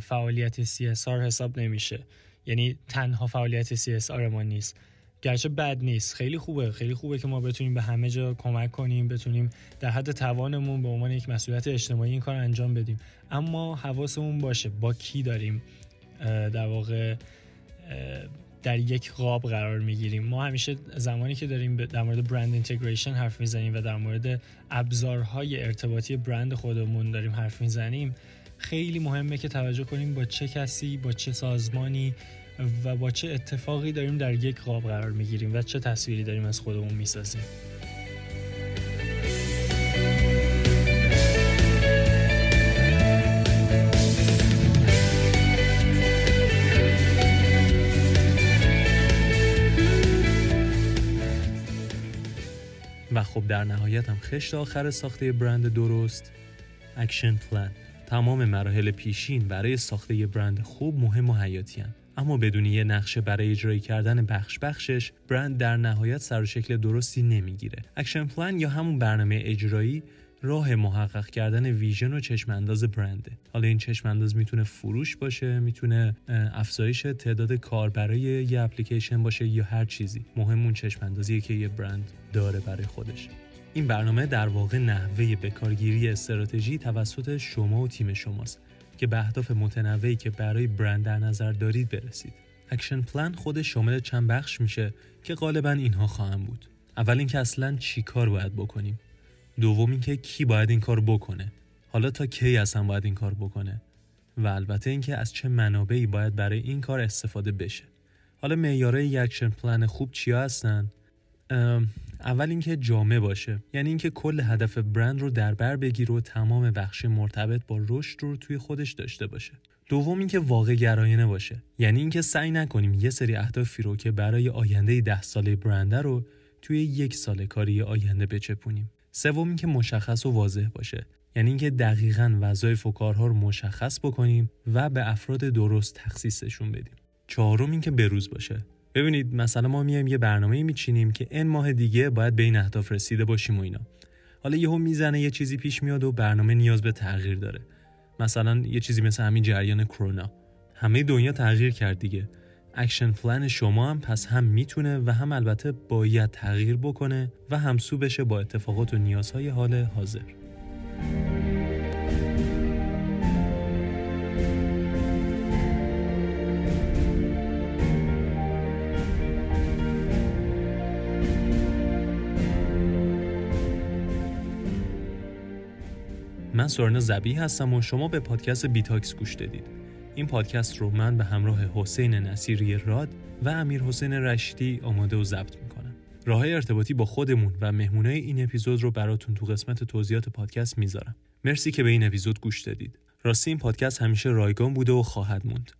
فعالیت 0.00 0.64
CSR 0.64 1.08
حساب 1.08 1.60
نمیشه. 1.60 2.00
یعنی 2.46 2.78
تنها 2.88 3.26
فعالیت 3.26 3.74
CSR 3.74 4.10
ما 4.10 4.42
نیست. 4.42 4.76
گرچه 5.22 5.48
بد 5.48 5.78
نیست. 5.82 6.14
خیلی 6.14 6.38
خوبه. 6.38 6.72
خیلی 6.72 6.94
خوبه 6.94 7.18
که 7.18 7.28
ما 7.28 7.40
بتونیم 7.40 7.74
به 7.74 7.82
همه 7.82 8.10
جا 8.10 8.34
کمک 8.34 8.70
کنیم 8.70 9.08
بتونیم 9.08 9.50
در 9.80 9.90
حد 9.90 10.12
توانمون 10.12 10.82
به 10.82 10.88
عنوان 10.88 11.10
یک 11.10 11.28
مسئولیت 11.28 11.68
اجتماعی 11.68 12.10
این 12.10 12.20
کار 12.20 12.34
انجام 12.34 12.74
بدیم. 12.74 13.00
اما 13.30 13.74
حواسمون 13.74 14.38
باشه 14.38 14.68
با 14.68 14.92
کی 14.92 15.22
داریم 15.22 15.62
در 16.52 16.66
واقع 16.66 17.14
در 18.62 18.78
یک 18.78 19.12
قاب 19.12 19.42
قرار 19.42 19.78
می‌گیریم. 19.78 20.24
ما 20.24 20.44
همیشه 20.44 20.76
زمانی 20.96 21.34
که 21.34 21.46
داریم 21.46 21.76
در 21.76 22.02
مورد 22.02 22.28
برند 22.28 22.52
اینتگریشن 22.52 23.12
حرف 23.12 23.40
می‌زنیم 23.40 23.74
و 23.74 23.80
در 23.80 23.96
مورد 23.96 24.40
ابزارهای 24.70 25.62
ارتباطی 25.62 26.16
برند 26.16 26.54
خودمون 26.54 27.10
داریم 27.10 27.32
حرف 27.32 27.60
می‌زنیم 27.60 28.14
خیلی 28.58 28.98
مهمه 28.98 29.38
که 29.38 29.48
توجه 29.48 29.84
کنیم 29.84 30.14
با 30.14 30.24
چه 30.24 30.48
کسی 30.48 30.96
با 30.96 31.12
چه 31.12 31.32
سازمانی 31.32 32.14
و 32.84 32.96
با 32.96 33.10
چه 33.10 33.28
اتفاقی 33.28 33.92
داریم 33.92 34.18
در 34.18 34.34
یک 34.34 34.60
قاب 34.60 34.82
قرار 34.82 35.10
می‌گیریم 35.10 35.54
و 35.54 35.62
چه 35.62 35.80
تصویری 35.80 36.24
داریم 36.24 36.44
از 36.44 36.60
خودمون 36.60 36.94
می‌سازیم. 36.94 37.42
و 53.12 53.22
خب 53.22 53.46
در 53.46 53.64
نهایت 53.64 54.08
هم 54.08 54.18
خشت 54.22 54.54
آخر 54.54 54.90
ساخت 54.90 55.32
برند 55.32 55.74
درست 55.74 56.32
action 56.96 57.36
plan 57.36 57.70
تمام 58.06 58.44
مراحل 58.44 58.90
پیشین 58.90 59.48
برای 59.48 59.76
ساخته 59.76 60.14
یه 60.14 60.26
برند 60.26 60.62
خوب 60.62 60.98
مهم 60.98 61.30
و 61.30 61.34
حیاتی 61.34 61.80
هم. 61.80 61.94
اما 62.16 62.36
بدون 62.36 62.66
یه 62.66 62.84
نقشه 62.84 63.20
برای 63.20 63.50
اجرای 63.50 63.80
کردن 63.80 64.26
بخش 64.26 64.58
بخشش 64.58 65.12
برند 65.28 65.58
در 65.58 65.76
نهایت 65.76 66.18
سر 66.18 66.42
و 66.42 66.46
شکل 66.46 66.76
درستی 66.76 67.22
نمی‌گیره 67.22 67.82
action 67.96 68.26
plan 68.26 68.60
یا 68.60 68.68
همون 68.68 68.98
برنامه 68.98 69.40
اجرایی 69.44 70.02
راه 70.42 70.74
محقق 70.74 71.26
کردن 71.26 71.66
vision 71.66 72.12
و 72.12 72.20
چشم 72.20 72.52
انداز 72.52 72.84
برنده 72.84 73.30
حالا 73.52 73.68
این 73.68 73.78
چشم 73.78 74.08
انداز 74.08 74.36
می‌تونه 74.36 74.64
فروش 74.64 75.16
باشه 75.16 75.60
می‌تونه 75.60 76.16
افزایش 76.28 77.02
تعداد 77.02 77.52
کاربرای 77.52 78.20
یه 78.20 78.60
اپلیکیشن 78.60 79.22
باشه 79.22 79.46
یا 79.46 79.64
هر 79.64 79.84
چیزی 79.84 80.24
مهم 80.36 80.64
اون 80.64 80.72
چشم 80.72 81.06
اندازیه 81.06 81.40
که 81.40 81.54
یه 81.54 81.68
برند 81.68 82.12
داره 82.32 82.60
برای 82.60 82.86
خودش 82.86 83.28
این 83.74 83.86
برنامه 83.86 84.26
در 84.26 84.48
واقع 84.48 84.78
نحوه 84.78 85.36
بکارگیری 85.36 86.08
استراتژی 86.08 86.78
توسط 86.78 87.36
شما 87.36 87.80
و 87.80 87.88
تیم 87.88 88.14
شماست 88.14 88.60
که 88.98 89.06
به 89.06 89.18
اهداف 89.18 89.50
متنوعی 89.50 90.16
که 90.16 90.30
برای 90.30 90.66
برند 90.66 91.04
در 91.04 91.18
نظر 91.18 91.52
دارید 91.52 91.88
برسید. 91.88 92.32
action 92.70 93.02
plan 93.02 93.34
خود 93.34 93.62
شامل 93.62 94.00
چند 94.00 94.28
بخش 94.28 94.60
میشه 94.60 94.94
که 95.22 95.34
غالبا 95.34 95.70
اینها 95.70 96.06
خواهند 96.06 96.44
بود. 96.44 96.66
اول 96.96 97.18
اینکه 97.18 97.38
اصلا 97.38 97.76
چی 97.76 98.02
کار 98.02 98.28
باید 98.28 98.56
بکنیم. 98.56 98.98
دوم 99.60 99.90
اینکه 99.90 100.16
کی 100.16 100.44
باید 100.44 100.70
این 100.70 100.80
کار 100.80 101.00
بکنه. 101.00 101.52
حالا 101.88 102.10
تا 102.10 102.26
کی 102.26 102.56
اصلا 102.56 102.82
باید 102.82 103.04
این 103.04 103.14
کار 103.14 103.34
بکنه؟ 103.34 103.80
و 104.36 104.46
البته 104.46 104.90
اینکه 104.90 105.16
از 105.16 105.32
چه 105.32 105.48
منابعی 105.48 106.06
باید 106.06 106.36
برای 106.36 106.58
این 106.58 106.80
کار 106.80 107.00
استفاده 107.00 107.52
بشه. 107.52 107.84
حالا 108.40 108.56
معیارهای 108.56 109.06
یک 109.06 109.18
action 109.18 109.48
plan 109.48 109.86
خوب 109.86 110.12
چیا 110.12 110.40
هستن؟ 110.40 110.92
اول 112.20 112.50
اینکه 112.50 112.76
جامع 112.76 113.18
باشه. 113.18 113.58
یعنی 113.74 113.88
اینکه 113.88 114.10
کل 114.10 114.40
هدف 114.40 114.78
برند 114.78 115.20
رو 115.20 115.30
در 115.30 115.54
بر 115.54 115.76
بگیره 115.76 116.14
و 116.14 116.20
تمام 116.20 116.70
بخش 116.70 117.04
مرتبط 117.04 117.60
با 117.66 117.80
رشد 117.88 118.22
رو 118.22 118.36
توی 118.36 118.58
خودش 118.58 118.92
داشته 118.92 119.26
باشه. 119.26 119.52
دوم 119.88 120.18
اینکه 120.18 120.38
واقع 120.38 120.74
گرایانه 120.74 121.26
باشه. 121.26 121.62
یعنی 121.78 122.00
اینکه 122.00 122.22
سعی 122.22 122.50
نکنیم 122.50 122.94
یه 122.94 123.10
سری 123.10 123.36
اهدافی 123.36 123.82
رو 123.82 123.96
که 123.96 124.10
برای 124.10 124.48
آینده 124.48 125.00
ده 125.00 125.22
ساله 125.22 125.56
برنده 125.56 126.02
رو 126.02 126.24
توی 126.62 126.82
یک 126.82 127.14
سال 127.14 127.46
کاری 127.46 127.82
آینده 127.82 128.26
بچپونیم. 128.26 128.90
سوم 129.18 129.48
اینکه 129.48 129.66
مشخص 129.66 130.26
و 130.26 130.30
واضح 130.30 130.66
باشه. 130.74 131.06
یعنی 131.36 131.48
اینکه 131.48 131.70
دقیقا 131.70 132.38
وظایف 132.40 132.86
و 132.86 132.92
کارها 132.92 133.26
رو 133.26 133.34
مشخص 133.34 133.98
بکنیم 134.00 134.50
و 134.72 134.90
به 134.90 135.10
افراد 135.10 135.40
درست 135.40 135.94
تخصیصشون 135.94 136.72
بدیم. 136.72 136.94
چهارم 137.26 137.70
اینکه 137.70 137.90
بروز 137.90 138.30
باشه. 138.30 138.58
ببینید 138.94 139.34
مثلا 139.34 139.68
ما 139.68 139.82
میایم 139.82 140.06
یه 140.06 140.18
برنامه 140.18 140.62
میچینیم 140.62 141.10
که 141.10 141.26
این 141.30 141.46
ماه 141.46 141.72
دیگه 141.72 142.10
باید 142.10 142.36
به 142.36 142.42
این 142.42 142.56
اهداف 142.56 142.92
رسیده 142.92 143.24
باشیم 143.24 143.58
و 143.58 143.62
اینا. 143.62 143.80
حالا 144.42 144.56
یهو 144.56 144.78
می‌زنه 144.78 145.20
یه 145.20 145.30
چیزی 145.30 145.56
پیش 145.56 145.82
میاد 145.82 146.04
و 146.04 146.12
برنامه 146.12 146.54
نیاز 146.54 146.82
به 146.82 146.92
تغییر 146.92 147.38
داره. 147.38 147.60
مثلا 148.20 148.56
یه 148.66 148.80
چیزی 148.80 149.02
مثل 149.02 149.22
همین 149.22 149.42
جریان 149.42 149.84
کرونا. 149.84 150.32
همه 150.74 151.02
دنیا 151.02 151.32
تغییر 151.32 151.70
کرد 151.70 151.98
دیگه. 151.98 152.28
action 152.80 153.12
plan 153.12 153.48
شما 153.48 153.90
هم 153.90 154.00
پس 154.00 154.26
هم 154.26 154.44
می‌تونه 154.44 154.98
و 154.98 155.10
هم 155.10 155.32
البته 155.32 155.72
باید 155.72 156.30
تغییر 156.30 156.76
بکنه 156.76 157.32
و 157.50 157.58
همسو 157.58 157.98
بشه 157.98 158.24
با 158.24 158.40
اتفاقات 158.40 158.94
و 158.94 158.98
نیازهای 158.98 159.48
حال 159.48 159.74
حاضر 159.74 160.20
من 176.54 176.68
سورنا 176.68 177.00
زبی 177.00 177.32
هستم 177.32 177.74
و 177.74 177.82
شما 177.82 178.08
به 178.08 178.20
پادکست 178.20 178.66
بیتاکس 178.66 179.14
گوش 179.14 179.34
دادید. 179.34 179.77
این 180.18 180.26
پادکست 180.26 180.76
رو 180.76 180.90
من 180.90 181.16
به 181.16 181.24
همراه 181.24 181.58
حسین 181.74 182.14
نصیری 182.14 182.78
راد 182.78 183.08
و 183.42 183.48
امیر 183.48 183.82
حسین 183.82 184.12
رشدی 184.12 184.80
آماده 184.82 185.16
و 185.16 185.24
ضبط 185.24 185.56
می‌کنم. 185.56 185.94
راه 186.26 186.48
ارتباطی 186.48 186.94
با 186.94 187.04
خودمون 187.04 187.52
و 187.60 187.72
مهمونای 187.72 188.18
این 188.18 188.42
اپیزود 188.42 188.82
رو 188.82 188.90
براتون 188.90 189.34
تو 189.34 189.46
قسمت 189.46 189.84
توضیحات 189.84 190.28
پادکست 190.28 190.78
می‌ذارم. 190.78 191.16
مرسی 191.44 191.70
که 191.70 191.82
به 191.82 191.90
این 191.90 192.02
اپیزود 192.06 192.40
گوش 192.40 192.60
دادید. 192.60 192.98
راستی 193.22 193.50
این 193.50 193.58
پادکست 193.58 194.02
همیشه 194.02 194.28
رایگان 194.28 194.74
بوده 194.74 194.92
و 194.92 195.02
خواهد 195.02 195.46
موند. 195.46 195.72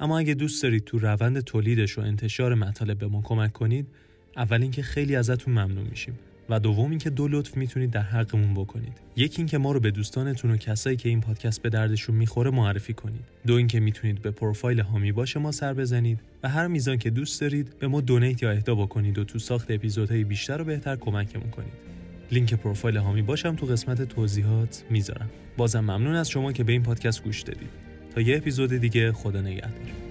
اما 0.00 0.18
اگه 0.18 0.34
دوست 0.34 0.62
دارید 0.62 0.84
تو 0.84 0.98
روند 0.98 1.40
تولیدش 1.40 1.98
و 1.98 2.00
انتشار 2.00 2.54
مطالب 2.54 2.98
به 2.98 3.06
ما 3.06 3.22
کمک 3.22 3.52
کنید، 3.52 3.88
اول 4.36 4.62
اینکه 4.62 4.82
خیلی 4.82 5.16
ازتون 5.16 5.54
ممنون 5.54 5.86
میشیم. 5.90 6.18
و 6.48 6.60
دوم 6.60 6.90
اینکه 6.90 7.10
دو 7.10 7.28
لطف 7.28 7.56
می‌تونید 7.56 7.90
در 7.90 8.02
حقمون 8.02 8.54
بکنید. 8.54 8.98
یکی 9.16 9.36
اینکه 9.38 9.58
ما 9.58 9.72
رو 9.72 9.80
به 9.80 9.90
دوستانتون 9.90 10.50
و 10.50 10.56
کسایی 10.56 10.96
که 10.96 11.08
این 11.08 11.20
پادکست 11.20 11.62
به 11.62 11.68
دردشون 11.68 12.16
می‌خوره 12.16 12.50
معرفی 12.50 12.92
کنید. 12.92 13.24
دو 13.46 13.54
اینکه 13.54 13.80
می‌تونید 13.80 14.22
به 14.22 14.30
پروفایل 14.30 14.80
هامی 14.80 15.12
باشه 15.12 15.40
ما 15.40 15.52
سر 15.52 15.74
بزنید 15.74 16.20
و 16.42 16.48
هر 16.48 16.66
میزان 16.66 16.98
که 16.98 17.10
دوست 17.10 17.40
دارید 17.40 17.78
به 17.78 17.88
ما 17.88 18.00
دونیت 18.00 18.42
یا 18.42 18.50
اهدا 18.50 18.74
بکنید 18.74 19.18
و 19.18 19.24
تو 19.24 19.38
ساخت 19.38 19.70
اپیزودهای 19.70 20.24
بیشتر 20.24 20.62
و 20.62 20.64
بهتر 20.64 20.96
کمکمون 20.96 21.50
کنید. 21.50 21.72
لینک 22.32 22.54
پروفایل 22.54 22.96
هامی 22.96 23.22
باشم 23.22 23.56
تو 23.56 23.66
قسمت 23.66 24.02
توضیحات 24.02 24.84
می‌ذارم. 24.90 25.30
بازم 25.56 25.80
ممنون 25.80 26.14
از 26.14 26.30
شما 26.30 26.52
که 26.52 26.64
به 26.64 26.72
این 26.72 26.82
پادکست 26.82 27.24
گوش 27.24 27.42
دادید. 27.42 27.70
تا 28.14 28.20
یه 28.20 28.36
اپیزود 28.36 28.72
دیگه 28.72 29.12
خدا 29.12 29.40
نگهدار. 29.40 30.05